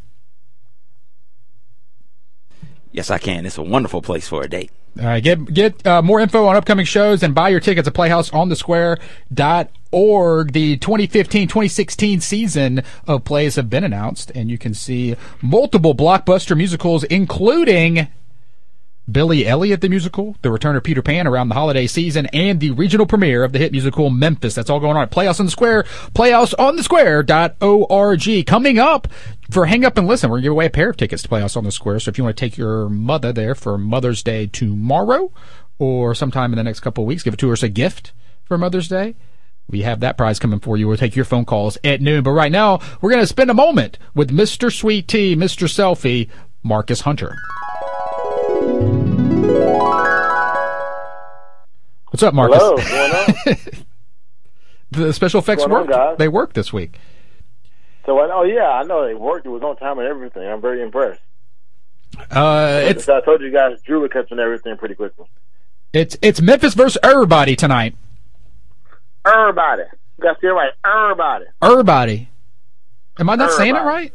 Yes, 2.92 3.10
I 3.10 3.18
can. 3.18 3.44
It's 3.46 3.58
a 3.58 3.62
wonderful 3.62 4.02
place 4.02 4.28
for 4.28 4.42
a 4.42 4.48
date. 4.48 4.70
All 5.00 5.06
right, 5.06 5.24
get 5.24 5.52
get 5.52 5.84
uh, 5.86 6.02
more 6.02 6.20
info 6.20 6.44
on 6.44 6.54
upcoming 6.54 6.84
shows 6.84 7.22
and 7.22 7.34
buy 7.34 7.48
your 7.48 7.60
tickets 7.60 7.88
at 7.88 7.94
playhouseonthesquare.org. 7.94 10.52
The 10.52 10.76
2015-2016 10.76 12.22
season 12.22 12.82
of 13.06 13.24
plays 13.24 13.56
have 13.56 13.70
been 13.70 13.84
announced, 13.84 14.30
and 14.34 14.50
you 14.50 14.58
can 14.58 14.74
see 14.74 15.16
multiple 15.40 15.94
blockbuster 15.94 16.54
musicals, 16.54 17.04
including 17.04 18.08
Billy 19.10 19.46
Elliot 19.46 19.80
the 19.80 19.88
musical, 19.88 20.36
the 20.42 20.50
return 20.50 20.76
of 20.76 20.84
Peter 20.84 21.00
Pan 21.02 21.26
around 21.26 21.48
the 21.48 21.54
holiday 21.54 21.88
season, 21.88 22.26
and 22.26 22.60
the 22.60 22.70
regional 22.70 23.06
premiere 23.06 23.42
of 23.42 23.52
the 23.52 23.58
hit 23.58 23.72
musical 23.72 24.10
Memphis. 24.10 24.54
That's 24.54 24.68
all 24.70 24.78
going 24.80 24.96
on 24.96 25.02
at 25.02 25.10
Playhouse 25.10 25.40
on 25.40 25.46
the 25.46 25.52
Square, 25.52 25.82
playhouseonthesquare.org. 26.14 28.46
Coming 28.46 28.78
up 28.78 29.08
for 29.50 29.66
Hang 29.66 29.84
Up 29.84 29.98
and 29.98 30.06
Listen, 30.06 30.30
we're 30.30 30.36
going 30.36 30.42
to 30.42 30.46
give 30.46 30.52
away 30.52 30.66
a 30.66 30.70
pair 30.70 30.90
of 30.90 30.96
tickets 30.96 31.24
to 31.24 31.28
Playhouse 31.28 31.56
on 31.56 31.64
the 31.64 31.72
Square. 31.72 31.98
So 32.00 32.10
if 32.10 32.18
you 32.18 32.24
want 32.24 32.36
to 32.36 32.40
take 32.40 32.56
your 32.56 32.88
mother 32.88 33.32
there 33.32 33.56
for 33.56 33.76
Mother's 33.76 34.22
Day 34.22 34.46
tomorrow 34.46 35.32
or 35.78 36.14
sometime 36.14 36.52
in 36.52 36.56
the 36.56 36.64
next 36.64 36.80
couple 36.80 37.04
of 37.04 37.08
weeks, 37.08 37.24
give 37.24 37.34
it 37.34 37.40
to 37.40 37.48
her 37.48 37.54
as 37.54 37.62
a 37.62 37.68
gift 37.68 38.12
for 38.44 38.56
Mother's 38.56 38.88
Day. 38.88 39.16
We 39.68 39.82
have 39.82 40.00
that 40.00 40.16
prize 40.16 40.38
coming 40.38 40.60
for 40.60 40.76
you. 40.76 40.86
We'll 40.86 40.96
take 40.96 41.16
your 41.16 41.24
phone 41.24 41.44
calls 41.44 41.76
at 41.82 42.00
noon. 42.00 42.22
But 42.22 42.30
right 42.32 42.52
now, 42.52 42.78
we're 43.00 43.10
going 43.10 43.22
to 43.22 43.26
spend 43.26 43.50
a 43.50 43.54
moment 43.54 43.98
with 44.14 44.30
Mr. 44.30 44.72
Sweet 44.72 45.08
Tea, 45.08 45.34
Mr. 45.34 45.66
Selfie, 45.68 46.28
Marcus 46.62 47.00
Hunter. 47.02 47.34
What's 52.22 52.28
up, 52.28 52.34
Marcus? 52.34 52.62
Hello, 52.62 52.76
going 52.76 53.56
on? 53.56 53.84
the 54.92 55.12
special 55.12 55.40
effects 55.40 55.66
What's 55.66 55.72
on, 55.72 55.88
work—they 55.88 56.28
worked 56.28 56.54
this 56.54 56.72
week. 56.72 57.00
So, 58.06 58.16
I, 58.20 58.30
oh 58.32 58.44
yeah, 58.44 58.68
I 58.68 58.84
know 58.84 59.04
they 59.04 59.14
worked. 59.14 59.44
It 59.44 59.48
was 59.48 59.62
on 59.62 59.76
time 59.76 59.98
and 59.98 60.06
everything. 60.06 60.46
I'm 60.46 60.60
very 60.60 60.82
impressed. 60.82 61.20
Uh, 62.30 62.82
it's 62.84 63.08
I 63.08 63.22
told 63.22 63.40
you 63.40 63.50
guys, 63.50 63.82
Drew 63.82 64.02
was 64.02 64.12
catching 64.12 64.38
everything 64.38 64.76
pretty 64.76 64.94
quickly. 64.94 65.26
it's 65.92 66.16
it's 66.22 66.40
Memphis 66.40 66.74
versus 66.74 66.96
everybody 67.02 67.56
tonight. 67.56 67.96
Everybody, 69.26 69.82
you 70.16 70.22
got 70.22 70.34
to 70.34 70.40
say 70.40 70.46
it 70.46 70.52
right. 70.52 70.70
Everybody, 70.84 71.46
Everybody. 71.60 72.28
Am 73.18 73.30
I 73.30 73.34
not 73.34 73.50
saying 73.50 73.74
it 73.74 73.80
right? 73.80 74.12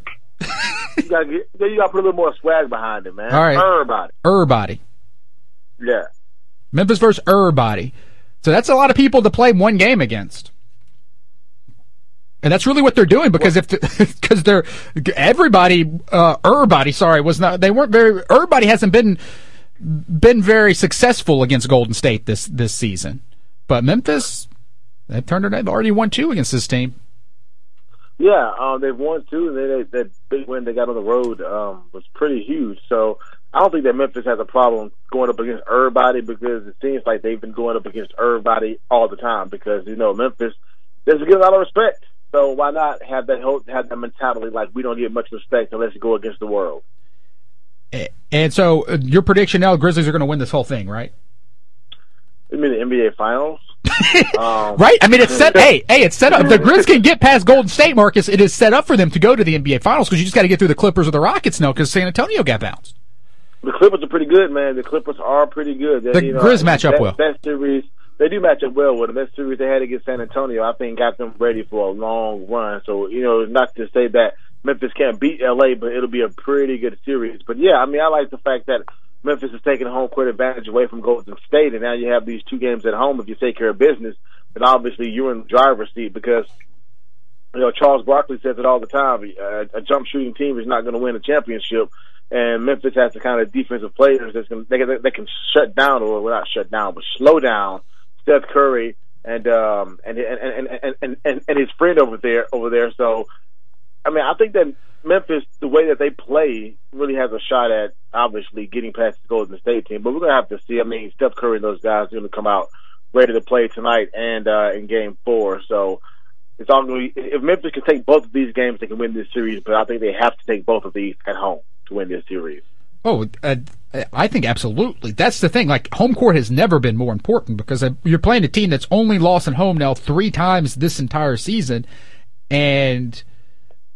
you 0.95 1.09
got 1.09 1.27
you 1.27 1.43
got 1.75 1.87
to 1.87 1.89
put 1.89 1.95
a 1.95 2.07
little 2.07 2.13
more 2.13 2.33
swag 2.39 2.69
behind 2.69 3.05
it, 3.05 3.13
man. 3.13 3.33
All 3.33 3.41
right. 3.41 3.57
Everybody, 3.57 4.13
Everybody. 4.23 4.81
yeah. 5.81 6.03
Memphis 6.71 6.99
versus 6.99 7.23
everybody. 7.27 7.93
So 8.43 8.51
that's 8.51 8.69
a 8.69 8.75
lot 8.75 8.89
of 8.89 8.95
people 8.95 9.21
to 9.23 9.29
play 9.29 9.51
one 9.51 9.77
game 9.77 10.01
against. 10.01 10.51
And 12.43 12.53
that's 12.53 12.67
really 12.67 12.81
what 12.81 12.95
they're 12.95 13.05
doing 13.05 13.31
because 13.31 13.57
if 13.57 13.67
because 14.21 14.43
they're 14.43 14.63
everybody 15.15 15.89
uh 16.11 16.37
everybody 16.45 16.91
sorry 16.91 17.19
was 17.19 17.39
not 17.39 17.61
they 17.61 17.71
weren't 17.71 17.91
very 17.91 18.21
everybody 18.29 18.67
hasn't 18.67 18.93
been 18.93 19.17
been 19.79 20.41
very 20.41 20.73
successful 20.73 21.43
against 21.43 21.67
Golden 21.67 21.93
State 21.93 22.25
this 22.25 22.45
this 22.45 22.73
season. 22.73 23.21
But 23.67 23.83
Memphis 23.83 24.47
they've 25.07 25.25
turned 25.25 25.45
it 25.45 25.51
they've 25.51 25.67
already 25.67 25.91
won 25.91 26.09
two 26.09 26.31
against 26.31 26.51
this 26.51 26.67
team. 26.67 26.95
Yeah, 28.19 28.51
um, 28.59 28.81
they've 28.81 28.97
won 28.97 29.25
two, 29.29 29.49
and 29.49 29.57
they, 29.57 29.67
they, 29.67 30.03
that 30.03 30.11
big 30.29 30.47
win 30.47 30.63
they 30.63 30.73
got 30.73 30.89
on 30.89 30.95
the 30.95 31.01
road 31.01 31.39
um, 31.41 31.83
was 31.91 32.03
pretty 32.15 32.43
huge. 32.43 32.79
So 32.89 33.19
I 33.53 33.59
don't 33.59 33.71
think 33.71 33.85
that 33.85 33.95
Memphis 33.95 34.25
has 34.25 34.39
a 34.39 34.45
problem 34.45 34.91
going 35.11 35.29
up 35.29 35.39
against 35.39 35.63
everybody 35.69 36.21
because 36.21 36.67
it 36.67 36.75
seems 36.81 37.03
like 37.05 37.21
they've 37.21 37.39
been 37.39 37.53
going 37.53 37.77
up 37.77 37.85
against 37.85 38.13
everybody 38.19 38.79
all 38.91 39.07
the 39.07 39.15
time. 39.15 39.49
Because 39.49 39.87
you 39.87 39.95
know 39.95 40.13
Memphis, 40.13 40.53
there's 41.05 41.21
a 41.21 41.25
good 41.25 41.39
lot 41.39 41.53
of 41.53 41.59
respect. 41.59 42.03
So 42.31 42.51
why 42.51 42.71
not 42.71 43.01
have 43.03 43.27
that 43.27 43.41
whole, 43.41 43.61
have 43.67 43.89
that 43.89 43.95
mentality 43.95 44.49
like 44.49 44.69
we 44.73 44.83
don't 44.83 44.97
get 44.97 45.11
much 45.11 45.31
respect 45.31 45.73
unless 45.73 45.93
you 45.93 45.99
go 45.99 46.15
against 46.15 46.39
the 46.39 46.47
world. 46.47 46.83
And 48.31 48.53
so 48.53 48.85
uh, 48.87 48.97
your 49.01 49.21
prediction 49.21 49.61
now 49.61 49.75
Grizzlies 49.77 50.07
are 50.07 50.11
going 50.11 50.19
to 50.19 50.25
win 50.25 50.39
this 50.39 50.51
whole 50.51 50.65
thing, 50.65 50.89
right? 50.89 51.13
You 52.51 52.57
mean 52.57 52.71
the 52.71 52.95
NBA 52.95 53.15
Finals? 53.15 53.59
um, 54.37 54.75
Right? 54.77 54.97
I 55.01 55.07
mean, 55.07 55.21
it's 55.21 55.35
set. 55.35 55.55
hey, 55.57 55.83
hey, 55.87 56.03
it's 56.03 56.15
set 56.15 56.33
up. 56.33 56.41
If 56.41 56.49
the 56.49 56.59
Grizz 56.63 56.85
can 56.85 57.01
get 57.01 57.21
past 57.21 57.45
Golden 57.45 57.69
State, 57.69 57.95
Marcus, 57.95 58.27
it 58.27 58.41
is 58.41 58.53
set 58.53 58.73
up 58.73 58.85
for 58.85 58.97
them 58.97 59.09
to 59.11 59.19
go 59.19 59.35
to 59.35 59.43
the 59.43 59.57
NBA 59.57 59.81
Finals 59.81 60.09
because 60.09 60.19
you 60.19 60.25
just 60.25 60.35
got 60.35 60.41
to 60.41 60.47
get 60.47 60.59
through 60.59 60.67
the 60.67 60.75
Clippers 60.75 61.07
or 61.07 61.11
the 61.11 61.19
Rockets 61.19 61.59
now 61.59 61.71
because 61.71 61.91
San 61.91 62.07
Antonio 62.07 62.43
got 62.43 62.59
bounced. 62.59 62.95
The 63.67 63.73
Clippers 63.73 64.01
are 64.01 64.07
pretty 64.07 64.27
good, 64.27 64.49
man. 64.49 64.77
The 64.77 64.83
Clippers 64.83 65.17
are 65.21 65.45
pretty 65.45 65.75
good. 65.75 66.01
They, 66.01 66.13
The 66.13 66.25
you 66.25 66.33
know, 66.33 66.39
Grizz 66.39 66.63
match 66.63 66.85
up 66.85 66.93
that, 66.93 67.01
well. 67.01 67.15
That 67.17 67.37
series, 67.43 67.83
they 68.17 68.29
do 68.29 68.39
match 68.39 68.63
up 68.65 68.71
well 68.71 68.97
with 68.97 69.09
them. 69.09 69.15
That 69.15 69.35
series 69.35 69.59
they 69.59 69.65
had 69.65 69.81
against 69.81 70.05
San 70.05 70.21
Antonio, 70.21 70.63
I 70.63 70.71
think, 70.71 70.97
got 70.99 71.17
them 71.17 71.35
ready 71.37 71.63
for 71.63 71.89
a 71.89 71.91
long 71.91 72.47
run. 72.47 72.81
So, 72.85 73.09
you 73.09 73.21
know, 73.21 73.43
not 73.43 73.75
to 73.75 73.87
say 73.93 74.07
that 74.07 74.35
Memphis 74.63 74.93
can't 74.93 75.19
beat 75.19 75.41
LA, 75.41 75.75
but 75.77 75.91
it'll 75.91 76.07
be 76.07 76.21
a 76.21 76.29
pretty 76.29 76.77
good 76.77 76.97
series. 77.03 77.41
But 77.45 77.57
yeah, 77.57 77.73
I 77.73 77.85
mean, 77.87 77.99
I 77.99 78.07
like 78.07 78.29
the 78.29 78.37
fact 78.37 78.67
that 78.67 78.85
Memphis 79.21 79.51
is 79.51 79.59
taking 79.65 79.85
home 79.85 80.07
court 80.07 80.29
advantage 80.29 80.69
away 80.69 80.87
from 80.87 81.01
Golden 81.01 81.35
State, 81.45 81.73
and 81.73 81.81
now 81.81 81.91
you 81.91 82.07
have 82.11 82.25
these 82.25 82.43
two 82.43 82.59
games 82.59 82.85
at 82.85 82.93
home. 82.93 83.19
If 83.19 83.27
you 83.27 83.35
take 83.35 83.57
care 83.57 83.67
of 83.67 83.77
business, 83.77 84.15
then 84.53 84.63
obviously 84.63 85.09
you're 85.09 85.33
in 85.33 85.39
the 85.39 85.47
driver's 85.49 85.89
seat 85.93 86.13
because 86.13 86.45
you 87.53 87.59
know, 87.59 87.71
Charles 87.71 88.05
Barkley 88.05 88.39
says 88.41 88.57
it 88.57 88.65
all 88.65 88.79
the 88.79 88.87
time. 88.87 89.23
A, 89.37 89.77
a 89.79 89.81
jump 89.81 90.07
shooting 90.07 90.35
team 90.35 90.57
is 90.57 90.67
not 90.67 90.83
going 90.83 90.93
to 90.93 91.01
win 91.01 91.17
a 91.17 91.19
championship, 91.19 91.89
and 92.29 92.65
Memphis 92.65 92.93
has 92.95 93.13
the 93.13 93.19
kind 93.19 93.41
of 93.41 93.51
defensive 93.51 93.95
players 93.95 94.33
that's 94.33 94.47
going 94.47 94.65
they, 94.69 94.77
can- 94.77 95.01
they 95.01 95.11
can 95.11 95.27
shut 95.53 95.75
down 95.75 96.03
or 96.03 96.21
well, 96.21 96.33
not 96.33 96.47
shut 96.53 96.69
down, 96.69 96.93
but 96.93 97.03
slow 97.17 97.39
down 97.39 97.81
Steph 98.23 98.43
Curry 98.49 98.95
and 99.23 99.47
um 99.47 99.99
and 100.05 100.17
and 100.17 100.39
and 100.39 100.95
and 101.01 101.17
and, 101.23 101.41
and, 101.47 101.59
his 101.59 101.69
friend 101.77 101.99
over 101.99 102.17
there 102.17 102.47
over 102.51 102.69
there. 102.69 102.91
So, 102.93 103.27
I 104.05 104.09
mean, 104.09 104.23
I 104.23 104.33
think 104.37 104.53
that 104.53 104.73
Memphis, 105.03 105.43
the 105.59 105.67
way 105.67 105.87
that 105.87 105.99
they 105.99 106.09
play, 106.09 106.75
really 106.91 107.15
has 107.15 107.31
a 107.31 107.39
shot 107.39 107.71
at 107.71 107.93
obviously 108.13 108.67
getting 108.67 108.93
past 108.93 109.21
the 109.21 109.27
Golden 109.27 109.59
State 109.59 109.85
team. 109.85 110.01
But 110.01 110.13
we're 110.13 110.27
to 110.27 110.33
have 110.33 110.49
to 110.49 110.59
see. 110.67 110.79
I 110.79 110.83
mean, 110.83 111.11
Steph 111.15 111.35
Curry 111.35 111.57
and 111.57 111.63
those 111.63 111.81
guys 111.81 112.11
are 112.11 112.19
to 112.19 112.29
come 112.29 112.47
out 112.47 112.67
ready 113.13 113.33
to 113.33 113.41
play 113.41 113.69
tonight 113.69 114.09
and 114.13 114.47
uh, 114.47 114.71
in 114.73 114.87
Game 114.87 115.17
Four. 115.23 115.61
So 115.67 116.01
it's 116.59 116.69
all 116.69 116.83
going 116.83 117.13
to 117.13 117.21
if 117.21 117.41
Memphis 117.41 117.71
can 117.71 117.83
take 117.83 118.05
both 118.05 118.25
of 118.25 118.33
these 118.33 118.53
games, 118.53 118.79
they 118.81 118.87
can 118.87 118.97
win 118.97 119.13
this 119.13 119.27
series. 119.33 119.61
But 119.63 119.75
I 119.75 119.85
think 119.85 120.01
they 120.01 120.13
have 120.13 120.37
to 120.37 120.45
take 120.45 120.65
both 120.65 120.83
of 120.83 120.93
these 120.93 121.15
at 121.25 121.35
home 121.35 121.61
to 121.87 121.95
win 121.95 122.09
this 122.09 122.23
series. 122.27 122.63
Oh, 123.05 123.27
uh, 123.43 123.55
I 124.11 124.27
think 124.27 124.45
absolutely. 124.45 125.11
That's 125.11 125.39
the 125.39 125.49
thing. 125.49 125.67
Like 125.67 125.93
home 125.93 126.13
court 126.13 126.35
has 126.35 126.51
never 126.51 126.79
been 126.79 126.97
more 126.97 127.13
important 127.13 127.57
because 127.57 127.81
uh, 127.81 127.91
you're 128.03 128.19
playing 128.19 128.43
a 128.43 128.49
team 128.49 128.69
that's 128.69 128.87
only 128.91 129.17
lost 129.17 129.47
at 129.47 129.53
home 129.53 129.77
now 129.77 129.93
three 129.93 130.29
times 130.29 130.75
this 130.75 130.99
entire 130.99 131.37
season, 131.37 131.85
and 132.49 133.23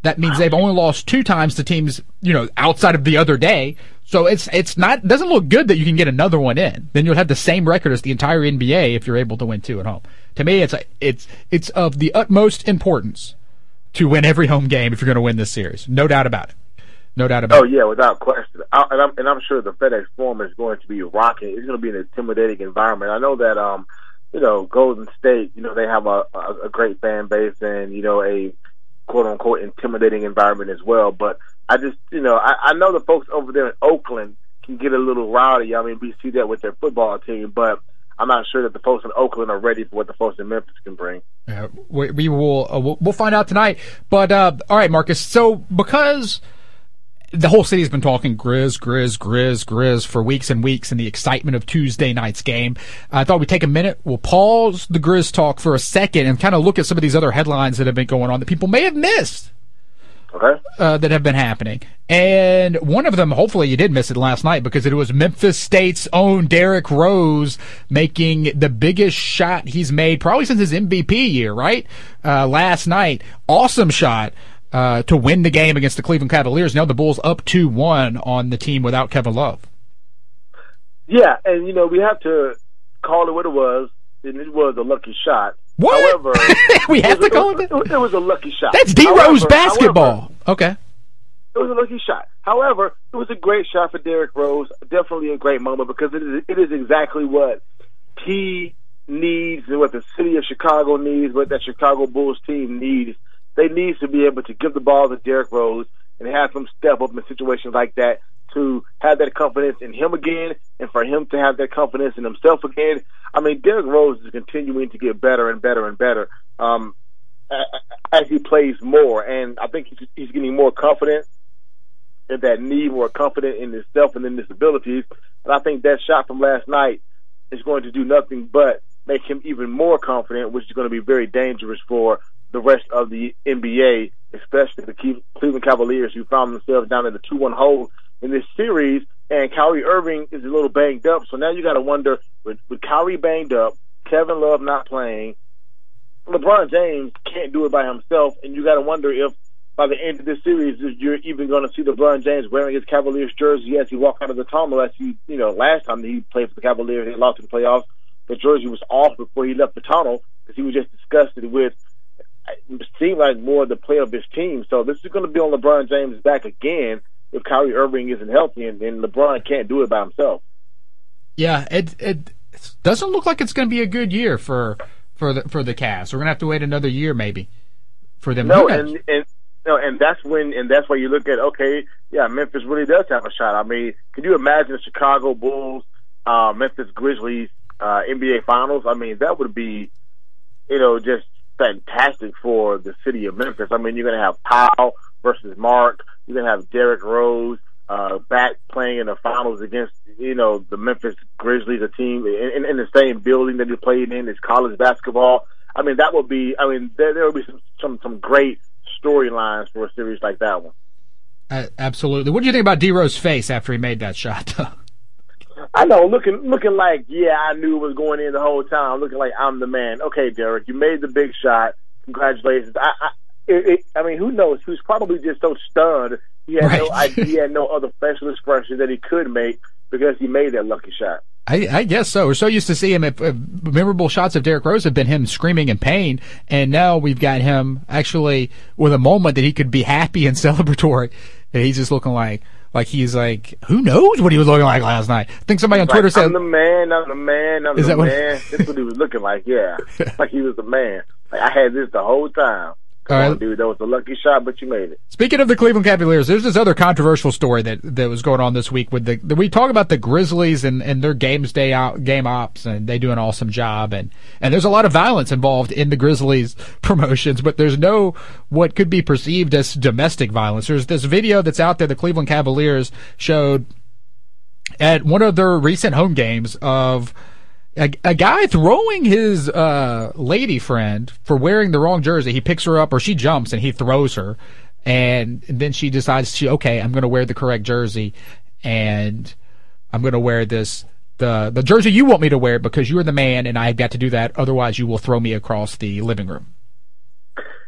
that 0.03 0.17
means 0.17 0.37
they've 0.37 0.53
only 0.53 0.73
lost 0.73 1.07
two 1.07 1.23
times 1.23 1.55
to 1.55 1.63
teams 1.63 2.01
you 2.21 2.33
know 2.33 2.47
outside 2.57 2.95
of 2.95 3.03
the 3.03 3.17
other 3.17 3.37
day. 3.37 3.75
So 4.05 4.27
it's 4.27 4.47
it's 4.53 4.77
not 4.77 5.07
doesn't 5.07 5.29
look 5.29 5.49
good 5.49 5.67
that 5.67 5.77
you 5.77 5.85
can 5.85 5.95
get 5.95 6.07
another 6.07 6.39
one 6.39 6.57
in. 6.57 6.89
Then 6.93 7.05
you'll 7.05 7.15
have 7.15 7.27
the 7.27 7.35
same 7.35 7.67
record 7.67 7.91
as 7.91 8.01
the 8.01 8.11
entire 8.11 8.41
NBA 8.41 8.95
if 8.95 9.07
you're 9.07 9.17
able 9.17 9.37
to 9.37 9.45
win 9.45 9.61
two 9.61 9.79
at 9.79 9.85
home. 9.85 10.01
To 10.35 10.43
me, 10.43 10.61
it's 10.61 10.73
a, 10.73 10.83
it's 11.01 11.27
it's 11.49 11.69
of 11.69 11.99
the 11.99 12.13
utmost 12.13 12.67
importance 12.67 13.35
to 13.93 14.07
win 14.07 14.23
every 14.23 14.47
home 14.47 14.67
game 14.67 14.93
if 14.93 15.01
you're 15.01 15.07
going 15.07 15.15
to 15.15 15.21
win 15.21 15.35
this 15.35 15.51
series. 15.51 15.87
No 15.89 16.07
doubt 16.07 16.27
about 16.27 16.49
it. 16.49 16.55
No 17.15 17.27
doubt 17.27 17.43
about 17.43 17.57
it. 17.57 17.59
Oh 17.59 17.63
yeah, 17.63 17.83
without 17.83 18.19
question. 18.19 18.61
I, 18.71 18.85
and 18.89 19.01
I'm 19.01 19.17
and 19.17 19.27
I'm 19.27 19.41
sure 19.45 19.61
the 19.61 19.73
FedEx 19.73 20.05
Forum 20.15 20.41
is 20.41 20.53
going 20.53 20.79
to 20.79 20.87
be 20.87 21.01
rocking. 21.01 21.49
It's 21.49 21.65
going 21.65 21.77
to 21.77 21.81
be 21.81 21.89
an 21.89 21.95
intimidating 21.95 22.61
environment. 22.61 23.11
I 23.11 23.19
know 23.19 23.35
that 23.35 23.57
um, 23.57 23.85
you 24.33 24.39
know, 24.39 24.63
Golden 24.63 25.07
State, 25.19 25.51
you 25.55 25.61
know, 25.61 25.73
they 25.73 25.85
have 25.85 26.07
a 26.07 26.23
a, 26.33 26.65
a 26.65 26.69
great 26.69 27.01
fan 27.01 27.27
base 27.27 27.55
and 27.61 27.93
you 27.93 28.01
know 28.01 28.23
a 28.23 28.53
quote 29.07 29.25
unquote 29.25 29.61
intimidating 29.61 30.23
environment 30.23 30.69
as 30.69 30.81
well. 30.81 31.11
But 31.11 31.37
I 31.67 31.77
just 31.77 31.97
you 32.11 32.21
know 32.21 32.37
I, 32.37 32.53
I 32.63 32.73
know 32.73 32.93
the 32.93 33.01
folks 33.01 33.27
over 33.31 33.51
there 33.51 33.67
in 33.67 33.73
Oakland 33.81 34.37
can 34.63 34.77
get 34.77 34.93
a 34.93 34.97
little 34.97 35.31
rowdy. 35.31 35.75
I 35.75 35.83
mean, 35.83 35.99
we 36.01 36.13
see 36.21 36.29
that 36.31 36.47
with 36.47 36.61
their 36.61 36.73
football 36.73 37.19
team, 37.19 37.51
but 37.53 37.81
I'm 38.17 38.27
not 38.27 38.45
sure 38.49 38.63
that 38.63 38.73
the 38.73 38.79
folks 38.79 39.03
in 39.03 39.11
Oakland 39.15 39.51
are 39.51 39.59
ready 39.59 39.83
for 39.83 39.95
what 39.95 40.07
the 40.07 40.13
folks 40.13 40.39
in 40.39 40.47
Memphis 40.47 40.75
can 40.83 40.95
bring. 40.95 41.23
Uh, 41.47 41.67
we, 41.89 42.11
we 42.11 42.29
will 42.29 42.71
uh, 42.71 42.79
we'll, 42.79 42.97
we'll 43.01 43.13
find 43.13 43.35
out 43.35 43.47
tonight. 43.47 43.79
But 44.09 44.31
uh, 44.31 44.57
all 44.69 44.77
right, 44.77 44.91
Marcus. 44.91 45.19
So 45.19 45.55
because 45.55 46.39
the 47.31 47.49
whole 47.49 47.63
city's 47.63 47.89
been 47.89 48.01
talking 48.01 48.35
Grizz, 48.35 48.79
Grizz, 48.79 49.17
Grizz, 49.17 49.65
Grizz 49.65 50.05
for 50.05 50.21
weeks 50.21 50.49
and 50.49 50.63
weeks 50.63 50.91
in 50.91 50.97
the 50.97 51.07
excitement 51.07 51.55
of 51.55 51.65
Tuesday 51.65 52.13
night's 52.13 52.41
game, 52.41 52.75
I 53.11 53.23
thought 53.23 53.39
we'd 53.39 53.49
take 53.49 53.63
a 53.63 53.67
minute. 53.67 53.99
We'll 54.03 54.17
pause 54.17 54.85
the 54.87 54.99
Grizz 54.99 55.31
talk 55.31 55.59
for 55.59 55.73
a 55.73 55.79
second 55.79 56.27
and 56.27 56.39
kind 56.39 56.53
of 56.55 56.63
look 56.63 56.77
at 56.77 56.85
some 56.85 56.97
of 56.97 57.01
these 57.01 57.15
other 57.15 57.31
headlines 57.31 57.77
that 57.77 57.87
have 57.87 57.95
been 57.95 58.07
going 58.07 58.29
on 58.31 58.39
that 58.39 58.47
people 58.47 58.67
may 58.67 58.83
have 58.83 58.95
missed. 58.95 59.51
Okay. 60.33 60.61
uh, 60.79 60.97
that 60.97 61.11
have 61.11 61.23
been 61.23 61.35
happening. 61.35 61.81
And 62.07 62.77
one 62.77 63.05
of 63.05 63.17
them, 63.17 63.31
hopefully 63.31 63.67
you 63.67 63.75
did 63.75 63.91
miss 63.91 64.09
it 64.09 64.15
last 64.15 64.45
night 64.45 64.63
because 64.63 64.85
it 64.85 64.93
was 64.93 65.11
Memphis 65.11 65.57
State's 65.57 66.07
own 66.13 66.47
Derrick 66.47 66.89
Rose 66.89 67.57
making 67.89 68.51
the 68.57 68.69
biggest 68.69 69.17
shot 69.17 69.67
he's 69.67 69.91
made 69.91 70.21
probably 70.21 70.45
since 70.45 70.59
his 70.61 70.71
MVP 70.71 71.11
year, 71.11 71.51
right? 71.53 71.85
Uh, 72.23 72.47
last 72.47 72.87
night. 72.87 73.23
Awesome 73.49 73.89
shot. 73.89 74.33
Uh, 74.71 75.03
to 75.03 75.17
win 75.17 75.41
the 75.41 75.49
game 75.49 75.75
against 75.75 75.97
the 75.97 76.03
Cleveland 76.03 76.31
Cavaliers. 76.31 76.73
Now 76.73 76.85
the 76.85 76.93
Bulls 76.93 77.19
up 77.25 77.43
2-1 77.43 78.25
on 78.25 78.51
the 78.51 78.57
team 78.57 78.83
without 78.83 79.09
Kevin 79.11 79.33
Love. 79.33 79.67
Yeah, 81.07 81.35
and 81.43 81.67
you 81.67 81.73
know 81.73 81.87
we 81.87 81.99
have 81.99 82.21
to 82.21 82.55
call 83.01 83.27
it 83.27 83.33
what 83.33 83.45
it 83.45 83.51
was, 83.51 83.89
and 84.23 84.37
it 84.37 84.53
was 84.53 84.77
a 84.77 84.81
lucky 84.81 85.13
shot. 85.25 85.55
What? 85.75 85.99
However, 85.99 86.31
we 86.89 87.01
have 87.01 87.19
to 87.19 87.29
call 87.29 87.59
it. 87.59 87.63
It 87.63 87.73
was, 87.73 87.91
it 87.91 87.99
was 87.99 88.13
a 88.13 88.19
lucky 88.19 88.53
shot. 88.57 88.71
That's 88.71 88.93
D 88.93 89.09
Rose 89.09 89.45
basketball. 89.45 90.11
however, 90.11 90.33
okay. 90.47 90.77
it 91.55 91.59
was 91.59 91.69
a 91.69 91.73
lucky 91.73 92.01
shot. 92.05 92.27
However, 92.43 92.95
it 93.11 93.15
was 93.17 93.29
a 93.29 93.35
great 93.35 93.67
shot 93.67 93.91
for 93.91 93.97
Derrick 93.97 94.31
Rose. 94.35 94.69
Definitely 94.89 95.31
a 95.33 95.37
great 95.37 95.59
moment 95.61 95.87
because 95.87 96.13
it 96.13 96.23
is, 96.23 96.43
it 96.47 96.59
is 96.59 96.71
exactly 96.71 97.25
what 97.25 97.61
he 98.23 98.73
needs 99.07 99.67
and 99.67 99.79
what 99.79 99.91
the 99.91 100.03
city 100.15 100.37
of 100.37 100.45
Chicago 100.45 100.97
needs, 100.97 101.33
what 101.33 101.49
that 101.49 101.63
Chicago 101.63 102.07
Bulls 102.07 102.39
team 102.47 102.79
needs. 102.79 103.17
They 103.55 103.67
need 103.67 103.95
to 103.99 104.07
be 104.07 104.25
able 104.25 104.43
to 104.43 104.53
give 104.53 104.73
the 104.73 104.79
ball 104.79 105.09
to 105.09 105.17
Derrick 105.17 105.51
Rose 105.51 105.87
and 106.19 106.27
have 106.29 106.53
him 106.53 106.67
step 106.77 107.01
up 107.01 107.11
in 107.11 107.23
situations 107.27 107.73
like 107.73 107.95
that 107.95 108.21
to 108.53 108.83
have 108.99 109.19
that 109.19 109.33
confidence 109.33 109.77
in 109.81 109.93
him 109.93 110.13
again 110.13 110.55
and 110.79 110.89
for 110.91 111.03
him 111.03 111.25
to 111.27 111.37
have 111.37 111.57
that 111.57 111.71
confidence 111.71 112.15
in 112.17 112.23
himself 112.23 112.63
again. 112.63 113.01
I 113.33 113.39
mean, 113.39 113.61
Derrick 113.61 113.85
Rose 113.85 114.19
is 114.21 114.31
continuing 114.31 114.89
to 114.89 114.97
get 114.97 115.21
better 115.21 115.49
and 115.49 115.61
better 115.61 115.87
and 115.87 115.97
better 115.97 116.29
um, 116.59 116.93
as 118.11 118.27
he 118.27 118.39
plays 118.39 118.75
more, 118.81 119.21
and 119.21 119.57
I 119.59 119.67
think 119.67 119.87
he's, 119.87 120.07
he's 120.15 120.31
getting 120.31 120.55
more 120.55 120.71
confident 120.71 121.25
in 122.29 122.39
that 122.41 122.61
need, 122.61 122.91
more 122.91 123.09
confident 123.09 123.57
in 123.57 123.73
himself 123.73 124.15
and 124.15 124.25
in 124.25 124.37
his 124.37 124.49
abilities. 124.49 125.03
And 125.43 125.53
I 125.53 125.59
think 125.59 125.83
that 125.83 125.99
shot 126.05 126.27
from 126.27 126.39
last 126.39 126.67
night 126.67 127.01
is 127.51 127.61
going 127.63 127.83
to 127.83 127.91
do 127.91 128.03
nothing 128.03 128.49
but 128.51 128.83
make 129.05 129.23
him 129.23 129.41
even 129.43 129.69
more 129.69 129.97
confident, 129.97 130.51
which 130.51 130.65
is 130.65 130.71
going 130.71 130.85
to 130.85 130.89
be 130.89 130.99
very 130.99 131.27
dangerous 131.27 131.79
for 131.87 132.19
the 132.51 132.59
rest 132.59 132.85
of 132.91 133.09
the 133.09 133.35
NBA, 133.45 134.11
especially 134.33 134.85
the 134.85 135.21
Cleveland 135.37 135.63
Cavaliers, 135.63 136.13
who 136.13 136.25
found 136.25 136.53
themselves 136.53 136.89
down 136.89 137.05
in 137.05 137.13
the 137.13 137.19
two-one 137.19 137.53
hole 137.53 137.91
in 138.21 138.31
this 138.31 138.45
series. 138.55 139.03
And 139.29 139.51
Kyrie 139.51 139.83
Irving 139.83 140.27
is 140.31 140.43
a 140.43 140.47
little 140.47 140.69
banged 140.69 141.07
up, 141.07 141.23
so 141.29 141.37
now 141.37 141.51
you 141.51 141.63
got 141.63 141.73
to 141.73 141.81
wonder 141.81 142.19
with, 142.43 142.59
with 142.67 142.81
Kyrie 142.81 143.15
banged 143.15 143.53
up, 143.53 143.75
Kevin 144.09 144.41
Love 144.41 144.61
not 144.61 144.87
playing, 144.87 145.35
LeBron 146.27 146.69
James 146.69 147.11
can't 147.31 147.51
do 147.51 147.65
it 147.65 147.71
by 147.71 147.85
himself, 147.85 148.35
and 148.43 148.55
you 148.55 148.63
got 148.63 148.75
to 148.75 148.81
wonder 148.81 149.11
if 149.11 149.33
by 149.75 149.87
the 149.87 149.95
end 149.95 150.19
of 150.19 150.25
this 150.25 150.43
series, 150.43 150.79
you're 150.99 151.15
even 151.15 151.47
going 151.47 151.67
to 151.67 151.73
see 151.73 151.81
LeBron 151.81 152.23
James 152.23 152.47
wearing 152.51 152.75
his 152.75 152.83
Cavaliers 152.85 153.33
jersey 153.37 153.77
as 153.79 153.89
he 153.89 153.95
walked 153.95 154.21
out 154.21 154.29
of 154.29 154.35
the 154.35 154.43
tunnel. 154.43 154.81
As 154.81 154.91
he, 154.95 155.17
you 155.27 155.37
know, 155.37 155.51
last 155.51 155.85
time 155.85 156.03
he 156.03 156.19
played 156.31 156.49
for 156.49 156.55
the 156.55 156.61
Cavaliers, 156.61 157.07
he 157.07 157.15
lost 157.15 157.39
in 157.39 157.45
the 157.45 157.49
playoffs. 157.49 157.85
The 158.27 158.35
jersey 158.35 158.67
was 158.67 158.81
off 158.89 159.17
before 159.17 159.45
he 159.45 159.53
left 159.53 159.75
the 159.75 159.81
tunnel 159.81 160.23
because 160.43 160.55
he 160.55 160.61
was 160.61 160.73
just 160.73 160.91
disgusted 160.91 161.51
with. 161.51 161.73
It 162.69 162.87
seemed 162.99 163.17
like 163.17 163.37
more 163.37 163.65
the 163.65 163.75
play 163.75 163.97
of 163.97 164.11
his 164.11 164.23
team. 164.33 164.65
So 164.69 164.83
this 164.83 165.03
is 165.03 165.11
going 165.11 165.25
to 165.25 165.31
be 165.31 165.39
on 165.39 165.51
LeBron 165.51 165.89
James' 165.89 166.21
back 166.21 166.45
again 166.45 167.01
if 167.31 167.43
Kyrie 167.43 167.73
Irving 167.73 168.09
isn't 168.09 168.29
healthy, 168.29 168.65
and, 168.65 168.81
and 168.81 169.03
LeBron 169.03 169.45
can't 169.45 169.67
do 169.67 169.81
it 169.81 169.89
by 169.89 170.01
himself. 170.01 170.41
Yeah, 171.37 171.67
it 171.71 171.95
it 171.99 172.33
doesn't 172.83 173.11
look 173.11 173.25
like 173.25 173.41
it's 173.41 173.53
going 173.53 173.67
to 173.67 173.69
be 173.69 173.81
a 173.81 173.87
good 173.87 174.11
year 174.11 174.37
for 174.37 174.77
for 175.15 175.33
the 175.33 175.41
for 175.43 175.63
the 175.63 175.73
Cavs. 175.73 176.13
We're 176.13 176.19
going 176.19 176.27
to 176.27 176.31
have 176.31 176.39
to 176.39 176.47
wait 176.47 176.61
another 176.63 176.87
year 176.87 177.13
maybe 177.13 177.49
for 178.19 178.33
them. 178.33 178.47
No, 178.47 178.67
and 178.67 178.99
and 179.07 179.25
no, 179.65 179.77
and 179.77 179.99
that's 179.99 180.23
when 180.23 180.53
and 180.53 180.69
that's 180.69 180.89
why 180.89 180.97
you 180.97 181.09
look 181.09 181.27
at 181.27 181.39
okay, 181.39 181.85
yeah, 182.11 182.27
Memphis 182.27 182.63
really 182.65 182.85
does 182.85 183.05
have 183.09 183.25
a 183.25 183.31
shot. 183.31 183.55
I 183.55 183.63
mean, 183.63 183.93
can 184.13 184.23
you 184.23 184.35
imagine 184.35 184.73
the 184.73 184.81
Chicago 184.81 185.33
Bulls, 185.33 185.83
uh, 186.25 186.53
Memphis 186.55 186.89
Grizzlies, 186.93 187.49
uh, 187.79 188.01
NBA 188.09 188.43
Finals? 188.45 188.83
I 188.87 188.93
mean, 188.93 189.17
that 189.19 189.39
would 189.39 189.53
be, 189.53 189.89
you 190.69 190.79
know, 190.79 190.99
just 190.99 191.25
fantastic 191.57 192.33
for 192.41 192.77
the 192.77 192.95
city 193.03 193.25
of 193.25 193.37
Memphis. 193.37 193.69
I 193.71 193.77
mean, 193.77 193.95
you're 193.95 194.09
gonna 194.09 194.23
have 194.23 194.41
Pau 194.43 194.93
versus 195.23 195.57
Marc. 195.57 196.03
You're 196.25 196.37
gonna 196.37 196.51
have 196.51 196.69
Derrick 196.69 197.03
Rose. 197.03 197.59
Uh, 197.89 198.19
back 198.29 198.53
playing 198.71 198.99
in 198.99 199.07
the 199.07 199.17
finals 199.17 199.59
against, 199.59 199.93
you 200.17 200.33
know, 200.33 200.59
the 200.69 200.77
Memphis 200.77 201.13
Grizzlies, 201.37 201.81
a 201.81 201.89
team 201.89 202.25
in, 202.25 202.63
in, 202.63 202.77
the 202.77 202.87
same 202.95 203.19
building 203.19 203.57
that 203.57 203.67
he 203.67 203.75
played 203.75 204.13
in. 204.13 204.29
It's 204.29 204.39
college 204.39 204.77
basketball. 204.77 205.45
I 205.75 205.81
mean, 205.81 205.97
that 205.97 206.13
would 206.13 206.29
be, 206.29 206.55
I 206.57 206.69
mean, 206.69 206.91
there, 206.95 207.13
there 207.13 207.25
would 207.25 207.35
be 207.35 207.43
some, 207.45 207.61
some, 207.81 207.99
some 208.01 208.19
great 208.19 208.59
storylines 209.03 209.69
for 209.73 209.87
a 209.87 209.93
series 209.93 210.21
like 210.21 210.39
that 210.39 210.63
one. 210.63 210.73
Uh, 211.49 211.65
absolutely. 211.77 212.31
What 212.31 212.43
do 212.43 212.45
you 212.45 212.53
think 212.53 212.61
about 212.61 212.79
D 212.79 212.91
Rose's 212.91 213.17
face 213.17 213.49
after 213.49 213.73
he 213.73 213.77
made 213.77 213.99
that 213.99 214.15
shot? 214.15 214.53
I 215.73 215.85
know, 215.85 216.05
looking 216.05 216.49
looking 216.49 216.75
like 216.75 217.05
yeah, 217.07 217.37
I 217.37 217.53
knew 217.53 217.77
it 217.77 217.87
was 217.87 217.95
going 217.95 218.19
in 218.19 218.33
the 218.33 218.39
whole 218.39 218.63
time. 218.63 218.99
Looking 218.99 219.17
like 219.17 219.33
I'm 219.37 219.59
the 219.59 219.67
man. 219.67 220.01
Okay, 220.01 220.29
Derrick, 220.29 220.67
you 220.67 220.73
made 220.73 221.01
the 221.01 221.07
big 221.07 221.31
shot. 221.41 221.75
Congratulations. 222.05 222.75
I, 222.75 222.91
I, 222.99 223.09
it, 223.47 223.67
it, 223.67 223.85
I 223.95 224.03
mean, 224.03 224.17
who 224.17 224.31
knows? 224.31 224.59
He 224.65 224.71
was 224.71 224.81
probably 224.83 225.19
just 225.19 225.41
so 225.41 225.55
stunned. 225.69 226.19
He 226.47 226.55
had 226.55 226.71
no 226.71 226.91
idea. 226.91 227.47
No 227.47 227.67
other 227.67 227.91
facial 227.99 228.29
expression 228.29 228.77
that 228.79 228.89
he 228.89 228.97
could 228.97 229.29
make 229.29 229.59
because 229.89 230.17
he 230.17 230.27
made 230.27 230.53
that 230.53 230.65
lucky 230.65 230.91
shot. 230.97 231.23
I, 231.47 231.67
I 231.69 231.83
guess 231.83 232.07
so. 232.07 232.27
We're 232.27 232.33
so 232.35 232.47
used 232.47 232.67
to 232.67 232.75
see 232.75 232.93
him. 232.93 233.03
If, 233.03 233.19
if 233.19 233.35
memorable 233.35 234.09
shots 234.09 234.35
of 234.35 234.43
Derrick 234.43 234.63
Rose 234.63 234.83
have 234.83 234.93
been 234.93 235.07
him 235.07 235.25
screaming 235.25 235.69
in 235.69 235.77
pain, 235.77 236.21
and 236.47 236.71
now 236.71 236.97
we've 236.97 237.19
got 237.19 237.41
him 237.41 237.81
actually 237.89 238.51
with 238.77 238.93
a 238.93 238.99
moment 238.99 239.35
that 239.35 239.43
he 239.43 239.51
could 239.51 239.71
be 239.71 239.83
happy 239.83 240.27
and 240.27 240.37
celebratory. 240.37 241.11
And 241.53 241.63
he's 241.63 241.77
just 241.77 241.91
looking 241.91 242.13
like 242.13 242.41
like 242.73 242.87
he's 242.87 243.13
like 243.15 243.55
who 243.67 243.81
knows 243.81 244.21
what 244.21 244.31
he 244.31 244.37
was 244.37 244.47
looking 244.47 244.65
like 244.65 244.81
last 244.83 245.09
night. 245.09 245.29
I 245.29 245.43
think 245.45 245.59
somebody 245.59 245.81
on 245.81 245.87
Like, 245.87 245.93
Twitter 245.95 246.09
said 246.09 246.25
I'm 246.25 246.33
the 246.33 246.39
man. 246.39 246.91
I'm 246.91 247.07
the 247.09 247.15
man. 247.15 247.65
I'm 247.67 247.77
Is 247.77 247.85
the 247.85 247.89
that 247.89 247.97
what- 247.97 248.07
man. 248.07 248.39
That's 248.51 248.67
what 248.67 248.77
he 248.77 248.83
was 248.83 248.97
looking 248.97 249.21
like. 249.21 249.43
Yeah, 249.45 249.77
like 250.19 250.29
he 250.29 250.41
was 250.41 250.55
the 250.55 250.63
man. 250.63 251.03
Like 251.31 251.41
I 251.41 251.49
had 251.51 251.73
this 251.73 251.89
the 251.91 252.01
whole 252.03 252.29
time. 252.29 252.73
Come 253.05 253.21
All 253.21 253.31
on, 253.31 253.39
dude. 253.39 253.57
That 253.57 253.67
was 253.67 253.77
a 253.79 253.85
lucky 253.85 254.15
shot, 254.15 254.45
but 254.45 254.61
you 254.61 254.69
made 254.69 254.91
it. 254.91 254.99
Speaking 255.09 255.39
of 255.39 255.47
the 255.47 255.55
Cleveland 255.55 255.85
Cavaliers, 255.85 256.27
there's 256.27 256.43
this 256.43 256.55
other 256.55 256.75
controversial 256.75 257.31
story 257.31 257.63
that, 257.63 257.79
that 257.83 258.09
was 258.09 258.21
going 258.21 258.39
on 258.39 258.53
this 258.53 258.71
week 258.71 258.91
with 258.91 259.05
the, 259.05 259.15
the 259.17 259.35
we 259.35 259.49
talk 259.49 259.71
about 259.71 259.89
the 259.89 259.97
Grizzlies 259.97 260.63
and, 260.63 260.83
and 260.83 261.03
their 261.03 261.15
games 261.15 261.51
day 261.51 261.73
out 261.73 262.03
game 262.03 262.27
ops 262.27 262.65
and 262.65 262.85
they 262.85 262.99
do 262.99 263.11
an 263.11 263.17
awesome 263.17 263.49
job 263.49 263.91
and, 263.91 264.11
and 264.39 264.53
there's 264.53 264.65
a 264.65 264.69
lot 264.69 264.85
of 264.85 264.91
violence 264.91 265.31
involved 265.31 265.71
in 265.71 265.89
the 265.89 265.95
Grizzlies 265.95 266.55
promotions, 266.83 267.41
but 267.41 267.57
there's 267.57 267.77
no 267.77 268.13
what 268.49 268.75
could 268.75 268.89
be 268.89 269.01
perceived 269.01 269.55
as 269.55 269.73
domestic 269.73 270.31
violence. 270.31 270.67
There's 270.67 270.85
this 270.85 271.03
video 271.03 271.41
that's 271.41 271.59
out 271.59 271.79
there 271.79 271.87
the 271.87 271.95
Cleveland 271.95 272.27
Cavaliers 272.27 272.91
showed 273.17 273.65
at 274.79 275.03
one 275.03 275.23
of 275.23 275.35
their 275.35 275.57
recent 275.57 275.95
home 275.95 276.13
games 276.13 276.55
of 276.61 277.13
a, 277.77 277.91
a 278.03 278.13
guy 278.13 278.47
throwing 278.47 279.05
his 279.05 279.49
uh, 279.49 280.11
lady 280.15 280.59
friend 280.59 281.11
for 281.23 281.37
wearing 281.37 281.71
the 281.71 281.79
wrong 281.79 282.01
jersey. 282.01 282.33
He 282.33 282.41
picks 282.41 282.65
her 282.65 282.77
up, 282.77 282.93
or 282.93 282.99
she 282.99 283.15
jumps 283.15 283.53
and 283.53 283.61
he 283.61 283.71
throws 283.71 284.15
her, 284.15 284.37
and 284.85 285.41
then 285.47 285.71
she 285.71 285.89
decides 285.89 286.35
she 286.35 286.49
okay, 286.49 286.81
I'm 286.81 286.91
going 286.91 287.03
to 287.03 287.07
wear 287.07 287.25
the 287.25 287.33
correct 287.33 287.63
jersey, 287.63 288.13
and 288.63 289.33
I'm 289.93 290.01
going 290.01 290.13
to 290.13 290.19
wear 290.19 290.45
this 290.45 290.85
the 291.17 291.51
the 291.53 291.63
jersey 291.63 291.91
you 291.91 292.05
want 292.05 292.21
me 292.21 292.29
to 292.29 292.37
wear 292.37 292.59
because 292.59 292.89
you're 292.89 293.03
the 293.03 293.11
man, 293.11 293.45
and 293.45 293.57
I've 293.57 293.77
got 293.77 293.91
to 293.91 293.97
do 293.97 294.09
that. 294.09 294.37
Otherwise, 294.37 294.77
you 294.77 294.87
will 294.87 294.97
throw 294.97 295.19
me 295.19 295.33
across 295.33 295.77
the 295.77 296.01
living 296.01 296.27
room. 296.27 296.53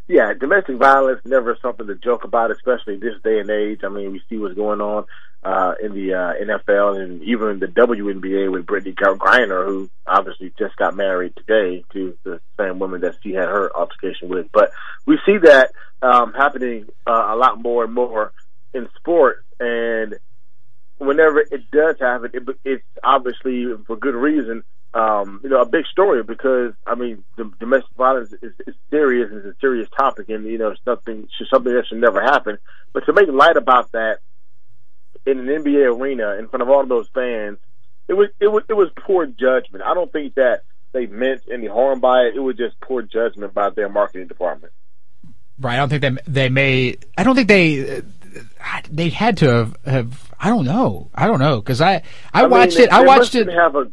Yeah, 0.06 0.34
domestic 0.34 0.76
violence 0.76 1.22
never 1.24 1.58
something 1.62 1.88
to 1.88 1.96
joke 1.96 2.26
about, 2.26 2.52
especially 2.52 2.98
this 2.98 3.16
day 3.24 3.40
and 3.40 3.50
age. 3.50 3.82
I 3.86 3.90
mean, 3.90 4.12
we 4.12 4.22
see 4.30 4.38
what's 4.38 4.54
going 4.54 4.82
on 4.82 5.06
uh, 5.44 5.74
in 5.82 5.94
the 5.94 6.14
uh, 6.14 6.34
NFL 6.42 7.02
and 7.02 7.22
even 7.24 7.60
the 7.60 7.68
WNBA 7.68 8.52
with 8.52 8.66
Brittney 8.66 8.96
Griner, 8.96 9.66
who 9.66 9.90
obviously 10.08 10.54
just 10.58 10.76
got 10.78 10.96
married 10.96 11.36
today 11.36 11.84
to 11.92 12.18
the 12.24 12.40
same 12.58 12.80
woman 12.80 13.02
that 13.02 13.16
she 13.22 13.34
had 13.34 13.50
her 13.50 13.76
altercation 13.76 14.30
with. 14.30 14.48
But 14.54 14.72
we 15.06 15.20
see 15.26 15.38
that 15.40 15.72
um, 16.02 16.34
happening 16.34 16.88
uh, 17.06 17.28
a 17.30 17.36
lot 17.36 17.62
more 17.62 17.84
and 17.84 17.94
more 17.94 18.32
in 18.74 18.88
sport, 18.98 19.44
and 19.60 20.16
whenever 20.98 21.40
it 21.40 21.70
does 21.72 21.98
happen, 22.00 22.32
it, 22.34 22.44
it's 22.64 22.84
obviously 23.04 23.68
for 23.86 23.98
good 23.98 24.16
reason. 24.16 24.64
Um, 24.94 25.42
you 25.44 25.50
know, 25.50 25.60
a 25.60 25.66
big 25.66 25.86
story 25.88 26.24
because 26.24 26.74
I 26.86 26.96
mean, 26.96 27.24
domestic 27.60 27.96
violence 27.98 28.32
is, 28.42 28.54
is 28.66 28.76
serious. 28.92 29.30
It's 29.34 29.46
a 29.46 29.60
serious 29.60 29.90
topic, 29.98 30.30
and 30.30 30.46
you 30.46 30.58
know, 30.58 30.70
it's 30.70 30.82
something 30.86 31.28
that 31.74 31.86
should 31.90 31.98
never 31.98 32.22
happen. 32.22 32.60
But 32.94 33.06
to 33.08 33.14
make 33.14 33.28
light 33.28 33.58
about 33.58 33.92
that 33.94 34.20
in 35.26 35.40
an 35.40 35.46
NBA 35.48 36.00
arena 36.00 36.36
in 36.36 36.48
front 36.48 36.62
of 36.62 36.70
all 36.70 36.86
those 36.86 37.08
fans, 37.14 37.58
it 38.08 38.14
was 38.14 38.30
it 38.40 38.48
was 38.48 38.64
it 38.70 38.74
was 38.74 38.90
poor 38.98 39.26
judgment. 39.26 39.84
I 39.84 39.94
don't 39.94 40.12
think 40.12 40.36
that 40.36 40.64
they 40.92 41.08
meant 41.08 41.44
any 41.52 41.68
harm 41.68 42.00
by 42.00 42.24
it. 42.24 42.36
It 42.36 42.40
was 42.40 42.56
just 42.56 42.80
poor 42.80 43.02
judgment 43.02 43.54
by 43.54 43.70
their 43.70 43.90
marketing 43.90 44.28
department. 44.28 44.74
Right. 45.60 45.74
I 45.74 45.78
don't 45.78 45.90
think 45.90 46.02
they 46.02 46.18
they 46.28 46.50
may. 46.50 46.96
I 47.18 47.24
don't 47.24 47.36
think 47.36 47.48
they 47.48 48.02
they 48.90 49.10
had 49.10 49.38
to 49.38 49.48
have. 49.50 49.78
have 49.86 50.34
I 50.40 50.50
don't 50.50 50.66
know. 50.66 51.10
I 51.16 51.28
don't 51.28 51.40
know 51.40 51.62
because 51.62 51.80
I 51.80 52.04
I, 52.34 52.42
mean, 52.42 52.52
watched 52.52 52.78
it. 52.78 52.90
I 52.90 53.06
watched 53.06 53.36
it. 53.36 53.48
Have 53.48 53.76
a 53.76 53.92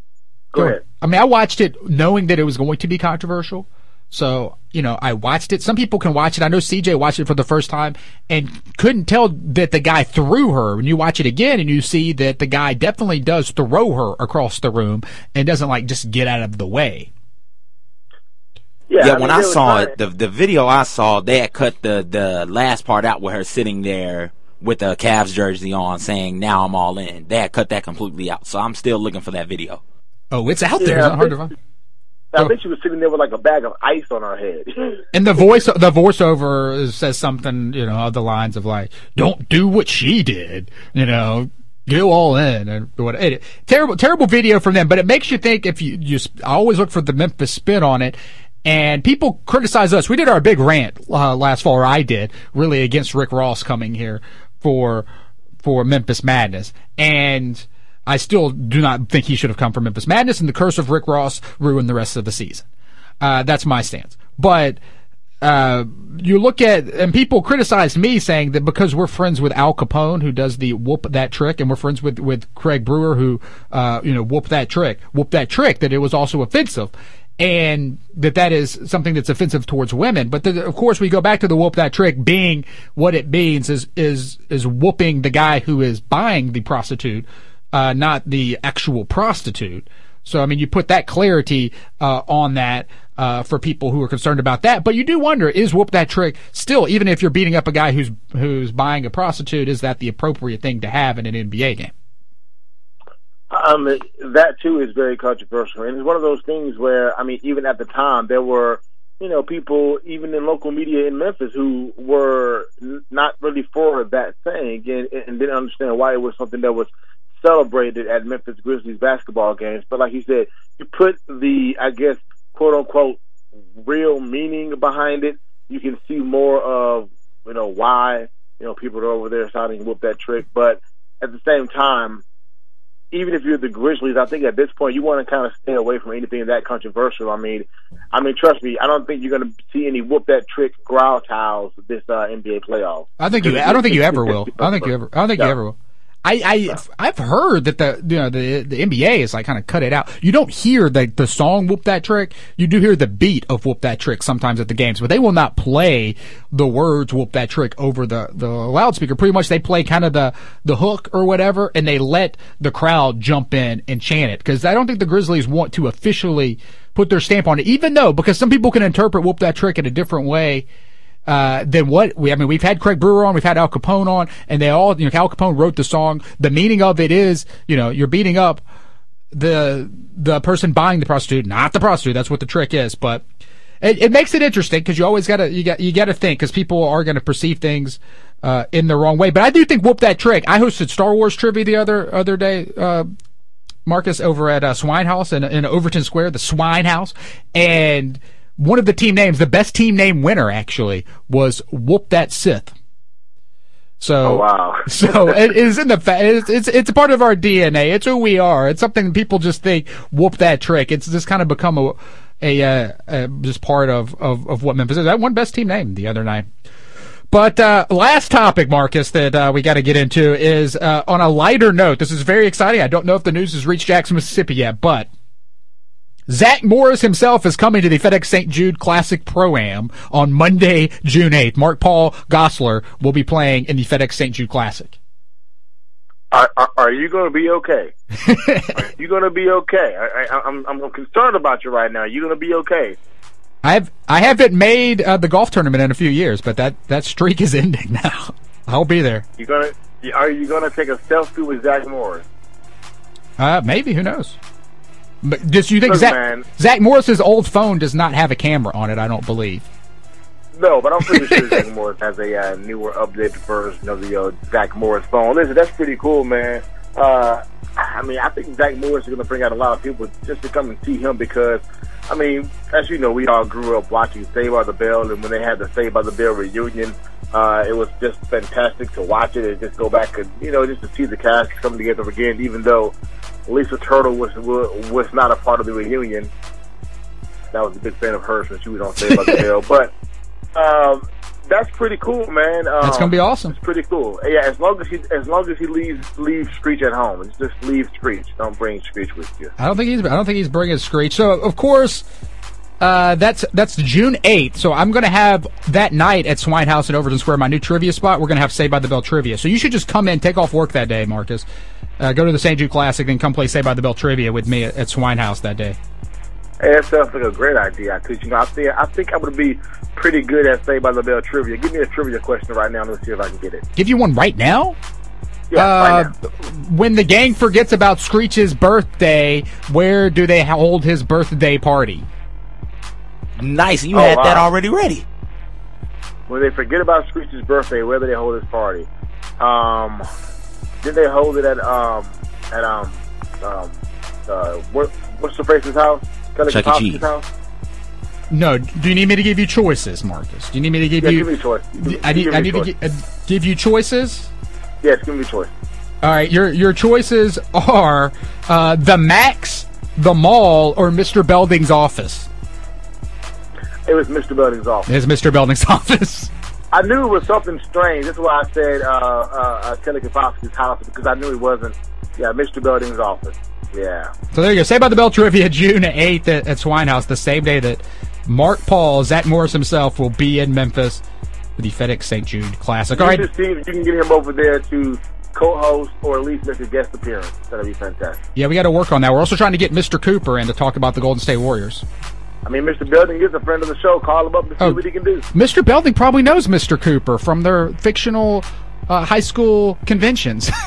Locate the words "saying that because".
68.19-68.97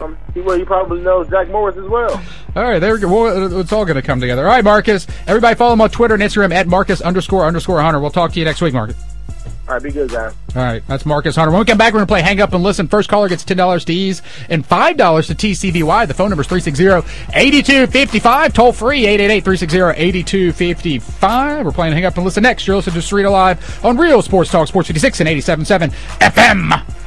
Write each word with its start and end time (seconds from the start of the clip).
Um, 0.00 0.16
well, 0.36 0.58
he 0.58 0.64
probably 0.64 1.00
knows 1.00 1.28
Jack 1.30 1.48
Morris 1.48 1.76
as 1.76 1.84
well. 1.88 2.22
all 2.54 2.62
right, 2.62 2.78
there 2.78 2.92
we 2.94 3.00
go. 3.00 3.08
Well, 3.08 3.58
it's 3.60 3.72
all 3.72 3.84
going 3.86 3.96
to 3.96 4.02
come 4.02 4.20
together. 4.20 4.42
All 4.46 4.52
right, 4.52 4.62
Marcus. 4.64 5.06
Everybody 5.26 5.54
follow 5.56 5.72
him 5.72 5.80
on 5.80 5.88
Twitter 5.90 6.14
and 6.14 6.22
Instagram 6.22 6.52
at 6.54 6.66
Marcus 6.66 7.00
underscore 7.00 7.44
underscore 7.46 7.80
Hunter. 7.80 7.98
We'll 8.00 8.10
talk 8.10 8.32
to 8.32 8.38
you 8.38 8.44
next 8.44 8.60
week, 8.60 8.74
Marcus. 8.74 8.96
All 9.68 9.74
right, 9.74 9.82
be 9.82 9.90
good, 9.90 10.10
guys. 10.10 10.32
All 10.54 10.62
right, 10.62 10.80
that's 10.86 11.04
Marcus 11.04 11.34
Hunter. 11.34 11.50
When 11.50 11.58
we 11.58 11.66
come 11.66 11.76
back, 11.76 11.92
we're 11.92 11.98
going 11.98 12.06
to 12.06 12.12
play 12.12 12.22
Hang 12.22 12.40
Up 12.40 12.52
and 12.52 12.62
Listen. 12.62 12.86
First 12.86 13.08
caller 13.08 13.28
gets 13.28 13.44
$10 13.44 13.84
to 13.86 13.92
ease 13.92 14.22
and 14.48 14.64
$5 14.66 15.26
to 15.26 15.34
TCBY. 15.34 16.06
The 16.06 16.14
phone 16.14 16.30
number 16.30 16.42
is 16.42 16.46
360-8255. 16.46 18.52
Toll 18.52 18.72
free, 18.72 19.06
888-360-8255. 19.06 21.64
We're 21.64 21.72
playing 21.72 21.94
Hang 21.94 22.04
Up 22.04 22.14
and 22.16 22.24
Listen 22.24 22.44
next. 22.44 22.64
You're 22.66 22.76
listening 22.76 22.94
to 22.94 23.00
Cerrito 23.00 23.32
Live 23.32 23.84
on 23.84 23.96
Real 23.96 24.22
Sports 24.22 24.52
Talk, 24.52 24.68
Sports 24.68 24.86
56 24.86 25.18
and 25.20 25.28
87.7 25.28 25.90
FM. 26.20 27.05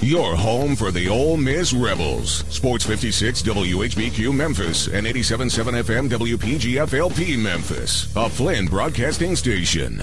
Your 0.00 0.36
home 0.36 0.76
for 0.76 0.92
the 0.92 1.08
Ole 1.08 1.36
Miss 1.36 1.72
Rebels. 1.72 2.44
Sports 2.50 2.86
56 2.86 3.42
WHBQ 3.42 4.32
Memphis 4.32 4.86
and 4.86 5.04
87.7 5.06 5.82
FM 5.82 6.08
WPGFLP 6.08 7.36
Memphis. 7.36 8.14
A 8.14 8.28
Flinn 8.28 8.66
Broadcasting 8.66 9.34
Station. 9.34 10.00